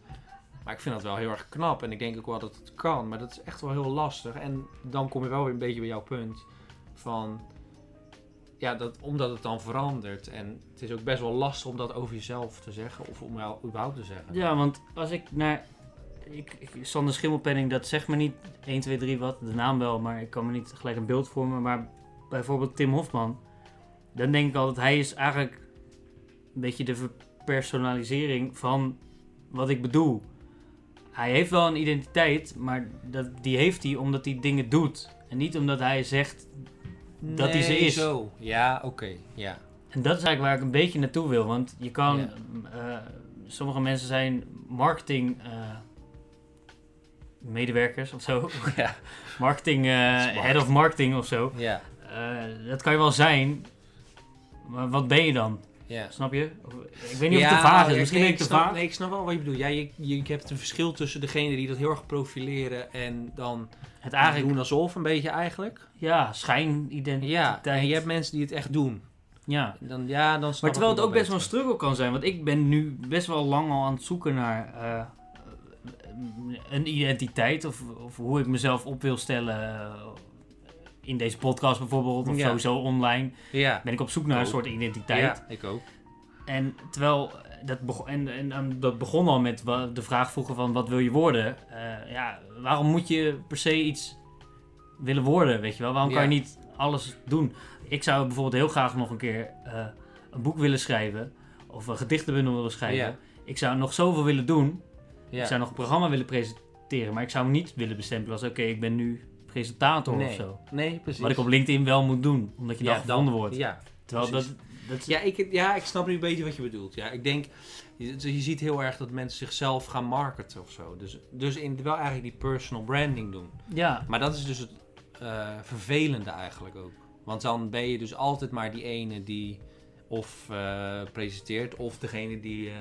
Maar 0.65 0.75
ik 0.75 0.81
vind 0.81 0.95
dat 0.95 1.05
wel 1.05 1.17
heel 1.17 1.31
erg 1.31 1.49
knap. 1.49 1.83
En 1.83 1.93
ik 1.93 1.99
denk 1.99 2.19
ook 2.19 2.27
wel 2.27 2.39
dat 2.39 2.57
het 2.57 2.75
kan. 2.75 3.09
Maar 3.09 3.19
dat 3.19 3.31
is 3.31 3.43
echt 3.43 3.61
wel 3.61 3.71
heel 3.71 3.91
lastig. 3.91 4.35
En 4.35 4.67
dan 4.83 5.09
kom 5.09 5.23
je 5.23 5.29
wel 5.29 5.45
weer 5.45 5.53
een 5.53 5.59
beetje 5.59 5.81
bij 5.81 5.89
jouw 5.89 6.03
punt. 6.03 6.45
Van, 6.93 7.41
ja, 8.59 8.75
dat, 8.75 8.99
omdat 9.01 9.31
het 9.31 9.43
dan 9.43 9.61
verandert. 9.61 10.29
En 10.29 10.61
het 10.73 10.83
is 10.83 10.93
ook 10.93 11.03
best 11.03 11.21
wel 11.21 11.33
lastig 11.33 11.71
om 11.71 11.77
dat 11.77 11.95
over 11.95 12.15
jezelf 12.15 12.61
te 12.61 12.73
zeggen. 12.73 13.07
Of 13.09 13.23
om 13.23 13.37
jou 13.37 13.59
überhaupt 13.65 13.97
te 13.97 14.05
zeggen. 14.05 14.35
Ja, 14.35 14.57
want 14.57 14.81
als 14.95 15.11
ik 15.11 15.33
naar... 15.33 15.67
Ik, 16.31 16.57
ik, 16.59 16.71
Sander 16.83 17.15
Schimmelpenning, 17.15 17.71
dat 17.71 17.87
zegt 17.87 18.09
me 18.09 18.17
niet 18.17 18.33
1, 18.65 18.81
2, 18.81 18.97
3 18.97 19.19
wat. 19.19 19.41
De 19.41 19.55
naam 19.55 19.79
wel, 19.79 20.01
maar 20.01 20.21
ik 20.21 20.31
kan 20.31 20.47
me 20.47 20.53
niet 20.53 20.73
gelijk 20.75 20.97
een 20.97 21.07
beeld 21.07 21.29
vormen. 21.29 21.63
Maar 21.63 21.89
bijvoorbeeld 22.31 22.77
Tim 22.77 22.93
Hofman. 22.93 23.39
Dan 24.13 24.31
denk 24.31 24.49
ik 24.49 24.55
altijd, 24.57 24.77
hij 24.87 24.99
is 24.99 25.15
eigenlijk 25.15 25.61
een 26.55 26.61
beetje 26.61 26.85
de 26.85 26.95
verpersonalisering 26.97 28.59
van 28.59 28.99
wat 29.51 29.69
ik 29.69 29.83
bedoel. 29.83 30.23
Hij 31.11 31.31
heeft 31.31 31.51
wel 31.51 31.67
een 31.67 31.77
identiteit, 31.77 32.55
maar 32.59 32.89
dat, 33.11 33.31
die 33.43 33.57
heeft 33.57 33.83
hij 33.83 33.95
omdat 33.95 34.25
hij 34.25 34.39
dingen 34.41 34.69
doet. 34.69 35.17
En 35.29 35.37
niet 35.37 35.57
omdat 35.57 35.79
hij 35.79 36.03
zegt 36.03 36.47
dat 37.19 37.53
hij 37.53 37.63
ze 37.63 37.79
is. 37.79 37.95
zo. 37.95 38.31
Ja, 38.39 38.81
oké. 38.85 39.17
Ja. 39.35 39.59
En 39.89 40.03
dat 40.03 40.17
is 40.17 40.23
eigenlijk 40.25 40.41
waar 40.41 40.55
ik 40.55 40.61
een 40.63 40.81
beetje 40.81 40.99
naartoe 40.99 41.29
wil. 41.29 41.47
Want 41.47 41.77
je 41.79 41.91
kan... 41.91 42.17
Ja. 42.17 42.29
eh, 42.73 43.07
sommige 43.47 43.81
mensen 43.81 44.07
zijn 44.07 44.45
marketing... 44.69 45.43
eh, 45.43 45.51
medewerkers 47.45 48.13
of 48.13 48.23
zo. 48.23 48.51
Ja. 48.77 48.95
marketing... 49.39 49.85
eh, 49.85 49.91
head 50.43 50.57
of 50.57 50.69
marketing 50.69 51.17
of 51.17 51.27
zo. 51.27 51.53
Ja. 51.57 51.81
Eh, 52.15 52.69
dat 52.69 52.83
kan 52.83 52.93
je 52.93 52.99
wel 52.99 53.13
zijn. 53.13 53.67
Maar 54.69 54.89
wat 54.91 55.09
ben 55.09 55.25
je 55.25 55.33
dan? 55.33 55.61
Ja. 55.87 56.07
Snap 56.11 56.33
je? 56.33 56.51
Ik 57.11 57.17
weet 57.19 57.31
niet 57.31 57.39
of 57.39 57.45
het 57.49 57.55
te 57.61 57.67
vaag 57.67 57.87
is. 57.87 57.93
ik- 57.93 57.99
Misschien 57.99 58.21
nee, 58.21 58.29
ik 58.31 58.37
te 58.37 58.45
snap, 58.45 58.61
vaag. 58.63 58.73
Nee, 58.73 58.83
ik 58.85 58.95
snap 58.95 59.11
wel 59.11 59.25
wat 59.25 59.33
je 59.33 59.39
bedoelt. 59.39 59.57
Ja, 59.57 59.67
je, 59.67 59.89
je, 59.97 60.17
je 60.17 60.23
hebt 60.33 60.51
een 60.51 60.57
verschil 60.59 60.93
tussen 60.93 61.21
degene 61.21 61.57
die 61.57 61.69
dat 61.69 61.77
heel 61.77 61.91
erg 61.91 62.07
profileren 62.07 62.93
en 62.93 63.33
dan 63.35 63.69
Het 64.01 64.13
eigenlijk, 64.13 64.49
doen 64.49 64.59
alsof 64.59 64.95
een 64.95 65.03
beetje 65.03 65.29
eigenlijk. 65.29 65.89
ja, 65.95 66.33
schijnidentiteit. 66.33 67.31
Ja, 67.31 67.61
en 67.63 67.87
je 67.87 67.95
hebt 67.95 68.07
mensen 68.07 68.33
die 68.33 68.43
het 68.43 68.53
echt 68.53 68.73
doen. 68.73 69.03
Ja. 69.47 69.77
Dan, 69.81 70.09
ja, 70.09 70.39
dan 70.39 70.55
Maar 70.61 70.71
terwijl 70.71 70.93
het 70.95 71.01
ook 71.05 71.13
best 71.13 71.27
wel 71.27 71.37
een 71.37 71.43
struggle 71.43 71.77
kan 71.77 71.97
zijn. 71.97 72.13
Want 72.13 72.25
ik 72.25 72.45
ben 72.45 72.69
nu 72.69 72.97
best 73.09 73.27
wel 73.27 73.45
lang 73.45 73.71
al 73.71 73.85
aan 73.85 73.95
het 73.95 74.03
zoeken 74.03 74.35
naar 74.35 74.75
eh, 74.75 75.05
een 76.71 76.89
identiteit. 76.89 77.65
Of, 77.65 77.83
of 78.05 78.17
hoe 78.17 78.41
ik 78.41 78.47
mezelf 78.47 78.87
op 78.87 79.03
wil 79.03 79.17
stellen. 79.17 79.75
eh, 79.75 80.07
In 81.01 81.17
deze 81.17 81.39
podcast 81.39 81.79
bijvoorbeeld. 81.79 82.29
Of 82.29 82.37
Ja. 82.37 82.47
sowieso 82.47 82.75
online. 82.77 83.31
Ja, 83.53 83.81
Ben 83.85 83.93
ik 83.93 84.01
op 84.01 84.11
zoek 84.11 84.27
naar 84.27 84.41
een 84.41 84.47
soort 84.47 84.67
identiteit. 84.67 85.21
ja, 85.39 85.45
ik 85.49 85.65
ook. 85.65 85.81
En 86.45 86.77
terwijl 86.91 87.31
eh, 87.31 87.67
dat, 87.67 87.81
begon, 87.81 88.09
en, 88.09 88.29
en, 88.29 88.53
en 88.53 88.81
dat 88.81 88.99
begon 88.99 89.29
al 89.29 89.41
met 89.41 89.63
de 89.95 90.03
vraag 90.03 90.33
vroegen 90.33 90.55
van 90.55 90.73
wat 90.73 90.89
wil 90.89 90.99
je 90.99 91.11
worden? 91.11 91.57
Eh, 91.71 92.13
ja, 92.13 92.39
waarom 92.61 92.87
moet 92.87 93.09
je 93.09 93.39
per 93.49 93.57
se 93.57 93.83
iets 93.83 94.17
willen 94.99 95.23
worden, 95.23 95.61
weet 95.61 95.77
je 95.77 95.83
wel? 95.83 95.93
Waarom 95.93 96.13
kan 96.13 96.23
Ja. 96.23 96.29
je 96.29 96.35
niet 96.35 96.59
alles 96.77 97.17
doen? 97.27 97.53
Ik 97.89 98.03
zou 98.03 98.25
bijvoorbeeld 98.27 98.55
heel 98.55 98.69
graag 98.69 98.97
nog 98.97 99.11
een 99.11 99.17
keer 99.17 99.51
een 100.31 100.43
boek 100.43 100.59
willen 100.59 100.79
schrijven. 100.79 101.33
Of 101.67 101.87
een 101.87 101.97
gedichtenbundel 101.97 102.55
willen 102.55 102.71
schrijven. 102.71 103.07
Ja. 103.07 103.17
Ik 103.45 103.59
zou 103.59 103.77
nog 103.77 103.93
zoveel 103.93 104.25
willen 104.25 104.47
doen. 104.47 104.83
Ja. 105.35 105.41
Ik 105.43 105.47
zou 105.47 105.61
nog 105.61 105.69
een 105.69 105.75
programma 105.75 106.11
willen 106.11 106.25
presenteren. 106.27 107.15
Maar 107.15 107.23
ik 107.23 107.31
zou 107.31 107.45
me 107.47 107.51
niet 107.51 107.75
willen 107.75 107.97
bestempelen 107.97 108.33
als 108.33 108.43
oké, 108.49 108.63
ik 108.63 108.81
ben 108.81 108.95
nu 108.97 109.23
presentator 109.47 110.17
nee. 110.17 110.27
of 110.29 110.35
zo. 110.35 110.59
Nee, 110.71 110.99
precies. 111.03 111.21
Wat 111.23 111.31
ik 111.31 111.39
op 111.39 111.47
LinkedIn 111.47 111.85
wel 111.85 112.05
moet 112.05 112.23
doen. 112.23 112.53
Omdat 112.59 112.79
je 112.79 112.85
dan 112.85 112.95
Ja, 112.95 113.01
gevonden 113.01 113.35
wordt. 113.35 113.57
Ja, 113.57 113.81
Terwijl 114.05 114.29
precies. 114.31 114.49
dat, 114.49 114.57
dat 114.89 114.99
is- 114.99 115.07
Ja 115.07 115.21
ik, 115.21 115.49
ja, 115.53 115.75
ik 115.75 115.85
snap 115.85 116.07
nu 116.07 116.15
een 116.15 116.21
beetje 116.21 116.45
wat 116.45 116.57
je 116.57 116.63
bedoelt. 116.63 116.95
Ja, 116.95 117.11
ik 117.11 117.25
denk, 117.25 117.45
je, 117.97 118.33
je 118.35 118.41
ziet 118.41 118.61
heel 118.61 118.83
erg 118.83 118.97
dat 118.97 119.11
mensen 119.11 119.39
zichzelf 119.39 119.85
gaan 119.87 120.05
marketen 120.05 120.61
of 120.61 120.71
zo. 120.71 120.97
Dus, 120.97 121.19
dus 121.31 121.57
in, 121.57 121.83
wel 121.83 121.95
eigenlijk 121.95 122.23
die 122.23 122.37
personal 122.51 122.83
branding 122.85 123.33
doen. 123.33 123.51
ja, 123.75 124.05
Maar 124.09 124.19
dat 124.19 124.35
is 124.35 124.45
dus 124.45 124.59
het 124.59 124.71
eh, 125.21 125.49
vervelende 125.63 126.31
eigenlijk 126.31 126.77
ook. 126.77 126.93
Want 127.25 127.43
dan 127.43 127.71
ben 127.71 127.89
je 127.89 127.99
dus 127.99 128.15
altijd 128.15 128.51
maar 128.51 128.73
die 128.73 128.83
ene 128.83 129.23
die 129.23 129.59
of 130.09 130.47
eh, 130.51 131.01
presenteert, 131.13 131.77
of 131.77 131.99
degene 131.99 132.41
die 132.41 132.69
eh, 132.69 132.75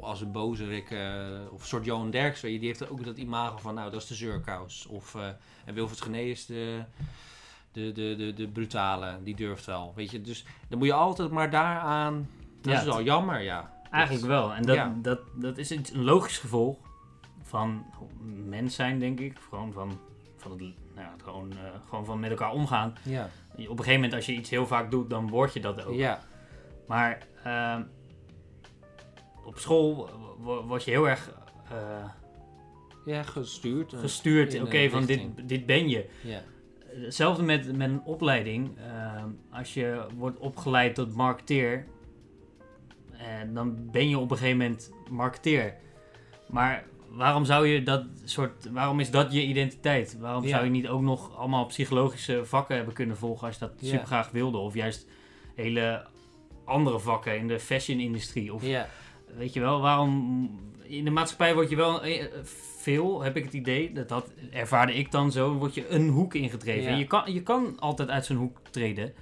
als 0.00 0.20
een 0.20 0.32
bozerik, 0.32 0.90
eh 0.90 1.28
of 1.50 1.60
een 1.60 1.66
soort 1.66 1.84
Johan 1.84 2.10
Derks, 2.10 2.40
weet 2.40 2.52
je, 2.52 2.58
die 2.58 2.68
heeft 2.68 2.90
ook 2.90 3.04
dat 3.04 3.16
imago 3.18 3.56
van, 3.58 3.74
nou, 3.74 3.90
dat 3.90 4.00
is 4.02 4.06
de 4.08 4.14
zeurkous. 4.14 4.86
Of, 4.86 5.14
eh, 5.14 5.28
en 5.64 5.74
Wilfried 5.74 6.00
Genee 6.00 6.30
is 6.30 6.46
de, 6.46 6.82
de, 7.72 7.92
de, 7.92 8.14
de, 8.16 8.32
de 8.34 8.48
brutale, 8.48 9.16
die 9.22 9.34
durft 9.34 9.64
wel, 9.66 9.92
weet 9.96 10.10
je. 10.10 10.20
Dus 10.20 10.44
dan 10.68 10.78
moet 10.78 10.86
je 10.86 10.92
altijd 10.94 11.30
maar 11.30 11.50
daaraan, 11.50 12.28
dat 12.60 12.72
Ja, 12.72 12.78
is 12.78 12.84
wel 12.84 13.02
jammer, 13.02 13.40
ja. 13.40 13.72
Eigenlijk 13.90 14.26
wel. 14.26 14.52
En 14.52 14.62
dat, 14.62 14.74
Ja. 14.76 14.94
dat, 15.02 15.20
dat 15.34 15.58
is 15.58 15.70
een 15.70 15.84
logisch 15.92 16.38
gevolg 16.38 16.78
van 17.42 17.84
mens 18.46 18.74
zijn, 18.74 18.98
denk 18.98 19.20
ik. 19.20 19.38
Gewoon 19.48 19.72
van, 19.72 19.98
van, 20.36 20.50
het, 20.50 20.60
nou 20.94 21.08
gewoon, 21.24 21.50
eh, 21.52 21.58
gewoon 21.88 22.04
van 22.04 22.20
met 22.20 22.30
elkaar 22.30 22.50
omgaan. 22.52 22.94
Ja, 23.02 23.28
Op 23.52 23.58
een 23.58 23.66
gegeven 23.68 23.92
moment, 23.94 24.14
als 24.14 24.26
je 24.26 24.32
iets 24.32 24.50
heel 24.50 24.66
vaak 24.66 24.90
doet, 24.90 25.10
dan 25.10 25.28
word 25.28 25.52
je 25.52 25.60
dat 25.60 25.84
ook. 25.84 25.94
ja, 25.94 26.20
Maar 26.86 27.26
ehm, 27.44 27.82
op 29.50 29.58
school 29.58 30.08
word 30.66 30.84
je 30.84 30.90
heel 30.90 31.08
erg 31.08 31.32
eh, 31.70 32.04
ja 33.04 33.22
gestuurd. 33.22 33.92
eh, 33.92 34.00
gestuurd. 34.00 34.60
Oké, 34.62 34.76
een 34.76 34.90
van 34.90 35.00
dit, 35.04 35.08
richting. 35.20 35.46
dit 35.46 35.66
ben 35.66 35.88
je. 35.88 36.08
Ja, 36.22 36.42
Hetzelfde 36.86 37.42
met, 37.42 37.76
met 37.76 37.88
een 37.90 38.02
opleiding. 38.04 38.78
Als 39.52 39.74
je 39.74 40.06
wordt 40.16 40.38
opgeleid 40.38 40.94
tot 40.94 41.14
marketeer, 41.14 41.86
dan 43.52 43.90
ben 43.90 44.08
je 44.08 44.18
op 44.18 44.30
een 44.30 44.36
gegeven 44.36 44.58
moment 44.58 44.92
marketeer. 45.10 45.74
Maar 46.48 46.84
waarom 47.10 47.44
zou 47.44 47.66
je 47.66 47.82
dat 47.82 48.04
soort, 48.24 48.70
waarom 48.72 49.00
is 49.00 49.10
dat 49.10 49.32
je 49.32 49.42
identiteit? 49.42 50.18
Waarom 50.18 50.42
Ja. 50.44 50.48
zou 50.48 50.64
je 50.64 50.70
niet 50.70 50.88
ook 50.88 51.00
nog 51.02 51.36
allemaal 51.36 51.66
psychologische 51.66 52.44
vakken 52.44 52.76
hebben 52.76 52.94
kunnen 52.94 53.16
volgen 53.16 53.46
als 53.46 53.58
je 53.58 53.60
dat 53.66 53.72
Ja. 53.78 53.88
super 53.88 54.06
graag 54.06 54.30
wilde? 54.30 54.58
Of 54.58 54.74
juist 54.74 55.06
hele 55.54 56.06
andere 56.64 56.98
vakken 57.00 57.36
in 57.38 57.48
de 57.48 57.60
fashion-industrie? 57.60 58.54
Of 58.54 58.66
ja, 58.66 58.88
Weet 59.36 59.52
je 59.52 59.60
wel, 59.60 59.80
waarom... 59.80 60.50
In 60.82 61.04
de 61.04 61.10
maatschappij 61.10 61.54
word 61.54 61.70
je 61.70 61.76
wel 61.76 62.02
eh, 62.02 62.24
veel, 62.78 63.22
heb 63.22 63.36
ik 63.36 63.44
het 63.44 63.52
idee, 63.52 63.92
dat, 63.92 64.08
dat 64.08 64.30
ervaarde 64.50 64.94
ik 64.94 65.10
dan 65.10 65.32
zo, 65.32 65.52
word 65.52 65.74
je 65.74 65.88
een 65.88 66.08
hoek 66.08 66.34
ingedreven. 66.34 66.82
Ja. 66.82 66.88
En 66.88 66.98
je 66.98 67.06
kan, 67.06 67.32
je 67.32 67.42
kan 67.42 67.76
altijd 67.78 68.08
uit 68.08 68.24
zo'n 68.24 68.36
hoek 68.36 68.60
treden. 68.70 69.12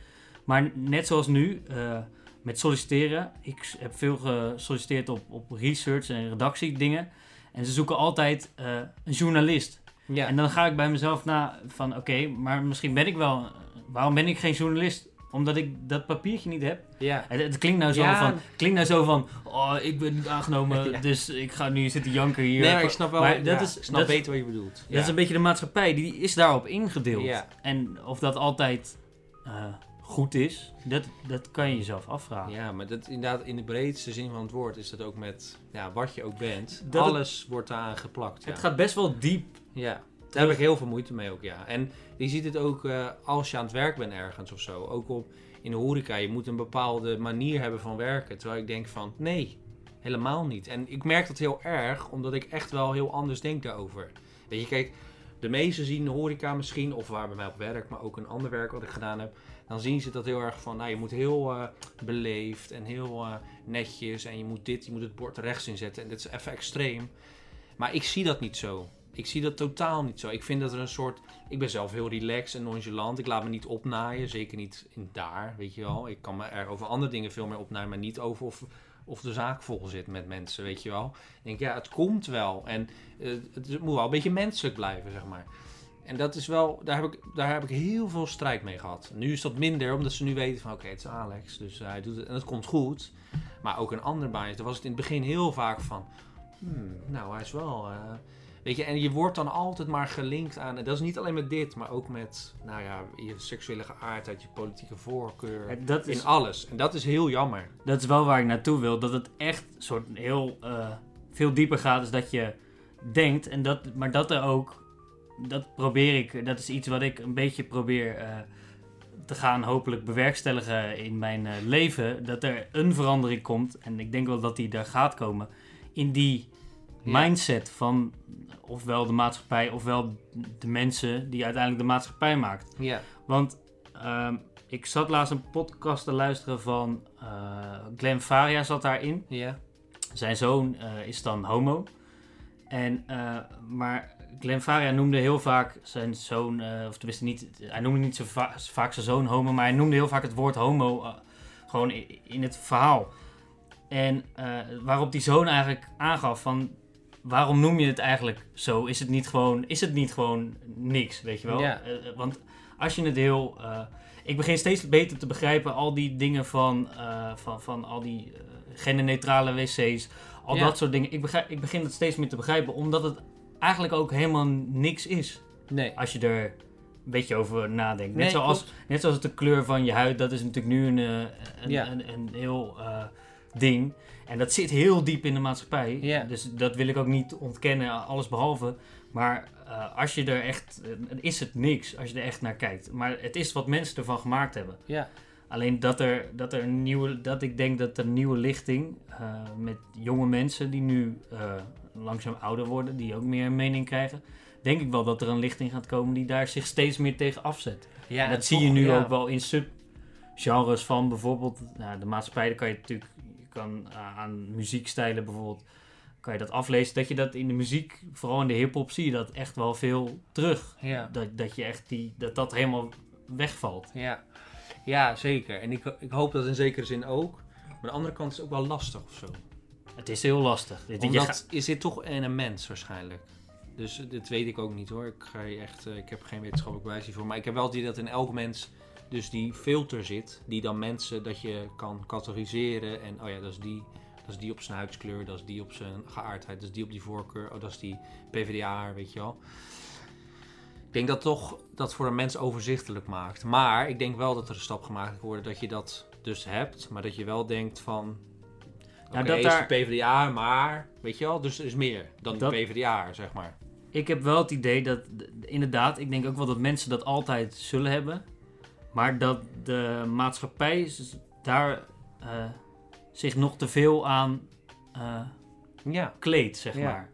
Maar 0.45 0.71
net 0.75 1.07
zoals 1.07 1.27
nu, 1.27 1.63
eh, 1.69 1.99
met 2.43 2.59
solliciteren. 2.59 3.33
Ik 3.43 3.75
heb 3.79 3.97
veel 3.97 4.17
gesolliciteerd 4.17 5.09
op, 5.09 5.21
op 5.29 5.51
research 5.51 6.09
en 6.09 6.29
redactiedingen. 6.29 7.09
En 7.53 7.67
ze 7.67 7.73
zoeken 7.73 7.97
altijd 7.97 8.51
eh, 8.55 8.77
een 9.05 9.13
journalist. 9.13 9.83
ja. 10.07 10.27
En 10.27 10.37
dan 10.37 10.51
ga 10.51 10.67
ik 10.67 10.77
bij 10.77 10.91
mezelf 10.91 11.25
na 11.25 11.61
van, 11.67 11.97
oké, 11.97 12.27
maar 12.27 12.63
misschien 12.63 12.95
ben 12.95 13.07
ik 13.07 13.17
wel... 13.17 13.47
Waarom 13.87 14.15
ben 14.15 14.29
ik 14.29 14.39
geen 14.39 14.53
journalist? 14.53 15.08
Omdat 15.31 15.57
ik 15.57 15.89
dat 15.89 16.07
papiertje 16.07 16.49
niet 16.49 16.63
heb. 16.63 16.81
ja. 16.99 17.25
Het, 17.29 17.41
het 17.41 17.59
klinkt 17.59 17.79
nou 17.79 17.93
zo 17.93 18.03
Ja. 18.03 18.19
van, 18.31 18.41
klinkt 18.57 18.75
nou 18.77 18.87
zo 18.87 19.05
van, 19.05 19.29
oh, 19.45 19.75
ik 19.83 19.99
ben 19.99 20.15
niet 20.15 20.29
aangenomen, 20.29 20.85
Ja. 20.91 21.01
dus 21.01 21.29
ik 21.29 21.53
ga 21.53 21.69
nu 21.69 21.89
zitten 21.89 22.13
janken 22.13 22.43
hier. 22.43 22.61
Nee, 22.61 22.73
maar 22.73 22.83
ik 22.83 22.91
snap 22.91 23.11
wel. 23.11 23.21
Maar 23.21 23.43
dat 23.43 23.61
is- 23.61 23.77
ik 23.77 23.85
snap 23.85 23.99
dat 23.99 24.07
beter 24.07 24.31
wat 24.33 24.41
je 24.41 24.47
bedoelt. 24.47 24.85
Dat 24.89 25.01
is 25.03 25.09
een 25.09 25.15
beetje 25.15 25.33
de 25.33 25.39
maatschappij, 25.41 25.95
die 25.95 26.17
is 26.17 26.35
daarop 26.35 26.67
ingedeeld. 26.67 27.45
En 27.63 27.99
of 28.05 28.19
dat 28.19 28.37
altijd 28.37 28.99
eh, 29.45 29.53
goed 30.01 30.35
is, 30.35 30.73
dat, 30.85 31.05
dat 31.27 31.51
kan 31.51 31.71
je 31.71 31.77
jezelf 31.77 32.09
afvragen. 32.09 32.53
Ja, 32.53 32.73
maar 32.73 32.87
dat 32.87 33.09
inderdaad 33.09 33.45
in 33.47 33.57
de 33.57 33.65
breedste 33.65 34.13
zin 34.13 34.31
van 34.31 34.43
het 34.43 34.51
woord 34.51 34.77
is 34.77 34.91
dat 34.91 35.03
ook 35.03 35.17
met 35.17 35.59
ja, 35.73 35.93
wat 35.93 36.15
je 36.15 36.25
ook 36.25 36.39
bent. 36.39 36.83
Dat 36.91 37.05
het- 37.05 37.15
alles 37.15 37.47
wordt 37.49 37.69
daaraan 37.69 37.97
geplakt. 37.97 38.45
Ja. 38.45 38.51
Het 38.51 38.59
gaat 38.61 38.77
best 38.77 38.95
wel 38.95 39.19
diep. 39.19 39.47
ja, 39.73 40.03
daar 40.31 40.43
heb 40.43 40.53
ik 40.53 40.59
heel 40.59 40.77
veel 40.77 40.87
moeite 40.87 41.15
mee 41.15 41.31
ook, 41.31 41.43
ja. 41.43 41.67
En 41.67 41.93
je 42.17 42.29
ziet 42.29 42.45
het 42.45 42.57
ook 42.57 42.85
eh, 42.85 43.09
als 43.25 43.51
je 43.51 43.57
aan 43.57 43.65
het 43.65 43.73
werk 43.73 43.97
bent 43.97 44.13
ergens 44.13 44.53
of 44.53 44.61
zo. 44.61 44.85
Ook 44.85 45.09
op, 45.09 45.27
in 45.63 45.71
de 45.71 45.77
horeca, 45.77 46.17
je 46.17 46.29
moet 46.29 46.47
een 46.47 46.57
bepaalde 46.57 47.19
manier 47.19 47.61
hebben 47.61 47.81
van 47.81 47.97
werken. 47.97 48.39
Terwijl 48.39 48.61
ik 48.61 48.67
denk 48.67 48.87
van, 48.87 49.15
nee, 49.17 49.59
helemaal 50.01 50.47
niet. 50.47 50.67
En 50.67 50.89
ik 50.89 51.05
merk 51.05 51.27
dat 51.27 51.39
heel 51.39 51.63
erg, 51.63 52.11
omdat 52.11 52.35
ik 52.35 52.45
echt 52.45 52.71
wel 52.71 52.93
heel 52.93 53.13
anders 53.13 53.41
denk 53.41 53.63
daarover. 53.63 54.11
Weet 54.49 54.61
je, 54.61 54.67
kijk, 54.67 54.93
de 55.41 55.49
meesten 55.49 55.85
zien 55.85 56.05
de 56.05 56.11
horeca 56.11 56.55
misschien, 56.55 56.93
of 56.93 57.09
waar 57.09 57.27
bij 57.27 57.37
mij 57.37 57.47
op 57.47 57.59
werk, 57.59 57.89
maar 57.89 58.03
ook 58.03 58.17
een 58.17 58.27
ander 58.27 58.51
werk 58.51 58.73
wat 58.73 58.83
ik 58.83 58.89
gedaan 58.89 59.21
heb. 59.21 59.37
Dan 59.69 59.81
zien 59.81 60.01
ze 60.01 60.11
dat 60.11 60.25
heel 60.25 60.41
erg 60.41 60.61
van, 60.61 60.77
nou 60.77 60.91
je 60.91 60.97
moet 60.97 61.11
heel 61.11 61.53
eh, 61.53 61.65
beleefd 62.05 62.71
en 62.71 62.85
heel 62.85 63.25
eh, 63.25 63.35
netjes 63.65 64.25
en 64.25 64.39
je 64.39 64.45
moet 64.45 64.65
dit, 64.65 64.87
je 64.87 64.93
moet 64.93 65.03
het 65.03 65.15
bord 65.15 65.39
rechts 65.39 65.69
inzetten. 65.69 66.03
En 66.03 66.09
dit 66.09 66.19
is 66.19 66.29
even 66.29 66.53
extreem. 66.53 67.11
Maar 67.77 67.95
ik 67.95 68.03
zie 68.03 68.25
dat 68.25 68.41
niet 68.41 68.57
zo. 68.57 68.89
Ik 69.19 69.27
zie 69.27 69.43
dat 69.43 69.57
totaal 69.57 70.05
niet 70.05 70.21
zo. 70.21 70.29
Ik 70.29 70.43
vind 70.43 70.61
dat 70.61 70.73
er 70.73 70.79
een 70.79 70.89
soort. 70.89 71.21
Ik 71.49 71.59
ben 71.59 71.71
zelf 71.71 71.93
heel 71.93 72.09
relaxed 72.09 72.61
en 72.61 72.67
nonchalant. 72.67 73.19
Ik 73.19 73.27
laat 73.27 73.43
me 73.43 73.49
niet 73.49 73.67
opnaaien. 73.67 74.29
Zeker 74.29 74.57
niet 74.57 74.87
in 74.91 75.09
daar, 75.13 75.55
weet 75.57 75.75
je 75.75 75.81
wel. 75.81 76.09
Ik 76.09 76.19
kan 76.21 76.37
me 76.37 76.45
er 76.45 76.67
over 76.67 76.87
andere 76.87 77.11
dingen 77.11 77.33
veel 77.33 77.47
meer 77.47 77.59
opnaaien, 77.59 77.89
maar 77.89 77.99
niet 77.99 78.19
over 78.19 78.47
of, 78.47 78.65
of 79.05 79.21
de 79.21 79.33
zaak 79.33 79.63
vol 79.63 79.87
zit 79.87 80.07
met 80.07 80.27
mensen, 80.27 80.65
weet 80.65 80.83
je 80.83 80.91
wel. 80.91 81.15
Ik 81.15 81.43
denk, 81.43 81.61
ja, 81.61 81.75
het 81.75 81.89
komt 81.89 82.27
wel. 82.27 82.63
En 82.67 82.89
eh, 83.21 83.33
het 83.55 83.79
moet 83.81 83.95
wel 83.95 84.05
een 84.05 84.11
beetje 84.11 84.31
menselijk 84.31 84.75
blijven, 84.75 85.13
zeg 85.13 85.25
maar. 85.25 85.47
En 86.05 86.17
dat 86.17 86.35
is 86.35 86.47
wel, 86.47 86.81
daar 86.85 87.03
heb, 87.03 87.13
ik, 87.13 87.21
daar 87.35 87.53
heb 87.53 87.63
ik 87.63 87.69
heel 87.69 88.09
veel 88.09 88.27
strijd 88.27 88.63
mee 88.63 88.79
gehad. 88.79 89.13
Nu 89.15 89.33
is 89.33 89.41
dat 89.41 89.59
minder, 89.59 89.95
omdat 89.95 90.13
ze 90.13 90.25
nu 90.25 90.35
weten 90.35 90.63
van, 90.63 90.73
oké, 90.73 90.87
het 90.87 90.99
is 90.99 91.07
Alex, 91.07 91.59
dus 91.59 91.79
hij 91.79 92.01
doet 92.01 92.17
het 92.17 92.27
en 92.27 92.35
het 92.35 92.45
komt 92.45 92.67
goed. 92.67 93.13
Maar 93.63 93.79
ook 93.79 93.93
een 93.93 94.03
ander 94.03 94.31
baantje, 94.31 94.57
daar 94.57 94.67
was 94.67 94.77
het 94.77 94.85
in 94.85 94.93
het 94.93 95.01
begin 95.01 95.23
heel 95.23 95.53
vaak 95.53 95.81
van, 95.81 96.05
hmm, 96.59 96.97
nou, 97.07 97.33
hij 97.33 97.43
is 97.43 97.53
wel... 97.53 97.89
eh, 97.89 98.15
Weet 98.69 98.77
je, 98.77 98.85
en 98.85 99.01
je 99.01 99.11
wordt 99.11 99.35
dan 99.35 99.53
altijd 99.53 99.89
maar 99.89 100.07
gelinkt 100.07 100.59
aan, 100.59 100.79
en 100.79 100.85
dat 100.85 100.95
is 100.95 101.01
niet 101.01 101.19
alleen 101.19 101.35
met 101.35 101.51
dit, 101.51 101.77
maar 101.77 101.91
ook 101.91 102.09
met, 102.09 102.55
nou 102.65 102.83
ja, 102.83 103.01
je 103.17 103.35
seksuele 103.37 103.83
geaardheid, 103.83 104.43
je 104.43 104.49
politieke 104.55 104.97
voorkeur, 104.97 105.85
Dat 105.85 106.07
is, 106.07 106.19
in 106.19 106.27
alles. 106.27 106.69
En 106.69 106.77
dat 106.77 106.95
is 106.95 107.05
heel 107.05 107.31
jammer. 107.31 107.69
dat 107.85 108.01
is 108.01 108.07
wel 108.07 108.25
waar 108.25 108.41
ik 108.41 108.47
naartoe 108.47 108.81
wil. 108.81 108.99
Dat 108.99 109.13
het 109.13 109.31
echt 109.37 109.65
soort 109.79 110.07
heel 110.13 110.59
eh, 110.61 110.89
veel 111.33 111.55
dieper 111.55 111.79
gaat 111.79 112.03
dan 112.03 112.11
dat 112.11 112.31
je 112.31 112.55
denkt. 113.13 113.49
En 113.49 113.63
dat, 113.63 113.95
maar 113.95 114.11
dat 114.11 114.31
er 114.31 114.43
ook, 114.43 114.85
dat 115.47 115.75
probeer 115.75 116.19
ik, 116.19 116.47
dat 116.47 116.59
is 116.59 116.71
iets 116.71 116.89
wat 116.89 117.03
ik 117.03 117.19
een 117.19 117.35
beetje 117.35 117.65
probeer 117.65 118.17
eh, 118.17 118.37
te 119.27 119.35
gaan 119.35 119.63
hopelijk 119.63 120.05
bewerkstelligen 120.05 120.99
in 120.99 121.19
mijn 121.19 121.47
eh, 121.47 121.55
leven. 121.65 122.25
Dat 122.25 122.45
er 122.45 122.69
een 122.73 122.95
verandering 122.95 123.43
komt. 123.43 123.79
En 123.79 124.01
ik 124.01 124.13
denk 124.13 124.27
wel 124.27 124.41
dat 124.41 124.57
die 124.57 124.71
er 124.71 124.85
gaat 124.85 125.15
komen. 125.15 125.49
In 125.93 126.13
die. 126.13 126.49
Mindset 127.03 127.71
van 127.71 128.13
ofwel 128.61 129.07
de 129.07 129.13
maatschappij 129.13 129.71
ofwel 129.71 130.17
de 130.59 130.67
mensen 130.67 131.31
die 131.31 131.45
uiteindelijk 131.45 131.83
de 131.83 131.89
maatschappij 131.89 132.37
maakt. 132.37 132.75
Ja. 132.79 133.01
Want 133.27 133.59
ehm, 133.93 134.37
ik 134.67 134.87
zat 134.87 135.09
laatst 135.09 135.33
een 135.33 135.51
podcast 135.51 136.05
te 136.05 136.13
luisteren 136.13 136.61
van 136.61 137.03
eh 137.21 137.27
Glenn 137.97 138.21
Faria 138.21 138.63
zat 138.63 138.83
daarin. 138.83 139.25
Ja. 139.29 139.59
Zijn 140.13 140.37
zoon 140.37 140.77
eh, 140.79 141.07
is 141.07 141.23
dan 141.23 141.45
homo. 141.45 141.85
En, 142.69 143.05
eh, 143.07 143.37
maar 143.69 144.17
Glenn 144.41 144.61
Faria 144.61 144.91
noemde 144.91 145.19
heel 145.19 145.39
vaak 145.41 145.79
zijn 145.83 146.15
zoon, 146.15 146.63
of 146.89 146.97
tenminste 146.97 147.25
niet, 147.25 147.47
hij 147.63 147.81
noemde 147.81 147.99
niet 147.99 148.17
zo 148.17 148.25
va- 148.25 148.53
vaak 148.57 148.93
zijn 148.93 149.07
zoon 149.07 149.27
homo, 149.27 149.53
maar 149.53 149.65
hij 149.65 149.75
noemde 149.75 149.95
heel 149.97 150.09
vaak 150.09 150.23
het 150.23 150.35
woord 150.35 150.55
homo 150.55 151.15
Gewoon 151.67 151.91
i- 151.91 152.21
in 152.25 152.43
het 152.43 152.57
verhaal. 152.57 153.09
En 153.89 154.25
waarop 154.83 155.13
die 155.13 155.21
zoon 155.21 155.47
eigenlijk 155.47 155.89
aangaf 155.99 156.43
van... 156.43 156.71
Waarom 157.29 157.61
noem 157.61 157.79
je 157.79 157.87
het 157.87 157.99
eigenlijk 157.99 158.45
zo? 158.55 158.85
Is 158.85 158.99
het 159.01 159.09
niet 159.09 159.29
gewoon, 159.29 159.65
is 159.67 159.81
het 159.81 159.93
niet 159.95 160.13
gewoon 160.13 160.57
niks, 160.77 161.23
weet 161.23 161.41
je 161.41 161.47
wel? 161.47 161.61
Ja. 161.61 161.81
Eh, 161.81 161.95
eh, 161.95 162.17
want 162.17 162.41
als 162.79 162.95
je 162.95 163.03
het 163.05 163.17
heel... 163.17 163.57
eh, 163.61 163.81
ik 164.25 164.37
begin 164.37 164.59
steeds 164.59 164.89
beter 164.89 165.19
te 165.19 165.27
begrijpen 165.27 165.75
al 165.75 165.95
die 165.95 166.17
dingen 166.17 166.45
van, 166.47 166.89
van, 167.35 167.61
van 167.63 167.85
al 167.85 168.01
die 168.01 168.33
genderneutrale 168.75 169.53
wc's. 169.55 170.09
Al 170.45 170.57
Ja. 170.57 170.65
dat 170.65 170.77
soort 170.79 170.93
dingen. 170.93 171.13
Ik, 171.13 171.21
begrijp, 171.23 171.51
ik 171.51 171.61
begin 171.61 171.83
het 171.83 171.93
steeds 171.93 172.17
meer 172.17 172.29
te 172.29 172.37
begrijpen, 172.37 172.75
omdat 172.75 173.03
het 173.03 173.19
eigenlijk 173.59 173.93
ook 173.93 174.11
helemaal 174.13 174.47
niks 174.67 175.07
is. 175.07 175.43
Nee. 175.69 175.93
Als 175.99 176.13
je 176.13 176.19
er 176.19 176.45
een 176.45 177.11
beetje 177.11 177.37
over 177.37 177.71
nadenkt. 177.71 178.15
Net, 178.15 178.23
Nee, 178.23 178.31
zoals, 178.31 178.65
net 178.89 179.01
zoals 179.01 179.21
de 179.21 179.35
kleur 179.35 179.65
van 179.65 179.85
je 179.85 179.93
huid, 179.93 180.19
dat 180.19 180.33
is 180.33 180.43
natuurlijk 180.43 180.75
nu 180.75 180.87
een, 180.87 180.97
een, 180.99 181.31
Ja. 181.71 181.91
een, 181.91 182.13
een 182.13 182.29
heel 182.33 182.77
eh, 182.79 183.05
ding. 183.57 183.93
En 184.29 184.39
dat 184.39 184.53
zit 184.53 184.71
heel 184.71 185.05
diep 185.05 185.25
in 185.25 185.35
de 185.35 185.41
maatschappij. 185.41 186.25
Dus 186.29 186.51
dat 186.53 186.77
wil 186.77 186.89
ik 186.89 186.97
ook 186.97 187.07
niet 187.07 187.35
ontkennen, 187.35 188.07
alles 188.07 188.29
behalve. 188.29 188.75
Maar 189.11 189.49
eh, 189.67 189.97
als 189.97 190.15
je 190.15 190.25
er 190.25 190.43
echt, 190.43 190.81
eh, 190.85 191.19
is 191.21 191.41
het 191.41 191.55
niks 191.55 191.97
als 191.97 192.11
je 192.11 192.19
er 192.19 192.25
echt 192.25 192.41
naar 192.41 192.55
kijkt. 192.55 192.93
Maar 192.93 193.17
het 193.21 193.37
is 193.37 193.53
wat 193.53 193.67
mensen 193.67 193.97
ervan 193.97 194.19
gemaakt 194.19 194.55
hebben. 194.55 194.77
Ja. 194.85 195.09
Alleen 195.49 195.81
dat 195.81 196.01
er, 196.01 196.27
dat 196.33 196.53
er 196.53 196.63
een 196.63 196.83
nieuwe, 196.83 197.21
dat 197.21 197.43
ik 197.43 197.57
denk 197.57 197.79
dat 197.79 197.99
er 197.99 198.05
een 198.05 198.13
nieuwe 198.13 198.37
lichting 198.37 198.97
eh, 199.09 199.43
met 199.57 199.77
jonge 200.01 200.27
mensen 200.27 200.71
die 200.71 200.81
nu 200.81 201.19
langzaam 201.93 202.37
ouder 202.41 202.67
worden, 202.67 202.97
die 202.97 203.15
ook 203.15 203.23
meer 203.23 203.47
een 203.47 203.57
mening 203.57 203.87
krijgen, 203.87 204.23
denk 204.63 204.81
ik 204.81 204.91
wel 204.91 205.05
dat 205.05 205.23
er 205.23 205.29
een 205.29 205.39
lichting 205.39 205.71
gaat 205.71 205.87
komen 205.87 206.15
die 206.15 206.27
daar 206.27 206.49
zich 206.49 206.67
steeds 206.67 206.97
meer 206.97 207.17
tegen 207.17 207.43
afzet. 207.43 207.89
Ja, 208.07 208.25
en 208.25 208.31
dat 208.31 208.45
zie 208.45 208.57
toch, 208.57 208.67
je 208.67 208.73
nu 208.73 208.87
ja. 208.87 208.99
ook 208.99 209.09
wel 209.09 209.27
in 209.27 209.41
subgenres 209.41 210.85
van 210.85 211.09
bijvoorbeeld 211.09 211.61
nou, 211.77 211.99
de 211.99 212.07
maatschappij. 212.07 212.47
Daar 212.47 212.57
kan 212.57 212.69
je 212.69 212.75
natuurlijk 212.75 213.11
je 213.53 213.61
kan 213.61 213.87
uh, 213.89 214.19
aan 214.19 214.55
muziekstijlen 214.55 215.25
bijvoorbeeld 215.25 215.65
kan 216.21 216.33
je 216.33 216.39
dat 216.39 216.51
aflezen. 216.51 216.95
Dat 216.95 217.09
je 217.09 217.15
dat 217.15 217.35
in 217.35 217.49
de 217.49 217.55
muziek, 217.55 218.03
vooral 218.13 218.41
in 218.41 218.47
de 218.49 218.55
hip-hop, 218.55 218.91
zie 218.91 219.05
je 219.05 219.11
dat 219.11 219.31
echt 219.31 219.57
wel 219.57 219.75
veel 219.75 220.21
terug. 220.33 220.77
Ja. 220.81 221.09
Dat, 221.13 221.39
dat 221.39 221.55
je 221.55 221.65
echt 221.65 221.89
die, 221.89 222.15
dat 222.17 222.35
dat 222.35 222.53
helemaal 222.53 222.89
wegvalt. 223.27 223.91
Ja. 223.95 224.25
ja, 224.85 225.15
zeker. 225.17 225.61
En 225.61 225.73
ik, 225.73 225.85
ik 225.99 226.11
hoop 226.11 226.33
dat 226.33 226.47
in 226.47 226.55
zekere 226.55 226.87
zin 226.87 227.05
ook. 227.05 227.33
Maar 227.67 227.77
aan 227.77 227.83
de 227.83 227.91
andere 227.91 228.15
kant 228.15 228.31
is 228.33 228.37
het 228.37 228.47
ook 228.47 228.53
wel 228.53 228.67
lastig 228.67 229.03
of 229.05 229.13
zo. 229.13 229.27
Het 229.95 230.09
is 230.09 230.23
heel 230.23 230.39
lastig. 230.41 230.87
Omdat 231.01 231.25
gaat- 231.25 231.47
is 231.51 231.65
dit 231.65 231.81
toch 231.81 232.05
in 232.05 232.23
een 232.23 232.35
mens 232.35 232.69
waarschijnlijk. 232.69 233.23
Dus 233.77 234.01
eh, 234.01 234.11
dit 234.11 234.29
weet 234.29 234.47
ik 234.47 234.59
ook 234.59 234.75
niet 234.75 234.89
hoor. 234.89 235.07
Ik, 235.07 235.15
ga 235.33 235.45
echt, 235.45 235.87
eh, 235.87 235.97
ik 235.97 236.09
heb 236.09 236.23
geen 236.23 236.41
wetenschappelijk 236.41 236.85
bewijs 236.87 237.05
hiervoor. 237.05 237.27
Maar 237.27 237.37
ik 237.37 237.45
heb 237.45 237.55
wel 237.55 237.65
het 237.65 237.75
idee 237.75 237.87
dat 237.87 237.99
in 237.99 238.09
elk 238.09 238.33
mens 238.33 238.71
dus 239.09 239.31
die 239.31 239.55
filter 239.55 240.05
zit. 240.05 240.43
Die 240.47 240.61
dan 240.61 240.79
mensen, 240.79 241.23
dat 241.23 241.41
je 241.41 241.69
kan 241.77 242.05
categoriseren. 242.07 243.03
En 243.03 243.23
oh 243.23 243.29
ja, 243.29 243.41
dat 243.41 243.51
is 243.51 243.59
die, 243.59 243.83
dat 244.21 244.29
is 244.29 244.39
die 244.39 244.51
op 244.53 244.61
zijn 244.61 244.79
huidskleur. 244.79 245.25
Dat 245.25 245.39
is 245.39 245.45
die 245.45 245.63
op 245.63 245.73
zijn 245.73 246.03
geaardheid. 246.07 246.61
Dat 246.61 246.69
is 246.69 246.75
die 246.75 246.85
op 246.85 246.91
die 246.91 247.03
voorkeur. 247.03 247.53
Oh, 247.55 247.61
dat 247.61 247.71
is 247.71 247.79
die 247.79 247.99
PvdA, 248.31 248.93
weet 248.95 249.13
je 249.13 249.19
wel. 249.19 249.39
Ik 250.87 250.95
denk 250.95 251.09
dat 251.09 251.21
toch 251.21 251.59
dat 251.75 251.95
voor 251.95 252.07
een 252.07 252.15
mens 252.15 252.37
overzichtelijk 252.37 253.07
maakt. 253.07 253.45
Maar 253.45 253.89
ik 253.89 253.99
denk 253.99 254.17
wel 254.17 254.35
dat 254.35 254.49
er 254.49 254.55
een 254.55 254.61
stap 254.61 254.83
gemaakt 254.83 255.13
moet 255.13 255.21
worden 255.21 255.43
dat 255.45 255.61
je 255.61 255.69
dat 255.69 256.07
dus 256.23 256.45
hebt. 256.45 256.89
Maar 256.89 257.03
dat 257.03 257.17
je 257.17 257.25
wel 257.25 257.47
denkt 257.47 257.81
van... 257.81 258.17
Oké, 259.09 259.23
dat 259.23 259.37
is 259.37 259.43
daar- 259.45 259.69
de 259.69 259.75
PvdA, 259.75 260.31
maar 260.31 260.89
weet 261.03 261.19
je 261.19 261.25
wel, 261.27 261.41
dus 261.41 261.59
er 261.59 261.65
is 261.65 261.75
meer 261.75 262.11
dan 262.21 262.39
Dat- 262.39 262.51
de 262.51 262.57
PvdA, 262.65 263.13
zeg 263.13 263.33
maar. 263.33 263.57
Ik 263.91 264.09
heb 264.09 264.23
wel 264.23 264.39
het 264.39 264.51
idee 264.51 264.83
dat, 264.83 265.01
inderdaad, 265.41 265.99
ik 265.99 266.11
denk 266.11 266.27
ook 266.27 266.37
wel 266.37 266.47
dat 266.47 266.59
mensen 266.59 266.91
dat 266.91 267.05
altijd 267.05 267.55
zullen 267.55 267.91
hebben. 267.93 268.25
Maar 268.93 269.19
dat 269.19 269.43
de 269.65 270.05
maatschappij 270.09 270.93
daar 271.43 271.83
eh, 272.21 272.45
zich 273.13 273.37
nog 273.37 273.57
te 273.57 273.69
veel 273.69 274.09
aan 274.09 274.41
eh, 274.93 275.21
Ja. 275.91 276.15
kleedt, 276.19 276.57
zeg 276.57 276.77
Ja. 276.77 276.83
maar. 276.85 277.09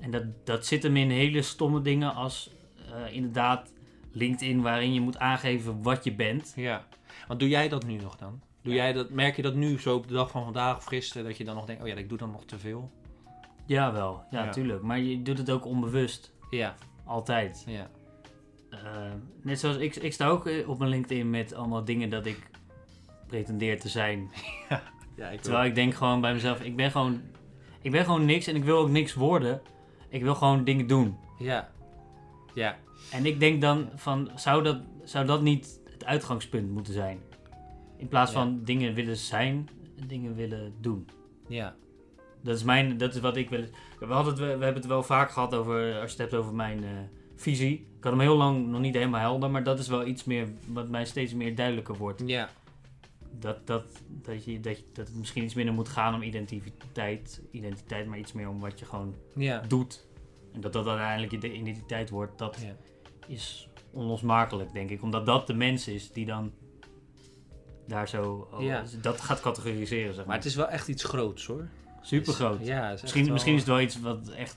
En 0.00 0.10
dat, 0.10 0.24
dat 0.46 0.66
zit 0.66 0.82
hem 0.82 0.96
in 0.96 1.10
hele 1.10 1.42
stomme 1.42 1.82
dingen 1.82 2.14
als 2.14 2.50
eh, 2.92 3.14
inderdaad 3.14 3.72
LinkedIn, 4.12 4.62
waarin 4.62 4.92
je 4.94 5.00
moet 5.00 5.18
aangeven 5.18 5.82
wat 5.82 6.04
je 6.04 6.14
bent. 6.14 6.52
ja. 6.56 6.84
Want 7.28 7.40
doe 7.40 7.48
jij 7.48 7.68
dat 7.68 7.86
nu 7.86 7.96
nog 7.96 8.16
dan? 8.16 8.40
Doe 8.62 8.74
jij 8.74 8.92
dat, 8.92 9.10
merk 9.10 9.36
je 9.36 9.42
dat 9.42 9.54
nu 9.54 9.78
zo 9.80 9.94
op 9.96 10.08
de 10.08 10.14
dag 10.14 10.30
van 10.30 10.44
vandaag 10.44 10.76
of 10.76 10.84
gisteren, 10.84 11.24
dat 11.26 11.36
je 11.36 11.44
dan 11.44 11.54
nog 11.54 11.64
denkt, 11.64 11.82
oh 11.82 11.88
ja, 11.88 11.94
ik 11.94 12.08
doe 12.08 12.18
dan 12.18 12.30
nog 12.30 12.44
te 12.44 12.58
veel? 12.58 12.90
Jawel, 13.66 14.24
ja, 14.30 14.44
Ja. 14.44 14.50
tuurlijk. 14.50 14.82
Maar 14.82 14.98
je 14.98 15.22
doet 15.22 15.38
het 15.38 15.50
ook 15.50 15.64
onbewust. 15.64 16.32
Ja, 16.50 16.74
Altijd. 17.04 17.64
ja. 17.66 17.90
Eh, 18.72 19.12
net 19.42 19.58
zoals 19.60 19.76
ik, 19.76 19.96
ik 19.96 20.12
sta 20.12 20.28
ook 20.28 20.46
eh, 20.46 20.68
op 20.68 20.78
mijn 20.78 20.90
LinkedIn 20.90 21.30
met 21.30 21.54
allemaal 21.54 21.84
dingen 21.84 22.10
dat 22.10 22.26
ik 22.26 22.50
pretendeer 23.26 23.80
te 23.80 23.88
zijn. 23.88 24.30
ja 25.16 25.28
ik 25.30 25.40
Terwijl 25.40 25.64
ik 25.64 25.74
denk 25.74 25.94
gewoon 25.94 26.20
bij 26.20 26.32
mezelf, 26.32 26.60
ik 26.60 26.76
ben 26.76 26.90
gewoon, 26.90 27.20
ik 27.80 27.90
ben 27.90 28.04
gewoon 28.04 28.24
niks 28.24 28.46
en 28.46 28.56
ik 28.56 28.64
wil 28.64 28.78
ook 28.78 28.88
niks 28.88 29.14
worden. 29.14 29.62
Ik 30.08 30.22
wil 30.22 30.34
gewoon 30.34 30.64
dingen 30.64 30.86
doen. 30.86 31.16
Ja. 31.38 31.70
Ja. 32.54 32.76
En 33.12 33.26
ik 33.26 33.40
denk 33.40 33.60
dan 33.60 33.88
van, 33.94 34.30
zou 34.34 34.62
dat, 34.62 34.80
zou 35.04 35.26
dat 35.26 35.42
niet 35.42 35.80
het 35.90 36.04
uitgangspunt 36.04 36.70
moeten 36.70 36.92
zijn? 36.92 37.20
In 37.96 38.08
plaats 38.08 38.32
Ja. 38.32 38.38
van 38.38 38.64
dingen 38.64 38.94
willen 38.94 39.16
zijn, 39.16 39.68
dingen 40.06 40.34
willen 40.34 40.74
doen. 40.80 41.08
Ja. 41.48 41.74
Dat 42.42 42.56
is, 42.56 42.62
mijn, 42.62 42.96
dat 42.96 43.14
is 43.14 43.20
wat 43.20 43.36
ik 43.36 43.50
wil. 43.50 43.64
We, 43.98 44.06
hadden 44.06 44.32
het, 44.32 44.42
we 44.42 44.48
hebben 44.48 44.74
het 44.74 44.86
wel 44.86 45.02
vaak 45.02 45.30
gehad 45.30 45.54
over, 45.54 46.00
als 46.00 46.12
je 46.12 46.22
het 46.22 46.30
hebt 46.30 46.34
over 46.34 46.54
mijn 46.54 46.84
eh, 46.84 46.90
visie. 47.42 47.72
Ik 47.96 48.04
had 48.04 48.12
hem 48.12 48.20
heel 48.20 48.36
lang 48.36 48.66
nog 48.66 48.80
niet 48.80 48.94
helemaal 48.94 49.20
helder, 49.20 49.50
maar 49.50 49.62
dat 49.64 49.78
is 49.78 49.88
wel 49.88 50.06
iets 50.06 50.24
meer 50.24 50.48
wat 50.66 50.88
mij 50.88 51.04
steeds 51.04 51.34
meer 51.34 51.54
duidelijker 51.54 51.96
wordt. 51.96 52.22
Ja. 52.26 52.48
Dat, 53.38 53.66
dat, 53.66 53.84
dat, 54.08 54.44
je, 54.44 54.60
dat, 54.60 54.76
je, 54.78 54.84
dat 54.92 55.06
het 55.06 55.16
misschien 55.16 55.44
iets 55.44 55.54
minder 55.54 55.74
moet 55.74 55.88
gaan 55.88 56.14
om 56.14 56.22
identiteit, 56.22 57.42
identiteit, 57.50 58.06
maar 58.06 58.18
iets 58.18 58.32
meer 58.32 58.48
om 58.48 58.60
wat 58.60 58.78
je 58.78 58.84
gewoon 58.84 59.14
Ja. 59.34 59.60
doet. 59.68 60.06
En 60.52 60.60
dat 60.60 60.72
dat 60.72 60.86
uiteindelijk 60.86 61.42
je 61.42 61.52
identiteit 61.52 62.10
wordt, 62.10 62.38
dat 62.38 62.58
Ja. 62.62 62.76
is 63.26 63.68
onlosmakelijk, 63.90 64.72
denk 64.72 64.90
ik. 64.90 65.02
Omdat 65.02 65.26
dat 65.26 65.46
de 65.46 65.54
mens 65.54 65.88
is 65.88 66.10
die 66.12 66.26
dan 66.26 66.52
daar 67.86 68.08
zo 68.08 68.48
oh, 68.52 68.62
Ja. 68.62 68.84
dat 69.02 69.20
gaat 69.20 69.40
categoriseren, 69.40 70.06
zeg 70.06 70.16
Maar 70.16 70.26
maar. 70.26 70.36
het 70.36 70.44
is 70.44 70.54
wel 70.54 70.68
echt 70.68 70.88
iets 70.88 71.04
groots 71.04 71.46
hoor. 71.46 71.68
Super 72.02 72.32
groot. 72.32 72.66
Ja, 72.66 72.90
is 72.90 73.02
Misschien, 73.02 73.24
wel- 73.24 73.32
misschien 73.32 73.52
is 73.54 73.60
het 73.60 73.68
wel 73.68 73.80
iets 73.80 74.00
wat 74.00 74.28
echt, 74.28 74.56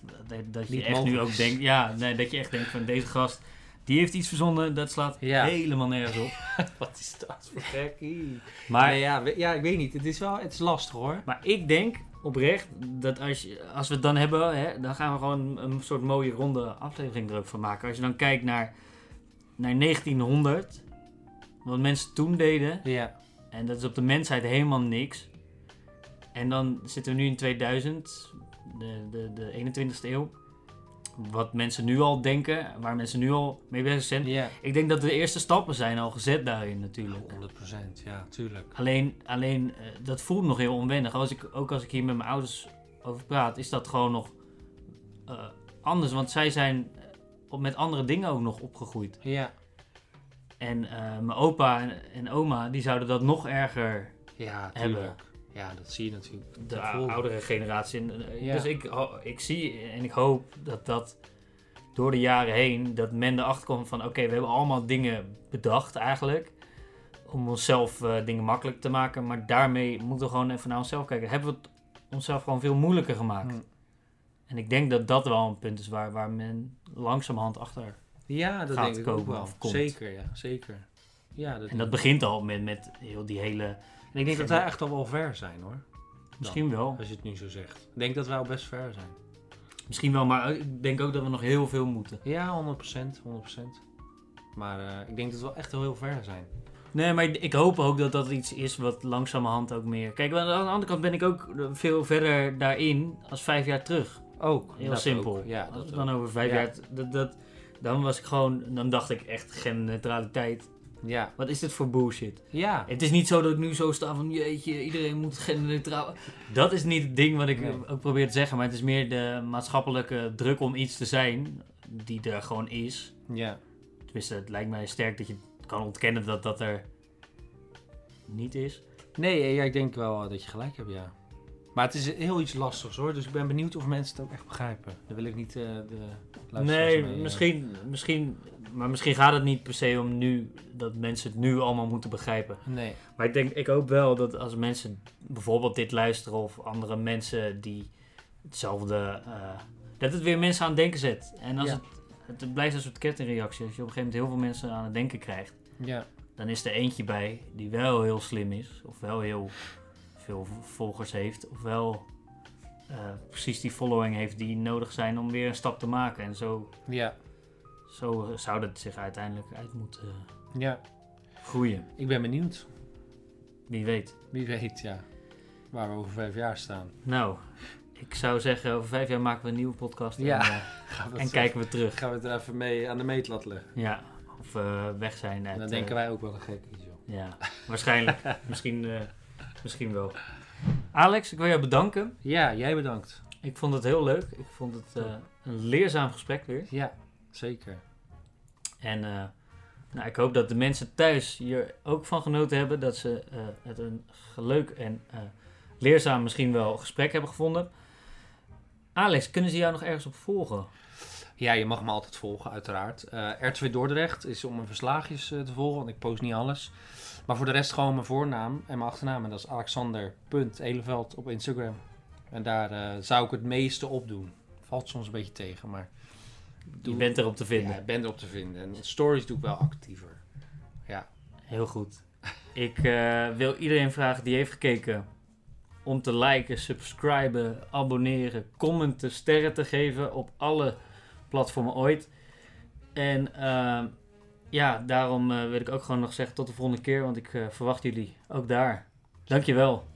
dat, 0.52 0.68
je 0.68 0.76
Niet 0.76 0.86
echt 0.86 1.04
nu 1.04 1.20
ook 1.20 1.36
denkt, 1.36 1.62
ja, 1.62 1.93
nee, 1.98 2.16
dat 2.16 2.32
je 2.32 2.38
echt 2.38 2.52
denkt 2.52 2.68
van 2.70 2.86
deze 2.86 3.08
gast, 3.08 3.41
die 3.84 4.00
heeft 4.00 4.14
iets 4.14 4.28
verzonnen, 4.28 4.74
dat 4.74 4.91
slaat 4.91 5.18
Ja. 5.20 5.46
helemaal 5.46 5.88
nergens 5.88 6.18
op. 6.18 6.32
Wat 6.78 6.98
is 7.00 7.16
dat 7.28 7.50
voor 7.54 7.62
gekkie? 7.62 8.39
Maar, 8.68 8.89
Nee, 8.89 9.00
ja, 9.00 9.24
ja, 9.38 9.54
ik 9.54 9.62
weet 9.62 9.78
niet. 9.78 9.93
Het 9.93 10.06
is 10.06 10.20
wel, 10.20 10.38
het 10.39 10.54
is 10.54 10.60
lastig 10.60 10.93
hoor. 10.96 11.22
maar 11.26 11.39
ik 11.43 11.68
denk 11.68 11.96
oprecht 12.24 12.68
dat 12.78 13.20
als, 13.20 13.41
je, 13.41 13.62
als 13.76 13.88
we 13.88 13.93
het 13.93 14.04
dan 14.04 14.16
hebben, 14.16 14.58
hè, 14.58 14.80
dan 14.80 14.96
gaan 14.96 15.14
we 15.14 15.20
gewoon 15.20 15.58
een 15.58 15.82
soort 15.84 16.02
mooie 16.02 16.32
ronde 16.32 16.66
aflevering 16.66 17.30
er 17.30 17.38
ook 17.38 17.46
van 17.46 17.60
maken. 17.60 17.88
Als 17.88 17.96
je 17.98 18.04
dan 18.04 18.16
kijkt 18.16 18.43
naar, 18.43 18.74
naar 19.56 19.78
1900, 19.80 20.82
wat 21.64 21.80
mensen 21.80 22.14
toen 22.14 22.36
deden, 22.36 22.80
Ja. 22.84 23.16
en 23.50 23.66
dat 23.66 23.78
is 23.78 23.84
op 23.84 23.96
de 23.96 24.02
mensheid 24.02 24.43
helemaal 24.43 24.82
niks. 24.82 25.28
En 26.36 26.49
dan 26.49 26.79
zitten 26.83 27.15
we 27.15 27.21
nu 27.21 27.27
in 27.27 27.36
2000, 27.36 28.31
de, 28.77 29.07
de, 29.11 29.33
de 29.33 29.71
21ste 29.73 30.09
eeuw. 30.09 30.31
Wat 31.31 31.53
mensen 31.53 31.86
nu 31.86 31.99
al 31.99 32.21
denken, 32.21 32.73
waar 32.81 32.95
mensen 32.95 33.19
nu 33.19 33.31
al 33.31 33.61
mee 33.69 33.83
bezig 33.83 34.03
zijn. 34.03 34.49
Ik 34.61 34.73
denk 34.73 34.89
dat 34.89 35.01
de 35.01 35.11
eerste 35.11 35.39
stappen 35.39 35.75
zijn 35.75 35.97
al 35.97 36.11
gezet 36.11 36.45
daarin 36.45 36.79
natuurlijk. 36.79 37.33
100%, 37.33 38.03
ja, 38.05 38.25
tuurlijk. 38.29 38.73
Alleen, 38.73 39.21
alleen 39.25 39.73
eh, 39.75 39.86
dat 40.01 40.21
voelt 40.21 40.45
nog 40.45 40.57
heel 40.57 40.75
onwennig. 40.75 41.13
Als 41.13 41.31
ik, 41.31 41.47
ook 41.51 41.71
als 41.71 41.83
ik 41.83 41.91
hier 41.91 42.03
met 42.03 42.17
mijn 42.17 42.29
ouders 42.29 42.67
over 43.03 43.25
praat, 43.25 43.57
is 43.57 43.69
dat 43.69 43.88
gewoon 43.88 44.11
nog 44.11 44.31
eh, 45.25 45.45
anders. 45.81 46.11
Want 46.11 46.31
zij 46.31 46.49
zijn 46.49 46.91
eh, 47.51 47.59
met 47.59 47.75
andere 47.75 48.05
dingen 48.05 48.29
ook 48.29 48.41
nog 48.41 48.59
opgegroeid. 48.59 49.17
Ja. 49.21 49.53
En 50.57 50.79
mijn 51.21 51.33
opa 51.33 51.81
en, 51.81 52.13
en 52.13 52.29
oma, 52.29 52.69
die 52.69 52.81
zouden 52.81 53.07
dat 53.07 53.21
nog 53.21 53.47
erger 53.47 54.13
Ja, 54.36 54.69
Hebben. 54.73 55.15
Ja, 55.56 55.74
dat 55.74 55.91
zie 55.91 56.06
je 56.06 56.12
natuurlijk. 56.12 56.53
de 56.53 56.76
Daarvoor. 56.76 57.12
oudere 57.12 57.41
generatie. 57.41 57.99
En, 57.99 58.28
eh, 58.28 58.41
Ja. 58.41 58.53
Dus 58.53 58.66
ik, 58.66 58.89
ik 59.24 59.39
zie 59.39 59.80
en 59.80 60.03
ik 60.03 60.12
hoop 60.12 60.53
dat 60.64 60.86
dat 60.86 61.18
door 61.93 62.12
de 62.12 62.20
jaren 62.20 62.53
heen, 62.53 62.95
dat 62.95 63.12
men 63.12 63.39
erachter 63.39 63.66
komt 63.66 63.88
van 63.88 64.06
oké, 64.06 64.26
we 64.26 64.32
hebben 64.32 64.49
allemaal 64.49 64.86
dingen 64.86 65.38
bedacht 65.49 65.95
eigenlijk. 65.95 66.51
Om 67.28 67.49
onszelf 67.49 68.01
eh, 68.01 68.26
dingen 68.26 68.43
makkelijk 68.43 68.82
te 68.82 68.89
maken. 68.89 69.28
Maar 69.28 69.45
daarmee 69.45 70.01
moeten 70.03 70.26
we 70.26 70.32
gewoon 70.32 70.51
even 70.51 70.70
naar 70.70 70.78
onszelf 70.78 71.06
kijken. 71.06 71.30
Hebben 71.30 71.49
we 71.49 71.56
het 71.62 71.70
onszelf 72.12 72.43
gewoon 72.43 72.60
veel 72.60 72.76
moeilijker 72.76 73.16
gemaakt. 73.16 73.51
Hm. 73.51 73.60
En 74.45 74.58
ik 74.58 74.70
denk 74.70 74.89
dat 74.89 75.08
dat 75.08 75.28
wel 75.28 75.47
een 75.47 75.60
punt 75.60 75.80
is 75.80 75.88
waar, 75.88 76.12
waar 76.12 76.30
men 76.30 76.78
langzamerhand 76.93 77.58
achter. 77.58 77.95
Ja, 78.26 78.66
dat 78.66 78.78
gaat 78.78 78.86
denk 78.86 78.97
ik 78.97 79.08
ook 79.08 79.18
komen 79.18 79.34
wel. 79.34 79.41
of 79.41 79.58
komt. 79.58 79.74
Zeker, 79.74 80.12
ja, 80.12 80.30
zeker. 80.34 80.88
Ja, 81.36 81.60
dat 81.60 81.70
En 81.70 81.78
dat 81.78 81.89
begint 81.89 82.24
al 82.24 82.43
met, 82.43 82.64
met 82.64 82.89
heel 82.99 83.26
die 83.26 83.39
hele... 83.39 83.78
En 84.16 84.22
ik 84.22 84.26
denk 84.26 84.38
dat 84.38 84.49
wij 84.49 84.63
echt 84.63 84.82
al 84.82 84.89
wel 84.89 85.05
ver 85.05 85.36
zijn 85.36 85.61
hoor. 85.61 85.84
Misschien 86.39 86.70
wel. 86.70 86.95
Als 86.97 87.07
je 87.07 87.13
het 87.16 87.24
nu 87.24 87.36
zo 87.38 87.47
zegt. 87.47 87.78
Ik 87.78 87.99
denk 87.99 88.16
dat 88.16 88.28
wij 88.28 88.38
al 88.38 88.43
best 88.45 88.66
ver 88.66 88.93
zijn. 88.93 89.07
Misschien 89.88 90.11
wel, 90.11 90.26
maar 90.26 90.51
ik 90.51 90.84
denk 90.84 91.01
ook 91.01 91.13
dat 91.13 91.24
we 91.24 91.30
nog 91.30 91.41
heel 91.41 91.68
veel 91.68 91.86
moeten. 91.86 92.20
Ja, 92.24 92.76
100%. 92.78 93.22
100%. 93.24 93.61
Maar 94.55 94.80
eh, 94.80 95.09
ik 95.09 95.16
denk 95.16 95.32
dat 95.32 95.41
we 95.41 95.53
echt 95.53 95.74
al 95.74 95.82
heel 95.82 95.95
ver 95.95 96.24
zijn. 96.24 96.45
Nee, 96.91 97.13
maar 97.13 97.24
ik 97.24 97.53
hoop 97.53 97.80
ook 97.80 97.97
dat 97.97 98.11
dat 98.11 98.30
iets 98.30 98.53
is 98.53 98.78
wat 98.78 99.03
langzamerhand 99.03 99.74
ook 99.74 99.84
meer... 99.84 100.11
Kijk, 100.11 100.34
aan 100.34 100.47
de 100.47 100.53
andere 100.70 100.86
kant 100.86 101.01
ben 101.01 101.13
ik 101.13 101.24
ook 101.24 101.49
veel 101.74 102.03
verder 102.03 102.57
daarin 102.57 103.18
als 103.30 103.41
vijf 103.41 103.66
jaar 103.66 103.84
terug. 103.84 104.22
Ook. 104.39 104.76
Heel 104.78 104.95
simpel. 104.95 105.38
ook. 105.38 105.45
Ja, 105.45 105.63
Als 105.63 105.76
dat 105.76 105.88
ook. 105.88 105.95
dan 105.95 106.09
over 106.09 106.30
vijf 106.32 106.51
Ja. 106.51 106.55
jaar... 106.57 106.74
Dat, 106.89 107.11
dat, 107.11 107.38
dan 107.82 108.01
was 108.01 108.20
ik 108.20 108.24
gewoon... 108.26 108.63
Dan 108.68 108.89
dacht 108.89 109.09
ik 109.09 109.22
echt 109.22 109.51
genderneutraliteit. 109.51 110.70
Ja. 111.06 111.34
Wat 111.38 111.49
is 111.49 111.60
dit 111.60 111.72
voor 111.74 111.89
bullshit? 111.89 112.41
Ja. 112.49 112.86
Het 112.88 113.01
is 113.01 113.12
niet 113.12 113.28
zo 113.28 113.41
dat 113.41 113.51
ik 113.51 113.58
nu 113.58 113.74
zo 113.74 113.91
sta 113.91 114.16
van... 114.16 114.32
Jeetje, 114.32 114.84
iedereen 114.84 115.18
moet 115.20 115.38
genderneutraal... 115.38 116.14
Dat 116.53 116.74
is 116.74 116.84
niet 116.84 117.03
het 117.03 117.16
ding 117.16 117.38
wat 117.38 117.47
ik 117.47 117.60
Nee. 117.60 117.88
ook 117.88 117.99
probeer 117.99 118.28
te 118.28 118.34
zeggen. 118.34 118.58
Maar 118.58 118.66
het 118.66 118.76
is 118.76 118.82
meer 118.82 119.10
de 119.10 119.41
maatschappelijke 119.49 120.34
druk 120.36 120.60
om 120.60 120.76
iets 120.76 120.97
te 120.97 121.06
zijn... 121.06 121.62
Die 121.89 122.22
er 122.22 122.41
gewoon 122.41 122.70
is. 122.70 123.14
Ja. 123.34 123.60
Tenminste, 124.06 124.34
het 124.36 124.49
lijkt 124.49 124.70
mij 124.70 124.86
sterk 124.86 125.18
dat 125.18 125.28
je 125.28 125.36
kan 125.66 125.82
ontkennen 125.82 126.26
dat 126.26 126.43
dat 126.43 126.62
er 126.62 126.84
niet 128.26 128.56
is. 128.56 128.82
Nee, 129.16 129.53
ja, 129.53 129.64
ik 129.64 129.74
denk 129.74 129.95
wel 129.95 130.30
dat 130.30 130.43
je 130.43 130.49
gelijk 130.49 130.78
hebt, 130.78 130.91
ja. 130.91 131.14
Maar 131.74 131.86
het 131.86 131.93
is 131.93 132.14
heel 132.14 132.41
iets 132.41 132.53
lastigs 132.53 132.97
hoor, 132.97 133.14
dus 133.14 133.26
ik 133.26 133.32
ben 133.32 133.47
benieuwd 133.47 133.76
of 133.76 133.86
mensen 133.88 134.16
het 134.16 134.26
ook 134.26 134.32
echt 134.32 134.45
begrijpen. 134.47 134.93
Daar 135.08 135.16
wil 135.16 135.26
ik 135.26 135.36
niet 135.36 135.56
eh, 135.56 135.64
de 135.64 135.97
Nee, 136.51 136.64
mee, 137.03 137.14
eh, 137.14 137.22
misschien, 137.22 137.76
misschien, 137.89 138.38
maar 138.76 138.89
misschien 138.89 139.15
gaat 139.15 139.34
het 139.34 139.43
niet 139.43 139.63
per 139.63 139.73
se 139.73 139.97
om 139.99 140.17
nu 140.17 140.51
dat 140.71 140.93
mensen 140.95 141.32
het 141.32 141.39
nu 141.39 141.59
allemaal 141.59 141.88
moeten 141.88 142.09
begrijpen. 142.09 142.57
Nee. 142.63 142.93
Maar 143.17 143.26
ik 143.26 143.34
denk, 143.34 143.49
ik 143.51 143.67
hoop 143.67 143.89
wel 143.89 144.15
dat 144.15 144.36
als 144.38 144.55
mensen 144.55 145.01
bijvoorbeeld 145.19 145.76
dit 145.76 145.91
luisteren 145.91 146.38
of 146.39 146.59
andere 146.59 146.95
mensen 146.95 147.61
die 147.61 147.89
hetzelfde, 148.41 149.21
eh, 149.26 149.59
dat 149.97 150.13
het 150.13 150.21
weer 150.21 150.39
mensen 150.39 150.63
aan 150.63 150.71
het 150.71 150.78
denken 150.80 150.99
zet. 150.99 151.34
En 151.39 151.57
als 151.57 151.69
Ja. 151.69 151.80
het, 152.26 152.41
het 152.41 152.53
blijft 152.53 152.76
een 152.76 152.82
soort 152.82 152.97
kettingreactie. 152.97 153.65
Als 153.65 153.76
je 153.76 153.82
op 153.82 153.88
een 153.88 153.93
gegeven 153.93 154.13
moment 154.13 154.13
heel 154.13 154.28
veel 154.28 154.47
mensen 154.49 154.71
aan 154.71 154.84
het 154.84 154.93
denken 154.93 155.19
krijgt, 155.19 155.53
Ja. 155.78 156.05
dan 156.36 156.49
is 156.49 156.65
er 156.65 156.71
eentje 156.71 157.03
bij 157.03 157.41
die 157.55 157.69
wel 157.69 158.01
heel 158.01 158.19
slim 158.19 158.51
is, 158.51 158.82
of 158.86 158.99
wel 158.99 159.19
heel 159.19 159.49
veel 160.15 160.47
volgers 160.61 161.11
heeft, 161.11 161.49
of 161.49 161.61
wel 161.61 162.01
eh, 162.88 162.97
precies 163.30 163.61
die 163.61 163.71
following 163.71 164.15
heeft 164.15 164.38
die 164.38 164.55
nodig 164.55 164.91
zijn 164.91 165.19
om 165.19 165.32
weer 165.32 165.47
een 165.47 165.55
stap 165.55 165.80
te 165.80 165.88
maken. 165.88 166.23
En 166.23 166.36
zo, 166.36 166.69
Ja. 166.88 167.15
Zo 167.96 168.32
zou 168.36 168.60
dat 168.62 168.80
zich 168.80 168.96
uiteindelijk 168.98 169.54
uit 169.56 169.74
moeten 169.74 170.08
Ja. 170.58 170.80
groeien. 171.43 171.86
Ik 171.96 172.08
ben 172.08 172.22
benieuwd. 172.22 172.66
Wie 173.68 173.86
weet. 173.86 174.16
Wie 174.30 174.46
weet, 174.48 174.80
ja. 174.82 175.00
Waar 175.70 175.89
we 175.89 175.96
over 175.96 176.12
vijf 176.12 176.36
jaar 176.36 176.58
staan. 176.58 176.91
Nou, 177.04 177.38
ik 177.93 178.14
zou 178.16 178.39
zeggen, 178.39 178.72
over 178.74 178.88
vijf 178.89 179.10
jaar 179.10 179.22
maken 179.22 179.43
we 179.43 179.50
een 179.50 179.56
nieuwe 179.56 179.76
podcast. 179.76 180.18
Ja. 180.18 180.39
En, 180.39 180.46
eh, 180.52 180.58
Gaan 180.96 181.10
we 181.12 181.16
en 181.18 181.22
het- 181.24 181.32
kijken 181.32 181.60
we 181.60 181.68
terug. 181.68 181.98
Gaan 182.00 182.10
we 182.10 182.16
het 182.16 182.26
er 182.26 182.34
even 182.36 182.58
mee 182.58 182.89
aan 182.89 182.98
de 182.98 183.04
meetlat 183.04 183.46
leggen. 183.46 183.72
Ja, 183.76 184.02
of 184.39 184.54
we 184.54 184.96
weg 185.00 185.14
zijn. 185.18 185.48
Uit, 185.48 185.56
dan 185.58 185.66
eh, 185.66 185.72
denken 185.72 185.96
wij 185.96 186.10
ook 186.10 186.22
wel 186.22 186.34
een 186.34 186.41
gek 186.41 186.62
is, 186.78 186.84
joh. 186.84 187.16
Ja, 187.18 187.38
waarschijnlijk. 187.68 188.18
misschien, 188.50 188.86
eh, 188.86 189.02
misschien 189.64 189.93
wel. 189.93 190.12
Alex, 190.91 191.32
ik 191.32 191.38
wil 191.38 191.48
jou 191.48 191.60
bedanken. 191.62 192.18
Ja, 192.22 192.54
jij 192.54 192.76
bedankt. 192.76 193.24
Ik 193.41 193.58
vond 193.58 193.74
het 193.74 193.84
heel 193.84 194.04
leuk. 194.04 194.24
Ik 194.32 194.46
vond 194.52 194.74
het 194.74 195.04
eh, 195.06 195.14
een 195.43 195.66
leerzaam 195.66 196.12
gesprek 196.12 196.43
weer. 196.46 196.66
Ja, 196.70 196.91
zeker. 197.36 197.77
En 198.79 199.03
eh, 199.03 199.23
nou, 199.95 200.07
ik 200.07 200.15
hoop 200.15 200.33
dat 200.33 200.49
de 200.49 200.55
mensen 200.55 200.95
thuis 200.95 201.38
hier 201.38 201.73
ook 201.83 202.05
van 202.05 202.21
genoten 202.21 202.57
hebben. 202.57 202.79
Dat 202.79 202.97
ze 202.97 203.23
eh, 203.31 203.39
het 203.61 203.79
een 203.79 204.05
leuk 204.36 204.69
en 204.69 205.01
eh, 205.09 205.19
leerzaam 205.79 206.23
misschien 206.23 206.51
wel 206.51 206.77
gesprek 206.77 207.11
hebben 207.11 207.29
gevonden. 207.29 207.71
Alex, 208.93 209.29
kunnen 209.29 209.51
ze 209.51 209.57
jou 209.57 209.71
nog 209.71 209.83
ergens 209.83 210.05
op 210.05 210.15
volgen? 210.15 210.65
Ja, 211.36 211.53
je 211.53 211.65
mag 211.65 211.83
me 211.83 211.91
altijd 211.91 212.15
volgen, 212.15 212.51
uiteraard. 212.51 213.03
Eh 213.03 213.31
R2 213.31 213.69
Dordrecht 213.69 214.25
is 214.25 214.43
om 214.43 214.55
mijn 214.55 214.67
verslaagjes 214.67 215.31
eh, 215.31 215.41
te 215.41 215.53
volgen, 215.53 215.77
want 215.77 215.89
ik 215.89 215.99
post 215.99 216.21
niet 216.21 216.33
alles. 216.33 216.71
Maar 217.25 217.38
voor 217.38 217.45
de 217.45 217.51
rest 217.51 217.73
gewoon 217.73 217.93
mijn 217.93 218.05
voornaam 218.05 218.63
en 218.67 218.77
mijn 218.77 218.89
achternaam. 218.89 219.23
En 219.23 219.29
dat 219.29 219.39
is 219.39 219.47
alexander.eleveld 219.47 221.15
op 221.15 221.29
Instagram. 221.29 221.75
En 222.31 222.43
daar 222.43 223.03
zou 223.03 223.25
ik 223.25 223.31
het 223.31 223.43
meeste 223.43 223.88
op 223.88 224.07
doen. 224.07 224.33
Valt 224.61 224.89
soms 224.89 225.05
een 225.05 225.11
beetje 225.11 225.31
tegen, 225.31 225.69
maar... 225.69 225.89
Je 226.82 226.95
bent 226.95 227.18
erop 227.18 227.36
te 227.36 227.45
vinden. 227.45 227.72
Ja, 227.72 227.80
ik 227.80 227.86
ben 227.86 228.01
erop 228.01 228.18
te 228.18 228.26
vinden. 228.26 228.61
En 228.61 228.76
stories 228.80 229.26
doe 229.26 229.38
ik 229.38 229.43
wel 229.43 229.55
actiever. 229.55 230.18
Ja. 230.88 231.07
Heel 231.41 231.68
goed. 231.68 232.03
Ik 232.53 232.78
eh, 232.78 233.30
wil 233.30 233.55
iedereen 233.55 233.91
vragen 233.91 234.24
die 234.24 234.36
heeft 234.36 234.51
gekeken 234.51 235.05
om 235.84 236.01
te 236.01 236.16
liken, 236.16 236.57
subscriben, 236.57 237.57
abonneren, 237.72 238.45
commenten, 238.57 239.11
sterren 239.11 239.53
te 239.53 239.66
geven 239.66 240.13
op 240.13 240.32
alle 240.38 240.76
platformen 241.30 241.74
ooit. 241.74 242.09
En 242.93 243.34
eh, 243.34 243.84
ja, 244.49 244.84
daarom 244.86 245.32
eh, 245.32 245.49
wil 245.49 245.59
ik 245.59 245.70
ook 245.70 245.84
gewoon 245.84 246.01
nog 246.01 246.13
zeggen 246.13 246.36
tot 246.36 246.47
de 246.47 246.53
volgende 246.53 246.82
keer, 246.82 247.01
want 247.01 247.18
ik 247.18 247.30
verwacht 247.49 247.84
jullie 247.84 248.16
ook 248.28 248.47
daar. 248.47 248.88
Dankjewel. 249.24 249.88